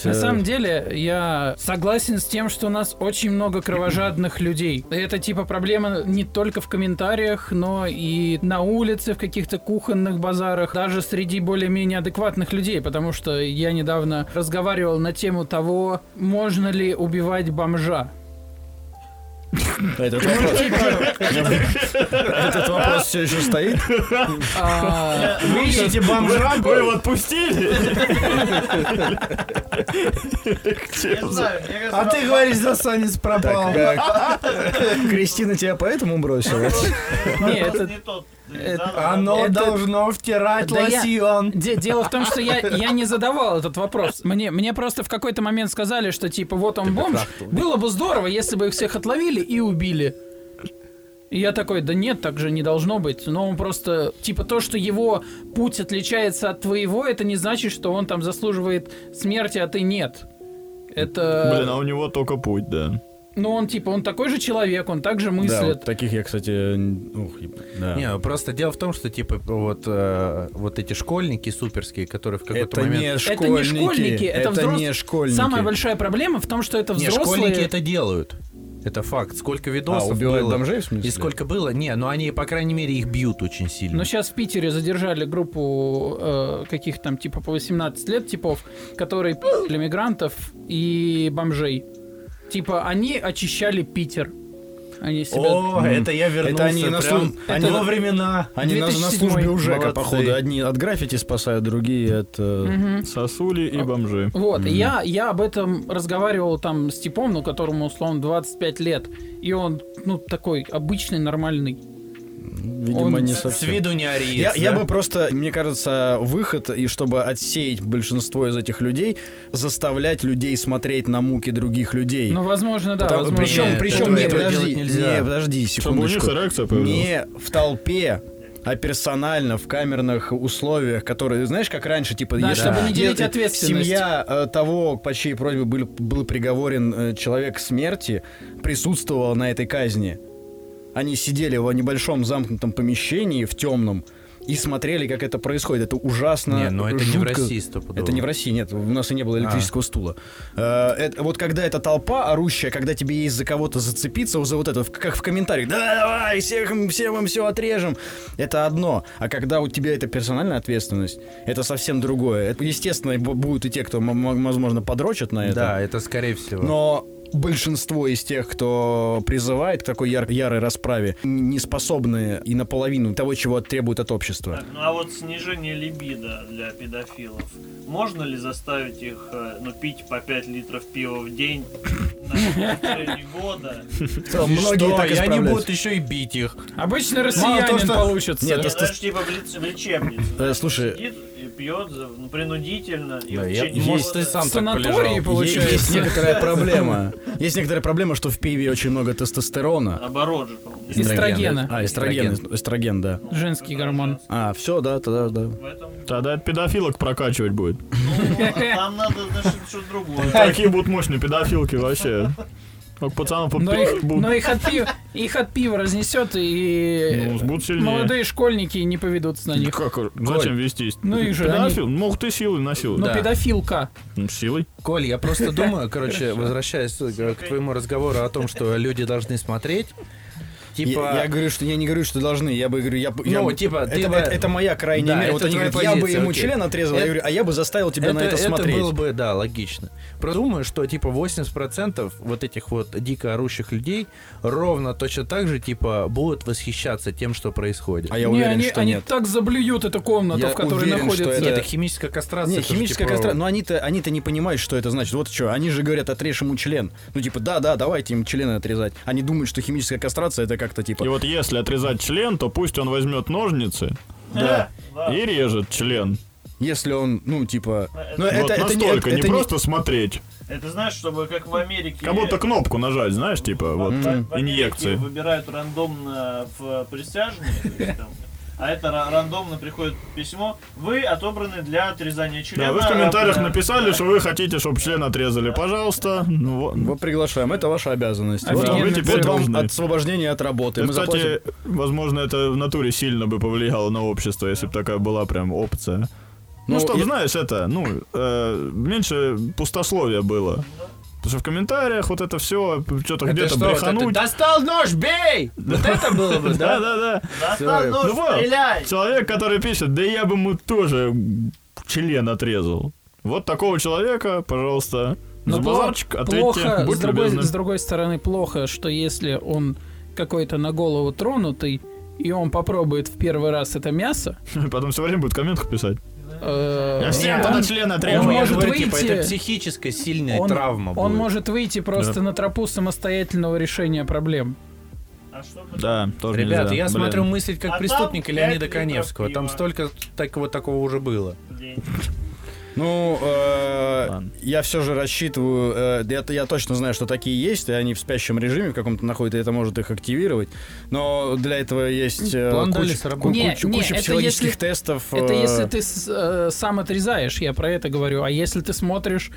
На 0.05 0.14
самом 0.14 0.42
деле, 0.42 0.88
я 0.92 1.55
согласен 1.59 2.18
с 2.18 2.24
тем, 2.24 2.48
что 2.48 2.66
у 2.66 2.70
нас 2.70 2.96
очень 2.98 3.30
много 3.30 3.62
кровожадных 3.62 4.40
людей. 4.40 4.84
Это 4.90 5.18
типа 5.18 5.44
проблема 5.44 6.02
не 6.05 6.24
только 6.24 6.61
в 6.61 6.68
комментариях, 6.68 7.50
но 7.52 7.86
и 7.86 8.38
на 8.42 8.61
улице, 8.61 9.14
в 9.14 9.18
каких-то 9.18 9.59
кухонных 9.59 10.18
базарах, 10.18 10.74
даже 10.74 11.02
среди 11.02 11.40
более-менее 11.40 11.98
адекватных 11.98 12.52
людей, 12.52 12.80
потому 12.80 13.12
что 13.12 13.38
я 13.40 13.72
недавно 13.72 14.26
разговаривал 14.34 14.98
на 14.98 15.12
тему 15.12 15.44
того, 15.44 16.00
можно 16.16 16.68
ли 16.68 16.94
убивать 16.94 17.50
бомжа. 17.50 18.11
Этот 19.99 20.24
вопрос, 20.24 20.61
этот 21.20 22.68
вопрос 22.68 23.07
все 23.07 23.22
еще 23.22 23.41
стоит. 23.41 23.78
А, 24.61 25.39
Вы 25.43 25.64
ищете 25.64 26.01
бомжа? 26.01 26.55
Вы 26.59 26.74
его 26.76 26.91
отпустили? 26.93 27.70
А 31.93 32.05
ты 32.07 32.26
говоришь, 32.26 32.57
засанец 32.57 33.16
пропал. 33.18 33.72
Э, 33.74 33.97
Кристина 35.09 35.57
тебя 35.57 35.76
поэтому 35.76 36.18
бросила? 36.18 36.68
Не, 37.41 37.61
это- 37.61 37.85
не 37.87 37.99
тот. 37.99 38.26
Это- 38.53 39.11
Оно 39.12 39.45
Это- 39.47 39.53
должно 39.64 40.11
втирать 40.11 40.66
Да 40.66 40.86
я- 40.86 41.01
лосьон. 41.01 41.51
Де- 41.51 41.76
Дело 41.76 42.05
в 42.05 42.11
том, 42.11 42.24
что 42.26 42.40
я, 42.40 42.59
я 42.61 42.90
не 42.90 43.05
задавал 43.05 43.59
этот 43.59 43.76
вопрос. 43.76 44.22
Мне, 44.24 44.51
мне 44.51 44.72
просто 44.74 45.03
в 45.03 45.09
какой-то 45.09 45.42
момент 45.42 45.70
сказали, 45.70 46.11
что 46.11 46.28
типа 46.28 46.57
вот 46.57 46.78
он 46.78 46.95
бомж. 46.95 47.20
Было 47.40 47.76
бы 47.76 47.88
здорово, 47.88 48.26
если 48.26 48.57
бы 48.57 48.68
их 48.68 48.72
всех 48.74 48.97
отловили 48.97 49.40
и 49.40 49.61
убили. 49.61 50.14
И 51.30 51.40
я 51.40 51.51
такой, 51.53 51.80
да 51.80 51.95
нет, 51.95 52.20
так 52.20 52.38
же 52.38 52.51
не 52.51 52.62
должно 52.62 52.99
быть. 53.01 53.26
Но 53.26 53.49
он 53.49 53.57
просто, 53.57 54.12
типа 54.22 54.45
то, 54.45 54.61
что 54.61 54.78
его 54.78 55.24
путь 55.57 55.80
отличается 55.80 56.51
от 56.51 56.61
твоего, 56.61 57.05
это 57.05 57.24
не 57.24 57.34
значит, 57.36 57.72
что 57.72 57.92
он 57.92 58.07
там 58.07 58.22
заслуживает 58.22 58.92
смерти, 59.14 59.59
а 59.59 59.66
ты 59.66 59.80
нет. 59.80 60.26
Это... 60.95 61.53
Блин, 61.57 61.68
а 61.70 61.76
у 61.76 61.82
него 61.82 62.09
только 62.09 62.36
путь, 62.36 62.68
да. 62.68 63.01
Ну 63.37 63.51
он 63.51 63.66
типа, 63.66 63.91
он 63.91 64.03
такой 64.03 64.28
же 64.28 64.39
человек, 64.39 64.89
он 64.89 65.03
также 65.03 65.26
Да, 65.26 65.32
мыслит. 65.32 65.62
вот 65.62 65.85
таких 65.85 66.12
я, 66.12 66.22
кстати, 66.22 66.74
ух, 67.16 67.32
да. 67.78 67.97
Не, 67.97 68.18
просто 68.18 68.53
дело 68.53 68.72
в 68.72 68.76
том, 68.76 68.93
что 68.93 69.11
типа 69.11 69.41
вот, 69.45 69.82
э, 69.87 70.49
вот 70.53 70.78
эти 70.78 70.93
школьники 70.93 71.51
суперские, 71.51 72.07
которые 72.07 72.39
в 72.39 72.45
какой-то 72.45 72.66
Это 72.68 72.80
момент... 72.80 73.01
не 73.03 73.07
Это 73.09 73.18
школьники. 73.18 73.70
не 73.72 73.78
школьники, 73.80 74.24
это, 74.24 74.51
взрос- 74.51 74.78
не 74.78 74.93
школьники. 74.93 75.37
Самая 75.37 75.62
большая 75.62 75.97
проблема 75.97 76.41
в 76.41 76.47
том, 76.47 76.62
что 76.62 76.78
это 76.78 76.95
Не, 76.95 77.09
взрослые... 77.09 77.37
школьники 77.39 77.61
это 77.61 77.80
делают. 77.80 78.37
Это 78.85 79.03
факт. 79.03 79.35
Сколько 79.37 79.70
А, 79.70 79.72
видосов 79.72 80.11
убивают 80.12 80.45
было. 80.45 80.53
бомжей, 80.59 80.80
в 80.80 80.85
смысле? 80.85 81.09
И 81.09 81.11
сколько 81.11 81.47
было? 81.47 81.70
Не, 81.70 81.97
ну 81.97 82.09
они, 82.09 82.30
по 82.32 82.45
крайней 82.45 82.74
мере, 82.74 82.93
их 82.93 83.07
бьют 83.07 83.41
очень 83.43 83.70
сильно. 83.70 83.97
Но 83.97 84.05
сейчас 84.05 84.28
в 84.28 84.35
Питере 84.35 84.70
задержали 84.70 85.24
группу 85.24 86.18
э, 86.20 86.64
каких 86.68 87.01
там 87.01 87.16
типа 87.16 87.41
по 87.41 87.51
18 87.53 88.07
лет 88.11 88.26
типов, 88.26 88.62
которые 88.99 89.37
пи***ли 89.37 89.78
мигрантов 89.78 90.35
и 90.68 91.30
бомжей. 91.32 91.82
Типа 92.55 92.84
они 92.86 93.18
очищали 93.18 93.82
Питер. 93.82 94.30
Они 95.00 95.24
себя... 95.24 95.40
О, 95.42 95.80
Мгм. 95.80 95.86
это 95.86 96.12
я 96.12 96.28
вернулся 96.28 96.55
Это 96.55 96.64
они 96.66 96.84
на 96.84 96.98
слу- 96.98 97.36
они 97.48 97.66
они- 97.66 97.70
во 97.76 97.82
времена. 97.82 98.48
Они 98.55 98.74
на, 98.76 98.86
на 98.86 98.92
2007 98.92 99.18
службе 99.18 99.48
у 99.48 99.59
ЖЭКа, 99.59 99.78
Молодцы. 99.80 99.94
походу. 99.94 100.34
Одни 100.34 100.61
от 100.61 100.76
граффити 100.76 101.16
спасают, 101.16 101.64
другие 101.64 102.18
от... 102.20 102.36
э, 102.38 102.64
Мгм. 102.68 103.05
Сосули 103.05 103.66
и 103.68 103.82
бомжи. 103.82 104.30
Вот, 104.34 104.64
и 104.66 104.70
я, 104.70 105.02
я 105.05 105.30
об 105.30 105.40
этом 105.40 105.90
разговаривал 105.90 106.61
там 106.61 106.90
с 106.92 107.00
типом, 107.00 107.32
ну, 107.32 107.42
которому, 107.42 107.86
условно, 107.86 108.20
25 108.22 108.80
лет. 108.80 109.09
И 109.42 109.52
он, 109.52 109.80
ну, 110.07 110.18
такой 110.18 110.62
обычный, 110.70 111.18
нормальный. 111.18 111.76
Видимо, 112.64 113.16
Он 113.16 113.24
не 113.24 113.32
с- 113.32 113.38
С 113.38 113.42
совсем. 113.42 113.70
виду 113.70 113.92
не 113.92 114.04
ариец, 114.06 114.54
Я, 114.56 114.62
я 114.62 114.72
да? 114.72 114.80
бы 114.80 114.86
просто, 114.86 115.28
мне 115.30 115.50
кажется, 115.52 116.18
выход, 116.20 116.70
и 116.70 116.86
чтобы 116.86 117.22
отсеять 117.22 117.80
большинство 117.80 118.48
из 118.48 118.56
этих 118.56 118.80
людей, 118.80 119.16
заставлять 119.52 120.24
людей 120.24 120.56
смотреть 120.56 121.08
на 121.08 121.20
муки 121.20 121.50
других 121.50 121.94
людей. 121.94 122.30
Ну, 122.32 122.42
возможно, 122.42 122.96
да, 122.96 123.04
Потому- 123.06 123.22
возможно. 123.24 123.44
причем, 123.46 123.64
Нет, 123.70 123.78
причем, 123.78 124.14
этого 124.16 124.18
не, 124.18 124.28
подожди, 124.28 124.74
нельзя. 124.74 125.14
не, 125.16 125.22
подожди, 125.22 125.66
Чтобы 125.66 125.98
у 126.00 126.02
них 126.02 126.10
секундочку. 126.10 126.66
появилась. 126.66 126.90
Не 126.90 127.26
в 127.38 127.50
толпе, 127.50 128.22
а 128.64 128.76
персонально 128.76 129.58
в 129.58 129.66
камерных 129.68 130.32
условиях, 130.32 131.04
которые, 131.04 131.44
знаешь, 131.46 131.68
как 131.68 131.84
раньше, 131.86 132.14
типа, 132.14 132.38
Да, 132.38 132.50
если- 132.50 132.62
чтобы 132.62 132.80
не 132.88 132.94
делить 132.94 133.20
ответственность. 133.20 133.84
Семья 133.86 134.24
э, 134.26 134.46
того, 134.52 134.96
по 134.96 135.12
чьей 135.12 135.34
просьбе 135.34 135.64
был, 135.64 135.84
был 135.84 136.24
приговорен 136.24 136.94
э, 136.94 137.14
человек 137.14 137.56
к 137.56 137.58
смерти, 137.58 138.22
присутствовала 138.62 139.34
на 139.34 139.50
этой 139.50 139.66
казни. 139.66 140.18
Они 140.95 141.16
сидели 141.16 141.57
в 141.57 141.70
небольшом 141.72 142.24
замкнутом 142.24 142.72
помещении, 142.72 143.45
в 143.45 143.55
темном, 143.55 144.05
и 144.47 144.57
смотрели, 144.57 145.07
как 145.09 145.22
это 145.22 145.38
происходит. 145.38 145.84
Это 145.86 145.97
ужасно. 145.97 146.57
Не, 146.57 146.68
но 146.70 146.86
это 146.86 146.99
не 147.03 147.12
в 147.12 147.14
жутко. 147.14 147.28
России 147.40 147.59
стопудово. 147.61 148.03
Это 148.05 148.12
не 148.12 148.20
в 148.20 148.26
России, 148.26 148.51
нет. 148.51 148.74
У 148.74 148.78
нас 148.78 149.11
и 149.11 149.14
не 149.14 149.22
было 149.22 149.38
электрического 149.38 149.80
А. 149.80 149.82
стула. 149.82 150.16
Э, 150.55 150.88
это- 150.90 151.22
вот 151.22 151.38
когда 151.38 151.64
эта 151.64 151.78
толпа 151.78 152.30
орущая, 152.30 152.70
когда 152.70 152.92
тебе 152.92 153.16
есть 153.16 153.36
за 153.36 153.47
кого-то 153.47 153.80
зацепиться, 153.80 154.45
за 154.45 154.57
вот 154.59 154.68
это, 154.68 154.84
как 154.84 155.16
в 155.16 155.22
комментариях, 155.22 155.70
да, 155.70 155.95
давай, 156.01 156.40
всех, 156.40 156.70
всем 156.90 157.16
им 157.16 157.26
все 157.26 157.47
отрежем, 157.47 157.97
это 158.36 158.66
одно. 158.66 159.05
А 159.18 159.28
когда 159.30 159.62
у 159.62 159.68
тебя 159.68 159.95
это 159.95 160.09
персональная 160.09 160.59
ответственность, 160.59 161.18
это 161.47 161.62
совсем 161.62 162.03
другое. 162.03 162.51
Это, 162.51 162.64
естественно, 162.64 163.18
будут 163.18 163.64
и 163.64 163.70
те, 163.70 163.82
кто, 163.82 163.99
возможно, 163.99 164.82
подрочат 164.82 165.32
на 165.32 165.47
это. 165.47 165.55
Да, 165.55 165.80
это 165.80 166.01
скорее 166.01 166.34
всего. 166.34 166.62
Но 166.62 167.07
большинство 167.32 168.06
из 168.06 168.22
тех, 168.24 168.48
кто 168.48 169.22
призывает 169.26 169.82
к 169.82 169.86
такой 169.86 170.10
яр- 170.10 170.30
ярой 170.30 170.58
расправе, 170.58 171.16
не 171.22 171.58
способны 171.58 172.40
и 172.44 172.54
наполовину 172.54 173.14
того, 173.14 173.34
чего 173.34 173.60
требует 173.60 174.00
от 174.00 174.10
общества. 174.12 174.56
Так, 174.56 174.66
ну 174.72 174.80
а 174.80 174.92
вот 174.92 175.12
снижение 175.12 175.74
либидо 175.74 176.44
для 176.48 176.70
педофилов. 176.70 177.42
Можно 177.86 178.22
ли 178.22 178.36
заставить 178.36 179.02
их 179.02 179.28
э, 179.32 179.58
ну, 179.60 179.72
пить 179.72 180.04
по 180.08 180.20
5 180.20 180.46
литров 180.48 180.84
пива 180.86 181.18
в 181.20 181.34
день 181.34 181.64
на 182.56 182.76
протяжении 182.76 183.26
года? 183.32 183.84
Многие 184.46 184.96
так 184.96 185.10
И 185.10 185.14
они 185.14 185.40
будут 185.40 185.68
еще 185.68 185.96
и 185.96 185.98
бить 185.98 186.34
их. 186.36 186.56
Обычно 186.76 187.22
россиянин 187.22 187.86
получится. 187.86 188.46
Нет, 188.46 188.62
даже 188.62 188.94
типа 188.94 189.20
в, 189.20 189.62
лечебнице. 189.64 190.24
Э, 190.38 190.54
слушай, 190.54 191.12
и 191.45 191.49
пьет 191.49 191.88
ну, 191.90 192.28
принудительно. 192.28 193.20
И 193.26 193.36
Да, 193.36 193.42
в 193.42 193.49
я- 193.49 193.68
года- 193.68 194.12
ты 194.12 194.24
сам 194.24 194.42
так 194.42 194.53
санатории 194.53 194.84
полежал. 194.84 195.14
Е- 195.16 195.22
получается. 195.22 195.72
Есть 195.72 195.95
некоторая 195.95 196.40
проблема. 196.40 197.12
Есть 197.38 197.57
некоторая 197.57 197.82
проблема, 197.82 198.14
что 198.14 198.30
в 198.30 198.38
пиве 198.38 198.70
очень 198.70 198.90
много 198.90 199.14
тестостерона. 199.14 199.99
Наоборот 200.01 200.49
же, 200.49 200.57
по-моему. 200.57 200.84
Эстрогена. 200.90 201.68
А, 201.70 201.84
эстроген, 201.84 202.34
эстроген, 202.51 203.01
да. 203.01 203.20
Женский 203.32 203.74
гормон. 203.76 204.18
А, 204.28 204.53
все, 204.53 204.80
да, 204.80 205.01
тогда, 205.01 205.28
да. 205.28 205.51
Тогда 206.07 206.34
это 206.34 206.42
педофилок 206.45 206.99
прокачивать 206.99 207.53
будет. 207.53 207.76
ну, 207.80 208.47
там 208.74 208.97
надо 208.97 209.14
значит, 209.32 209.61
что-то 209.68 209.88
другое. 209.90 210.30
Такие 210.30 210.68
будут 210.68 210.86
мощные 210.88 211.20
педофилки 211.20 211.76
вообще. 211.76 212.30
Как 213.01 213.12
пацанов 213.12 213.51
по 213.53 213.59
Но 213.59 213.74
их, 213.74 214.05
будут. 214.05 214.22
но 214.22 214.32
их, 214.32 214.49
от 214.49 214.62
пива, 214.64 214.88
их 215.14 215.36
от 215.36 215.53
пива 215.53 215.78
разнесет, 215.78 216.30
и 216.36 217.28
Ну, 217.42 217.59
молодые 217.82 218.24
школьники 218.24 218.78
не 218.78 218.97
поведутся 218.99 219.49
на 219.49 219.57
них. 219.57 219.70
Как? 219.74 219.99
Зачем 220.14 220.57
вестись? 220.57 220.97
Ну 221.03 221.18
и 221.18 221.32
же 221.32 221.45
Педофил? 221.45 221.88
Могут 221.88 222.22
и 222.24 222.30
силой 222.30 222.61
насиловать. 222.61 223.01
Но 223.01 223.07
Да. 223.09 223.14
педофилка. 223.14 223.90
Ну, 224.16 224.28
силой. 224.28 224.66
Коль, 224.82 225.07
я 225.07 225.18
просто 225.18 225.51
думаю, 225.53 225.90
короче, 225.90 226.34
возвращаясь 226.34 226.97
э, 227.01 227.34
к 227.34 227.47
твоему 227.49 227.72
разговору 227.72 228.20
о 228.20 228.28
том, 228.28 228.47
что 228.49 228.76
люди 228.76 229.05
должны 229.05 229.38
смотреть, 229.38 229.88
типа... 230.74 231.12
Я, 231.14 231.22
я 231.22 231.28
говорю, 231.28 231.50
что 231.50 231.64
я 231.64 231.76
не 231.76 231.86
говорю, 231.86 232.04
что 232.04 232.20
должны. 232.20 232.50
Я 232.50 232.68
бы 232.68 232.80
говорю, 232.80 232.98
я, 232.98 233.10
бы- 233.10 233.26
я 233.26 233.38
Ну, 233.40 233.44
бы- 233.46 233.54
типа, 233.54 233.86
ты 233.86 234.00
это, 234.00 234.08
бы- 234.08 234.16
это, 234.16 234.30
это 234.30 234.48
моя 234.48 234.74
крайняя 234.76 235.06
Да, 235.08 235.14
мера. 235.16 235.24
это 235.24 235.32
Вот 235.34 235.42
они 235.44 235.54
говорят, 235.54 235.74
я 235.82 235.94
бы 235.94 236.00
позиция, 236.02 236.20
ему 236.20 236.30
окей. 236.30 236.42
член 236.42 236.62
отрезал. 236.62 236.94
Я 236.96 237.00
Это- 237.02 237.06
говорю, 237.08 237.20
а 237.24 237.30
я 237.30 237.44
бы 237.44 237.52
заставил 237.52 237.90
тебя 237.90 238.12
на 238.12 238.18
это 238.20 238.36
смотреть. 238.36 238.76
было 238.76 238.92
бы, 238.92 239.12
да, 239.12 239.34
логично. 239.34 239.90
Просто 240.20 240.40
думаю, 240.40 240.64
что, 240.64 240.84
типа, 240.86 241.08
80% 241.08 242.12
вот 242.18 242.44
этих 242.44 242.70
вот 242.70 242.88
дико 243.00 243.34
орущих 243.34 243.72
людей 243.72 244.06
ровно 244.42 244.94
точно 244.94 245.24
так 245.24 245.48
же, 245.48 245.58
типа, 245.58 246.06
будут 246.08 246.46
восхищаться 246.46 247.12
тем, 247.12 247.34
что 247.34 247.52
происходит. 247.52 248.10
А 248.10 248.18
я 248.18 248.28
не, 248.28 248.32
уверен, 248.34 248.50
они, 248.52 248.64
что 248.64 248.80
они 248.80 248.92
нет. 248.94 249.04
так 249.04 249.26
заблюют 249.26 249.84
эту 249.84 250.00
комнату, 250.02 250.40
Я 250.40 250.48
в 250.48 250.54
которой 250.54 250.82
уверен, 250.84 250.96
что 250.96 251.04
находятся. 251.04 251.30
это- 251.30 251.40
Нет, 251.42 251.52
это 251.58 251.62
химическая 251.62 252.10
кастрация. 252.10 252.50
Не, 252.52 252.58
это 252.58 252.66
ж, 252.66 252.70
химическая 252.76 253.06
типа, 253.06 253.16
кастрация, 253.16 253.38
но 253.38 253.44
они-то, 253.44 253.78
они-то 253.78 254.10
не 254.10 254.20
понимают, 254.20 254.60
что 254.60 254.76
это 254.76 254.90
значит. 254.90 255.14
Вот 255.14 255.28
что, 255.28 255.52
они 255.52 255.70
же 255.70 255.82
говорят, 255.82 256.10
отрежь 256.10 256.40
ему 256.42 256.56
член. 256.56 256.92
Ну, 257.14 257.20
типа, 257.20 257.40
да, 257.40 257.60
да, 257.60 257.76
давайте 257.76 258.14
им 258.14 258.24
члены 258.24 258.52
отрезать. 258.56 258.92
Они 259.04 259.22
думают, 259.22 259.48
что 259.48 259.60
химическая 259.60 259.98
кастрация 259.98 260.44
это 260.44 260.56
как-то 260.64 260.82
типа... 260.82 261.04
И 261.04 261.08
вот 261.08 261.24
если 261.24 261.58
отрезать 261.58 262.00
член, 262.00 262.38
то 262.38 262.48
пусть 262.48 262.78
он 262.78 262.88
возьмет 262.88 263.28
ножницы 263.28 263.94
Да. 264.34 264.70
и 265.12 265.24
режет 265.26 265.68
член. 265.70 266.18
Если 266.60 266.92
он, 266.92 267.20
ну, 267.26 267.44
типа... 267.44 267.88
Ну, 268.16 268.24
вот 268.24 268.32
это, 268.32 268.52
это 268.54 268.74
не, 268.74 268.86
настолько, 268.86 269.10
это 269.10 269.16
не, 269.16 269.22
не- 269.22 269.28
просто 269.28 269.58
смотреть. 269.58 270.22
Это 270.48 270.70
знаешь, 270.70 270.94
чтобы 270.94 271.26
как 271.26 271.46
в 271.46 271.54
Америке... 271.56 271.98
Как 272.04 272.14
будто 272.14 272.38
кнопку 272.38 272.78
нажать, 272.78 273.12
знаешь, 273.12 273.42
типа, 273.42 273.74
вот, 273.74 273.92
в- 273.94 274.02
в 274.02 274.06
Америке 274.06 274.40
инъекции. 274.40 274.94
выбирают 274.94 275.48
рандомно 275.48 276.46
в 276.58 276.84
присяжные, 276.90 277.52
то 277.62 277.68
есть 277.84 277.98
там, 277.98 278.08
а 278.59 278.70
это 278.70 278.88
ра- 278.88 279.11
рандомно 279.11 279.57
приходит 279.59 279.94
письмо. 280.14 280.57
Вы 280.76 281.02
отобраны 281.02 281.62
для 281.62 281.90
отрезания 281.90 282.42
члена. 282.42 282.66
Да, 282.68 282.72
вы 282.72 282.80
в 282.80 282.88
комментариях 282.88 283.36
написали, 283.36 283.92
что 283.92 284.05
вы 284.05 284.20
хотите, 284.20 284.59
чтобы 284.59 284.80
член 284.80 285.02
отрезали. 285.02 285.50
Пожалуйста. 285.50 286.24
Ну, 286.28 286.61
вот. 286.61 286.76
Мы 286.76 286.96
приглашаем, 286.96 287.52
это 287.52 287.68
ваша 287.68 287.92
обязанность. 287.92 288.50
Вот, 288.50 288.68
вам- 288.68 288.80
Вы 288.80 288.90
теперь 288.92 289.22
вот 289.22 289.40
вам 289.46 289.57
освобождение 289.57 290.30
от 290.30 290.40
работы. 290.40 290.80
Это, 290.82 290.86
Мы 290.86 290.92
кстати, 290.92 291.11
заплатим. 291.22 291.76
возможно, 291.78 292.20
это 292.20 292.50
в 292.50 292.57
натуре 292.57 292.92
сильно 292.92 293.26
бы 293.26 293.38
повлияло 293.38 293.90
на 293.90 294.02
общество, 294.02 294.46
если 294.48 294.66
бы 294.66 294.72
такая 294.72 294.98
была 294.98 295.24
прям 295.26 295.52
опция. 295.52 296.09
Ну, 296.66 296.74
Ну, 296.74 296.80
чтобы, 296.80 296.98
я- 297.00 297.05
знаешь, 297.05 297.36
это, 297.36 297.66
ну, 297.66 297.84
э, 298.14 298.70
меньше 298.72 299.36
пустословия 299.57 300.22
было. 300.22 300.64
Потому 301.24 301.30
что 301.30 301.38
в 301.38 301.42
комментариях 301.42 302.10
вот 302.10 302.20
это 302.20 302.38
все, 302.38 302.84
что-то 303.04 303.24
где-то 303.26 303.48
что, 303.48 303.58
вот 303.60 303.68
это, 303.78 303.86
брехануть. 303.92 304.14
Достал 304.14 304.60
нож, 304.60 304.92
бей! 304.92 305.50
Вот 305.56 305.80
это 305.86 306.14
было 306.14 306.38
бы, 306.38 306.50
Да, 306.54 306.78
да? 306.78 306.96
да, 306.96 306.96
да. 306.98 307.22
Достань 307.40 307.90
нож, 307.90 308.12
Ну 308.14 308.26
стреляй! 308.36 308.84
человек, 308.84 309.26
который 309.26 309.58
пишет, 309.58 309.94
да 309.94 310.02
я 310.02 310.26
бы 310.26 310.34
ему 310.34 310.54
тоже 310.54 311.14
член 311.86 312.28
отрезал. 312.28 312.92
Вот 313.22 313.46
такого 313.46 313.80
человека, 313.80 314.42
пожалуйста, 314.42 315.16
Но 315.46 315.60
пло- 315.60 315.62
базарчик 315.62 316.14
ответьте, 316.14 316.40
плохо, 316.42 316.82
с 316.82 316.86
будь 316.86 317.00
другой, 317.00 317.24
любезны. 317.24 317.42
с 317.42 317.50
другой 317.50 317.78
стороны, 317.78 318.18
плохо, 318.18 318.66
что 318.66 318.90
если 318.90 319.40
он 319.42 319.76
какой-то 320.14 320.58
на 320.58 320.72
голову 320.72 321.10
тронутый, 321.10 321.80
и 322.18 322.32
он 322.32 322.50
попробует 322.50 323.08
в 323.08 323.16
первый 323.16 323.50
раз 323.50 323.76
это 323.76 323.90
мясо, 323.92 324.36
Потом 324.70 324.90
все 324.90 325.02
время 325.02 325.18
будет 325.22 325.32
в 325.32 325.36
комментах 325.36 325.70
писать. 325.70 325.96
Э, 326.47 327.11
всем 327.12 327.40
он- 327.40 327.47
туда 327.47 327.62
члена 327.62 327.95
он 327.95 328.01
требую. 328.01 328.30
Я 328.32 328.40
может 328.40 328.61
типа, 328.61 328.68
выйти- 328.97 329.07
это 329.07 329.22
психическая 329.22 329.92
сильная 329.92 330.38
он, 330.38 330.49
травма 330.49 330.90
он 330.90 331.12
будет. 331.12 331.18
может 331.18 331.49
выйти 331.49 331.80
просто 331.80 332.14
Да. 332.14 332.22
на 332.22 332.32
тропу 332.32 332.66
самостоятельного 332.66 333.57
решения 333.57 334.05
проблем. 334.05 334.57
А 335.32 335.42
что 335.42 335.64
Да, 335.80 336.11
тоже 336.20 336.40
Ребята, 336.42 336.62
нельзя. 336.70 336.74
я 336.76 336.84
Блин. 336.84 336.88
смотрю 337.03 337.24
мыслить 337.24 337.59
как 337.59 337.72
А 337.72 337.78
преступника 337.78 338.26
там 338.28 338.36
Леонида 338.36 338.68
Коневского. 338.68 339.28
Там 339.30 339.49
столько 339.49 339.90
такого 340.16 340.49
такого 340.49 340.76
уже 340.76 341.01
было. 341.01 341.34
День. 341.51 341.82
Ну, 342.76 343.18
э, 343.22 344.20
я 344.42 344.62
все 344.62 344.80
же 344.82 344.94
рассчитываю, 344.94 345.72
э, 345.76 346.04
я, 346.08 346.24
я 346.28 346.46
точно 346.46 346.74
знаю, 346.74 346.92
что 346.94 347.06
такие 347.06 347.40
есть, 347.40 347.68
и 347.68 347.72
они 347.72 347.94
в 347.94 347.98
спящем 348.00 348.38
режиме 348.38 348.70
в 348.70 348.74
каком-то 348.74 349.04
находятся, 349.04 349.38
и 349.38 349.40
это 349.40 349.52
может 349.52 349.78
их 349.78 349.90
активировать. 349.90 350.48
Но 350.90 351.36
для 351.36 351.58
этого 351.58 351.86
есть 351.86 352.34
э, 352.34 352.50
План 352.50 352.72
куча, 352.72 352.96
сработал. 352.96 353.22
ку- 353.22 353.36
Не, 353.36 353.50
куча- 353.50 353.68
не, 353.68 353.78
куча 353.78 353.94
психологических 353.94 354.46
если- 354.46 354.58
тестов. 354.58 355.14
Это 355.14 355.32
э, 355.32 355.40
если 355.42 355.64
ты 355.66 355.82
с- 355.82 356.08
э, 356.08 356.50
сам 356.50 356.80
отрезаешь, 356.80 357.38
я 357.40 357.52
про 357.52 357.70
это 357.70 357.88
говорю. 357.88 358.22
А 358.22 358.30
если 358.30 358.60
ты 358.60 358.72
смотришь, 358.72 359.30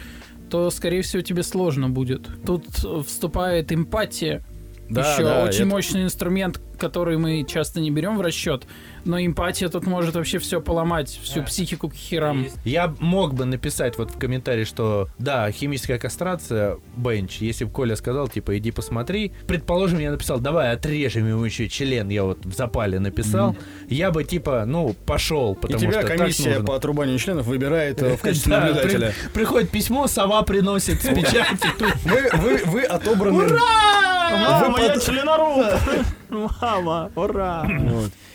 то, 0.50 0.70
скорее 0.72 1.02
всего, 1.02 1.22
тебе 1.22 1.44
сложно 1.44 1.90
будет. 1.90 2.28
Тут 2.46 2.66
вступает 3.06 3.72
эмпатия. 3.72 4.44
Да, 4.90 5.14
Еще 5.14 5.24
да, 5.26 5.44
очень 5.44 5.58
это- 5.64 5.66
мощный 5.66 6.04
инструмент, 6.04 6.62
который 6.80 7.18
мы 7.18 7.44
часто 7.44 7.82
не 7.82 7.92
берем 7.92 8.18
в 8.18 8.22
расчет. 8.22 8.66
Но 9.08 9.20
эмпатия 9.20 9.70
тут 9.70 9.88
может 9.88 10.16
вообще 10.16 10.38
все 10.38 10.60
поломать, 10.62 11.10
всю 11.24 11.42
психику 11.42 11.90
к 11.90 11.94
херам. 11.96 12.46
Я 12.66 12.94
мог 13.00 13.34
бы 13.34 13.46
написать 13.46 13.98
вот 13.98 14.12
в 14.12 14.20
комментарии, 14.20 14.66
что 14.66 15.08
да, 15.18 15.50
химическая 15.50 15.98
кастрация, 15.98 16.78
бенч, 16.98 17.38
если 17.38 17.64
бы 17.64 17.72
Коля 17.72 17.96
сказал, 17.96 18.28
типа, 18.28 18.58
иди 18.58 18.72
посмотри. 18.72 19.32
Предположим, 19.48 20.00
я 20.00 20.12
написал, 20.12 20.40
давай 20.40 20.72
отрежем 20.74 21.28
ему 21.28 21.44
еще 21.46 21.70
член, 21.70 22.10
я 22.10 22.24
вот 22.26 22.46
в 22.46 22.54
запале 22.54 23.00
написал. 23.00 23.56
Я 23.88 24.12
бы, 24.12 24.26
типа, 24.26 24.66
ну, 24.68 24.94
пошел, 25.06 25.54
И 25.54 25.56
потому 25.56 25.80
тебя 25.80 25.92
что 25.94 26.02
так 26.08 26.18
комиссия 26.18 26.50
нужно. 26.50 26.66
по 26.66 26.76
отрубанию 26.76 27.18
членов 27.18 27.46
выбирает 27.46 28.02
э, 28.04 28.18
в 28.18 28.22
качестве 28.22 28.52
Да, 28.52 28.60
наблюдателя. 28.66 29.14
при- 29.32 29.40
приходит 29.40 29.70
письмо, 29.72 30.08
сова 30.08 30.42
приносит 30.44 31.02
с 31.02 31.08
печатью. 31.08 31.72
Вы, 32.04 32.30
вы, 32.34 32.62
вы 32.66 32.82
отобраны. 32.84 33.48
Мама, 34.30 34.82
я 34.82 35.00
членоруб! 35.00 35.66
Мама, 36.62 37.10
ура! 37.16 37.66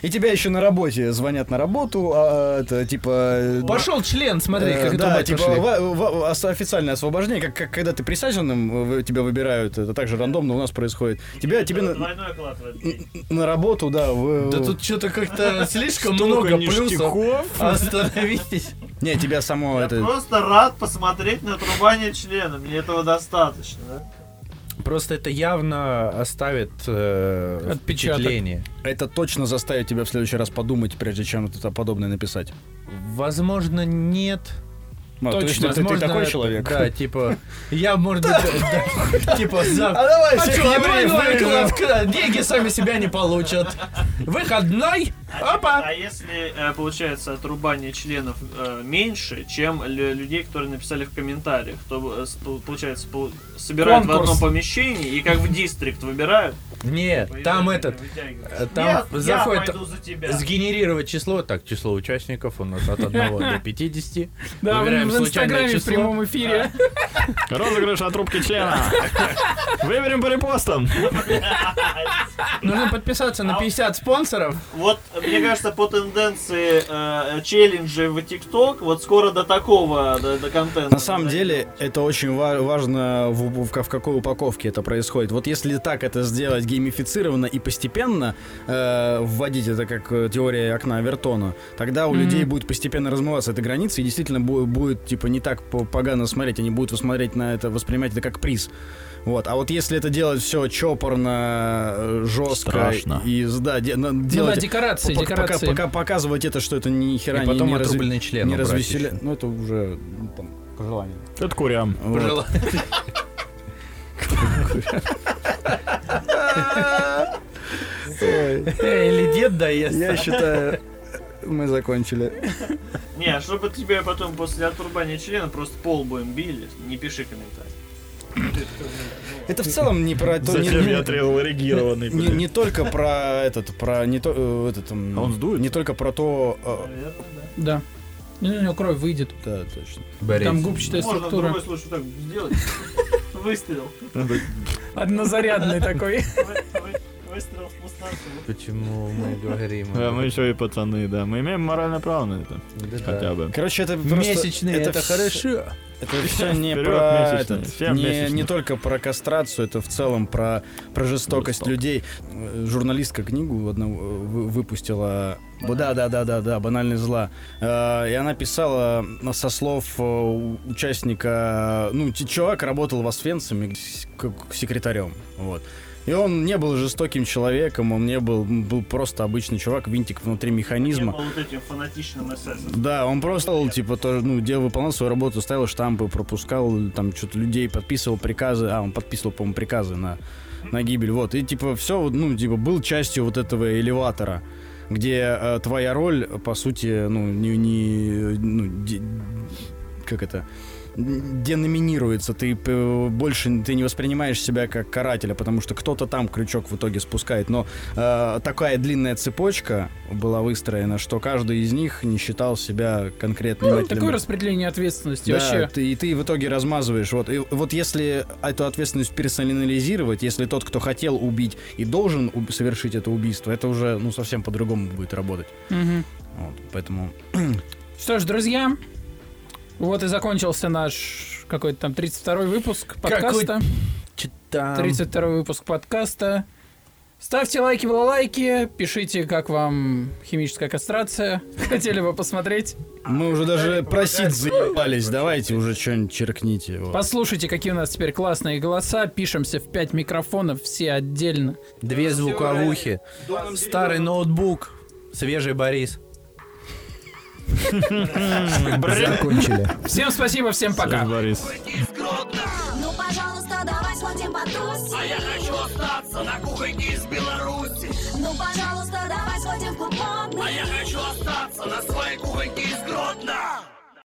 И 0.02 0.10
тебя 0.10 0.30
еще 0.32 0.50
на 0.50 0.60
работе 0.60 1.12
звонят 1.12 1.48
на 1.50 1.58
работу, 1.58 2.12
а, 2.14 2.60
это 2.60 2.84
типа. 2.84 3.10
э, 3.10 3.62
Пошел 3.66 4.02
член, 4.02 4.40
смотри, 4.40 4.72
э, 4.72 4.82
как 4.90 4.96
да, 4.98 5.14
отрубать 5.18 5.26
типа 5.26 5.60
ва- 5.60 5.80
ва- 5.94 6.30
ос- 6.30 6.44
официальное 6.44 6.94
освобождение, 6.94 7.40
как, 7.40 7.54
как 7.56 7.70
когда 7.70 7.92
ты 7.92 8.02
присяженным 8.02 8.98
э, 8.98 9.02
тебя 9.04 9.22
выбирают, 9.22 9.78
это 9.78 9.94
также 9.94 10.16
рандомно 10.16 10.54
у 10.54 10.58
нас 10.58 10.72
происходит. 10.72 11.20
Тебя 11.40 11.64
тебе 11.64 11.82
на, 11.82 11.94
в 11.94 13.32
на 13.32 13.46
работу, 13.46 13.90
да, 13.90 14.12
в- 14.12 14.50
Да 14.50 14.58
тут 14.58 14.82
что-то 14.82 15.08
как-то 15.08 15.66
слишком 15.70 16.14
много 16.14 16.56
плюсов. 16.58 17.14
Остановитесь. 17.58 18.70
не 19.00 19.14
тебя 19.16 19.40
само 19.40 19.78
Я 19.80 19.86
это. 19.86 20.00
просто 20.04 20.40
рад 20.40 20.76
посмотреть 20.76 21.42
на 21.42 21.54
отрубание 21.54 22.12
члена. 22.12 22.58
Мне 22.58 22.76
этого 22.78 23.02
достаточно, 23.04 23.78
да? 23.88 24.12
Просто 24.84 25.14
это 25.14 25.30
явно 25.30 26.08
оставит 26.10 26.70
э, 26.86 27.72
Отпечаток. 27.72 28.20
впечатление. 28.20 28.64
Это 28.84 29.06
точно 29.08 29.46
заставит 29.46 29.86
тебя 29.86 30.04
в 30.04 30.08
следующий 30.08 30.36
раз 30.36 30.50
подумать, 30.50 30.96
прежде 30.96 31.24
чем 31.24 31.46
это 31.46 31.70
подобное 31.70 32.08
написать. 32.08 32.52
Возможно, 33.14 33.84
нет. 33.84 34.40
Ну, 35.20 35.30
то 35.30 35.40
есть 35.40 35.60
ты- 35.60 35.68
ты, 35.68 35.74
ты 35.74 35.82
Возможно, 35.82 36.08
такой 36.08 36.26
человек. 36.26 36.68
Да, 36.68 36.90
типа, 36.90 37.36
я, 37.70 37.96
может 37.96 38.24
быть, 38.24 38.32
да, 39.24 39.36
типа, 39.36 39.62
за... 39.64 39.92
давай, 39.92 40.36
А 40.36 41.68
что, 41.68 42.06
деньги 42.06 42.40
сами 42.40 42.68
себя 42.68 42.98
не 42.98 43.06
получат. 43.06 43.68
Выходной, 44.26 45.12
опа. 45.40 45.82
А 45.84 45.92
если, 45.92 46.52
э, 46.56 46.72
получается, 46.74 47.32
отрубание 47.34 47.92
членов 47.92 48.36
э, 48.58 48.82
меньше, 48.84 49.44
чем 49.48 49.82
лю- 49.84 50.14
людей, 50.14 50.42
которые 50.44 50.70
написали 50.70 51.04
в 51.04 51.14
комментариях, 51.14 51.78
то, 51.88 52.24
э, 52.24 52.58
получается, 52.66 53.06
пол- 53.08 53.32
собирают 53.56 54.04
в 54.04 54.08
Конкурс. 54.08 54.30
одном 54.30 54.50
помещении 54.50 55.06
и 55.08 55.20
как 55.22 55.38
в 55.38 55.52
дистрикт 55.52 56.02
выбирают. 56.02 56.54
Нет, 56.84 57.30
там 57.44 57.70
этот, 57.70 57.96
там 58.74 58.84
Нет, 58.84 59.22
заходит 59.22 59.66
я 59.68 59.72
пойду 59.72 59.84
за 59.84 59.98
тебя. 59.98 60.32
сгенерировать 60.32 61.08
число, 61.08 61.42
так, 61.42 61.64
число 61.64 61.92
участников 61.92 62.60
у 62.60 62.64
нас 62.64 62.88
от 62.88 62.98
1 63.04 63.38
до 63.38 63.60
50. 63.60 64.28
Да, 64.62 64.80
Выбираем 64.80 65.08
в 65.08 65.16
Инстаграме 65.16 65.78
в 65.78 65.84
прямом 65.84 66.24
эфире. 66.24 66.72
Розыгрыш 67.50 68.00
от 68.00 68.12
трубки 68.12 68.42
члена. 68.42 68.76
Выберем 69.84 70.20
по 70.20 70.26
репостам. 70.26 70.88
Нужно 72.62 72.88
подписаться 72.88 73.42
А 73.42 73.46
на 73.46 73.58
50 73.58 73.96
спонсоров. 73.96 74.56
Вот, 74.74 74.98
мне 75.26 75.40
кажется, 75.40 75.70
по 75.72 75.86
тенденции 75.86 76.82
э, 76.88 77.40
челленджей 77.42 78.08
в 78.08 78.20
ТикТок, 78.22 78.80
вот 78.82 79.02
скоро 79.02 79.30
до 79.30 79.44
такого, 79.44 80.18
до, 80.20 80.38
до 80.38 80.50
контента. 80.50 80.90
На 80.90 80.98
самом 80.98 81.28
деле, 81.28 81.68
это 81.78 82.00
очень 82.02 82.34
ва- 82.34 82.60
важно, 82.60 83.28
в, 83.30 83.48
в- 83.50 83.82
в 83.82 83.88
какой 83.88 84.16
упаковке 84.16 84.68
это 84.68 84.82
происходит. 84.82 85.32
Вот 85.32 85.46
если 85.46 85.76
так 85.78 86.04
это 86.04 86.22
сделать 86.22 86.64
геймифицированно 86.64 87.46
и 87.46 87.58
постепенно 87.58 88.34
э, 88.66 89.18
вводить 89.20 89.68
это 89.68 89.86
как 89.86 90.10
э, 90.12 90.28
теория 90.32 90.74
окна 90.74 91.00
Вертона, 91.00 91.54
тогда 91.76 92.08
у 92.08 92.14
людей 92.14 92.44
будет 92.44 92.66
постепенно 92.66 93.10
размываться 93.10 93.52
эта 93.52 93.62
граница, 93.62 94.00
и 94.00 94.04
действительно 94.04 94.38
бу- 94.38 94.64
будет 94.66 95.04
типа 95.06 95.26
не 95.26 95.40
так 95.40 95.62
по- 95.62 95.84
погано 95.84 96.26
смотреть, 96.26 96.58
они 96.58 96.70
будут 96.70 96.98
смотреть 96.98 97.36
на 97.36 97.54
это, 97.54 97.70
воспринимать 97.70 98.12
это 98.12 98.20
как 98.20 98.40
приз. 98.40 98.70
Вот. 99.24 99.46
А 99.46 99.54
вот 99.54 99.70
если 99.70 99.96
это 99.96 100.10
делать 100.10 100.42
все 100.42 100.66
чопорно, 100.66 101.94
э, 101.96 102.24
жестко 102.26 102.70
Страшно. 102.70 103.22
и 103.24 103.46
да, 103.60 103.78
де- 103.80 103.94
на- 103.96 104.10
Ну 104.12 104.22
да, 104.24 104.28
делать 104.28 104.58
декорации, 105.14 105.36
пока, 105.36 105.42
пока- 105.42 105.58
декорации. 105.58 105.66
пока 105.66 105.88
показывать 105.88 106.44
это, 106.44 106.60
что 106.60 106.76
это 106.76 106.90
ни 106.90 107.16
хера 107.18 107.42
И 107.42 107.46
потом 107.46 107.68
не, 107.68 107.74
не, 107.74 107.80
отрубленный 107.80 108.20
член 108.20 108.48
не 108.48 108.54
убрать 108.54 108.70
развеселяет. 108.70 109.22
Ну 109.22 109.32
это 109.32 109.46
уже 109.46 109.98
ну, 110.18 110.28
там, 110.36 110.50
по 110.76 110.84
желанию. 110.84 111.16
Это 111.38 111.54
курям. 111.54 111.96
Вот. 112.02 112.46
Или 118.20 119.32
дед 119.32 119.58
доест. 119.58 119.96
Я 119.96 120.16
считаю, 120.16 120.80
мы 121.44 121.66
закончили. 121.66 122.32
Не, 123.16 123.40
чтобы 123.40 123.70
тебе 123.70 124.02
потом 124.02 124.34
после 124.34 124.66
отрубания 124.66 125.18
члена 125.18 125.48
просто 125.48 125.76
пол 125.78 126.04
будем 126.04 126.32
били, 126.32 126.68
не 126.88 126.96
пиши 126.96 127.24
комментарий. 127.24 127.70
Это 129.48 129.62
в 129.62 129.66
целом 129.66 130.04
не 130.04 130.14
про 130.14 130.38
то, 130.38 130.56
не, 130.58 130.64
Зачем 130.68 130.86
не- 130.86 130.92
я 130.92 131.00
отрезал 131.00 131.40
эрегированный? 131.40 132.10
не- 132.10 132.28
не 132.28 132.48
только 132.48 132.84
про 132.84 133.42
этот, 133.44 133.74
про 133.76 134.06
не 134.06 134.20
то, 134.20 134.32
э, 134.36 134.70
этот, 134.70 134.92
А 134.92 134.94
он 135.20 135.32
сдует? 135.32 135.60
не 135.60 135.68
только 135.68 135.94
про 135.94 136.12
то, 136.12 136.58
э, 136.64 137.10
да. 137.56 137.82
Ну, 138.40 138.48
У 138.56 138.60
него 138.62 138.74
кровь 138.74 138.98
выйдет. 138.98 139.30
да, 139.44 139.62
точно. 139.64 140.02
Там 140.44 140.62
губчатая 140.62 141.02
Можно 141.02 141.18
в 141.20 141.24
структура. 141.26 141.42
другой 141.52 141.62
случай 141.62 141.88
так 141.90 142.02
сделать. 142.02 142.52
Выстрел. 143.34 143.88
Однозарядный 144.94 145.80
такой. 145.80 146.18
Вы- 146.18 146.80
вы- 146.80 147.34
Выстрел 147.34 147.66
в 147.68 147.82
пустоту. 147.82 148.14
Почему 148.46 149.08
мы 149.10 149.36
говорим? 149.36 149.88
Да, 149.94 150.10
мы 150.10 150.26
еще 150.26 150.50
и 150.50 150.52
пацаны, 150.52 151.08
да. 151.08 151.24
Мы 151.24 151.40
имеем 151.40 151.62
моральное 151.62 151.98
право 151.98 152.26
на 152.26 152.42
это. 152.42 152.60
Хотя 153.06 153.32
бы. 153.34 153.50
Короче, 153.54 153.84
это 153.84 153.96
просто... 153.96 154.16
Месячные, 154.16 154.76
это, 154.76 155.00
хорошо. 155.00 155.64
Это 156.02 156.26
все 156.26 156.52
не 156.52 156.72
Вперед, 156.72 156.86
про 156.86 157.30
этот, 157.38 157.80
не, 157.94 158.28
не 158.32 158.42
только 158.42 158.76
про 158.76 158.98
кастрацию, 158.98 159.66
это 159.68 159.80
в 159.80 159.86
целом 159.86 160.26
про, 160.26 160.62
про 160.94 161.04
жестокость 161.04 161.60
Жестоко. 161.60 161.70
людей. 161.70 162.02
Журналистка 162.66 163.22
книгу 163.22 163.68
одну 163.68 163.94
э, 163.94 163.98
вы- 164.26 164.48
выпустила. 164.48 165.38
Да, 165.60 165.94
да, 165.94 166.08
да, 166.08 166.24
да, 166.24 166.40
да, 166.40 166.58
банальный 166.58 166.96
зла. 166.96 167.30
Э, 167.60 168.10
И 168.10 168.14
она 168.14 168.34
писала 168.34 169.06
э, 169.22 169.32
со 169.32 169.48
слов 169.48 169.94
участника, 169.98 171.90
ну, 171.92 172.12
чувак 172.12 172.62
работал 172.64 173.02
в 173.02 173.06
Освенциме 173.06 173.74
секретарем, 174.52 175.14
вот. 175.38 175.62
И 176.04 176.12
он 176.12 176.44
не 176.44 176.58
был 176.58 176.76
жестоким 176.76 177.24
человеком, 177.24 177.92
он 177.92 178.06
не 178.06 178.18
был, 178.18 178.44
был 178.44 178.82
просто 178.82 179.22
обычный 179.22 179.58
чувак, 179.58 179.86
винтик 179.86 180.20
внутри 180.22 180.50
Не 180.50 180.56
механизма. 180.58 181.12
был 181.12 181.22
вот 181.22 181.38
этим 181.38 181.60
фанатичным 181.60 182.34
эсэсом. 182.34 182.72
Да, 182.82 183.06
он 183.06 183.20
просто, 183.20 183.68
типа, 183.68 183.96
тоже, 183.96 184.26
ну, 184.26 184.40
делал, 184.40 184.64
выполнял 184.64 184.92
свою 184.92 185.10
работу, 185.10 185.40
ставил 185.40 185.66
штампы, 185.68 186.08
пропускал, 186.08 186.72
там, 186.94 187.14
что-то 187.14 187.38
людей, 187.38 187.68
подписывал 187.68 188.18
приказы, 188.18 188.66
а, 188.66 188.82
он 188.82 188.90
подписывал, 188.90 189.30
по-моему, 189.30 189.54
приказы 189.54 189.94
на, 189.94 190.18
на 190.72 190.82
гибель, 190.82 191.12
вот, 191.12 191.36
и, 191.36 191.42
типа, 191.44 191.76
все, 191.76 192.10
ну, 192.10 192.36
типа, 192.36 192.56
был 192.56 192.80
частью 192.80 193.24
вот 193.24 193.36
этого 193.36 193.78
элеватора, 193.78 194.42
где 194.90 195.38
э, 195.40 195.60
твоя 195.62 195.94
роль, 195.94 196.26
по 196.26 196.54
сути, 196.54 197.06
ну, 197.06 197.20
не, 197.30 197.56
не 197.56 198.36
ну, 198.38 198.84
де- 198.84 199.02
как 200.04 200.22
это, 200.24 200.46
деноминируется, 200.96 202.34
ты 202.34 202.56
э, 202.64 203.08
больше 203.08 203.62
ты 203.64 203.74
не 203.74 203.82
воспринимаешь 203.84 204.40
себя 204.40 204.66
как 204.66 204.90
карателя, 204.90 205.34
потому 205.34 205.60
что 205.60 205.74
кто-то 205.74 206.06
там 206.06 206.28
крючок 206.28 206.70
в 206.70 206.76
итоге 206.76 207.00
спускает. 207.00 207.48
Но 207.48 207.66
э, 207.96 208.40
такая 208.42 208.78
длинная 208.78 209.16
цепочка 209.16 209.90
была 210.10 210.42
выстроена, 210.42 210.98
что 210.98 211.20
каждый 211.20 211.58
из 211.60 211.72
них 211.72 212.02
не 212.02 212.18
считал 212.18 212.56
себя 212.56 213.10
конкретным 213.18 213.70
Ну, 213.70 213.86
такое 213.86 214.12
распределение 214.12 214.68
ответственности 214.68 215.30
Да, 215.30 215.38
вообще. 215.38 215.68
ты, 215.72 215.92
и 215.92 215.96
ты 215.96 216.14
в 216.16 216.22
итоге 216.22 216.48
размазываешь. 216.48 217.12
Вот, 217.12 217.28
и 217.28 217.38
вот 217.50 217.72
если 217.72 218.26
эту 218.42 218.64
ответственность 218.66 219.12
персонализировать, 219.14 220.22
если 220.22 220.46
тот, 220.46 220.64
кто 220.64 220.80
хотел 220.80 221.16
убить 221.16 221.56
и 221.76 221.84
должен 221.84 222.30
уб- 222.34 222.52
совершить 222.52 222.94
это 222.94 223.10
убийство, 223.10 223.50
это 223.50 223.68
уже 223.68 223.98
ну 223.98 224.12
совсем 224.12 224.42
по-другому 224.42 224.88
будет 224.88 225.14
работать. 225.14 225.46
Мгм. 225.70 226.04
Вот, 226.38 226.54
поэтому 226.72 227.10
Что 227.98 228.18
ж, 228.18 228.24
друзья, 228.24 228.76
вот 229.78 230.02
и 230.02 230.06
закончился 230.06 230.68
наш 230.68 231.44
какой-то 231.48 231.80
там 231.80 231.92
32-й 231.92 232.46
выпуск 232.46 232.96
подкаста. 233.00 233.60
Читам. 234.16 234.76
32 234.76 235.26
выпуск 235.28 235.64
подкаста. 235.64 236.44
Ставьте 237.22 237.60
лайки, 237.60 237.86
балалайки, 237.86 238.68
пишите, 238.76 239.22
как 239.22 239.48
вам 239.48 240.10
химическая 240.24 240.68
кастрация. 240.68 241.40
Хотели 241.68 242.00
бы 242.00 242.14
посмотреть. 242.14 242.74
мы 243.04 243.28
уже 243.28 243.44
даже 243.44 243.84
просить 243.84 244.34
заебались. 244.34 245.08
Давайте 245.08 245.54
уже 245.54 245.76
что-нибудь 245.76 246.12
черкните. 246.12 246.78
вот. 246.78 246.92
Послушайте, 246.92 247.48
какие 247.48 247.72
у 247.72 247.76
нас 247.76 247.90
теперь 247.90 248.10
классные 248.10 248.58
голоса. 248.58 249.06
Пишемся 249.06 249.60
в 249.60 249.70
5 249.70 249.92
микрофонов, 249.92 250.62
все 250.62 250.90
отдельно. 250.94 251.54
Две 251.80 252.10
звуковухи. 252.10 252.98
Старый 253.54 254.00
ноутбук. 254.00 254.72
Свежий 255.12 255.52
Борис. 255.52 256.00
Закончили. 259.06 259.68
Всем 259.86 260.10
спасибо, 260.10 260.50
всем 260.52 260.74
пока. 260.74 261.04
Ну, 261.04 261.16
пожалуйста, 262.96 263.62
давай 263.64 263.96
сходим 263.96 264.32
потусим. 264.32 264.96
А 264.98 265.04
я 265.04 265.16
хочу 265.16 265.54
остаться 265.54 266.22
на 266.22 266.38
кухне 266.40 266.86
из 266.86 267.04
Беларуси. 267.06 267.90
Ну, 268.18 268.34
пожалуйста, 268.34 269.00
давай 269.08 269.40
сходим 269.40 269.74
в 269.74 269.76
купон. 269.76 270.42
А 270.42 270.50
я 270.50 270.66
хочу 270.66 270.98
остаться 271.00 271.66
на 271.66 271.82
своей 271.82 272.16
кухоньке 272.18 272.62
из 272.62 272.78
Гродно. 272.86 273.71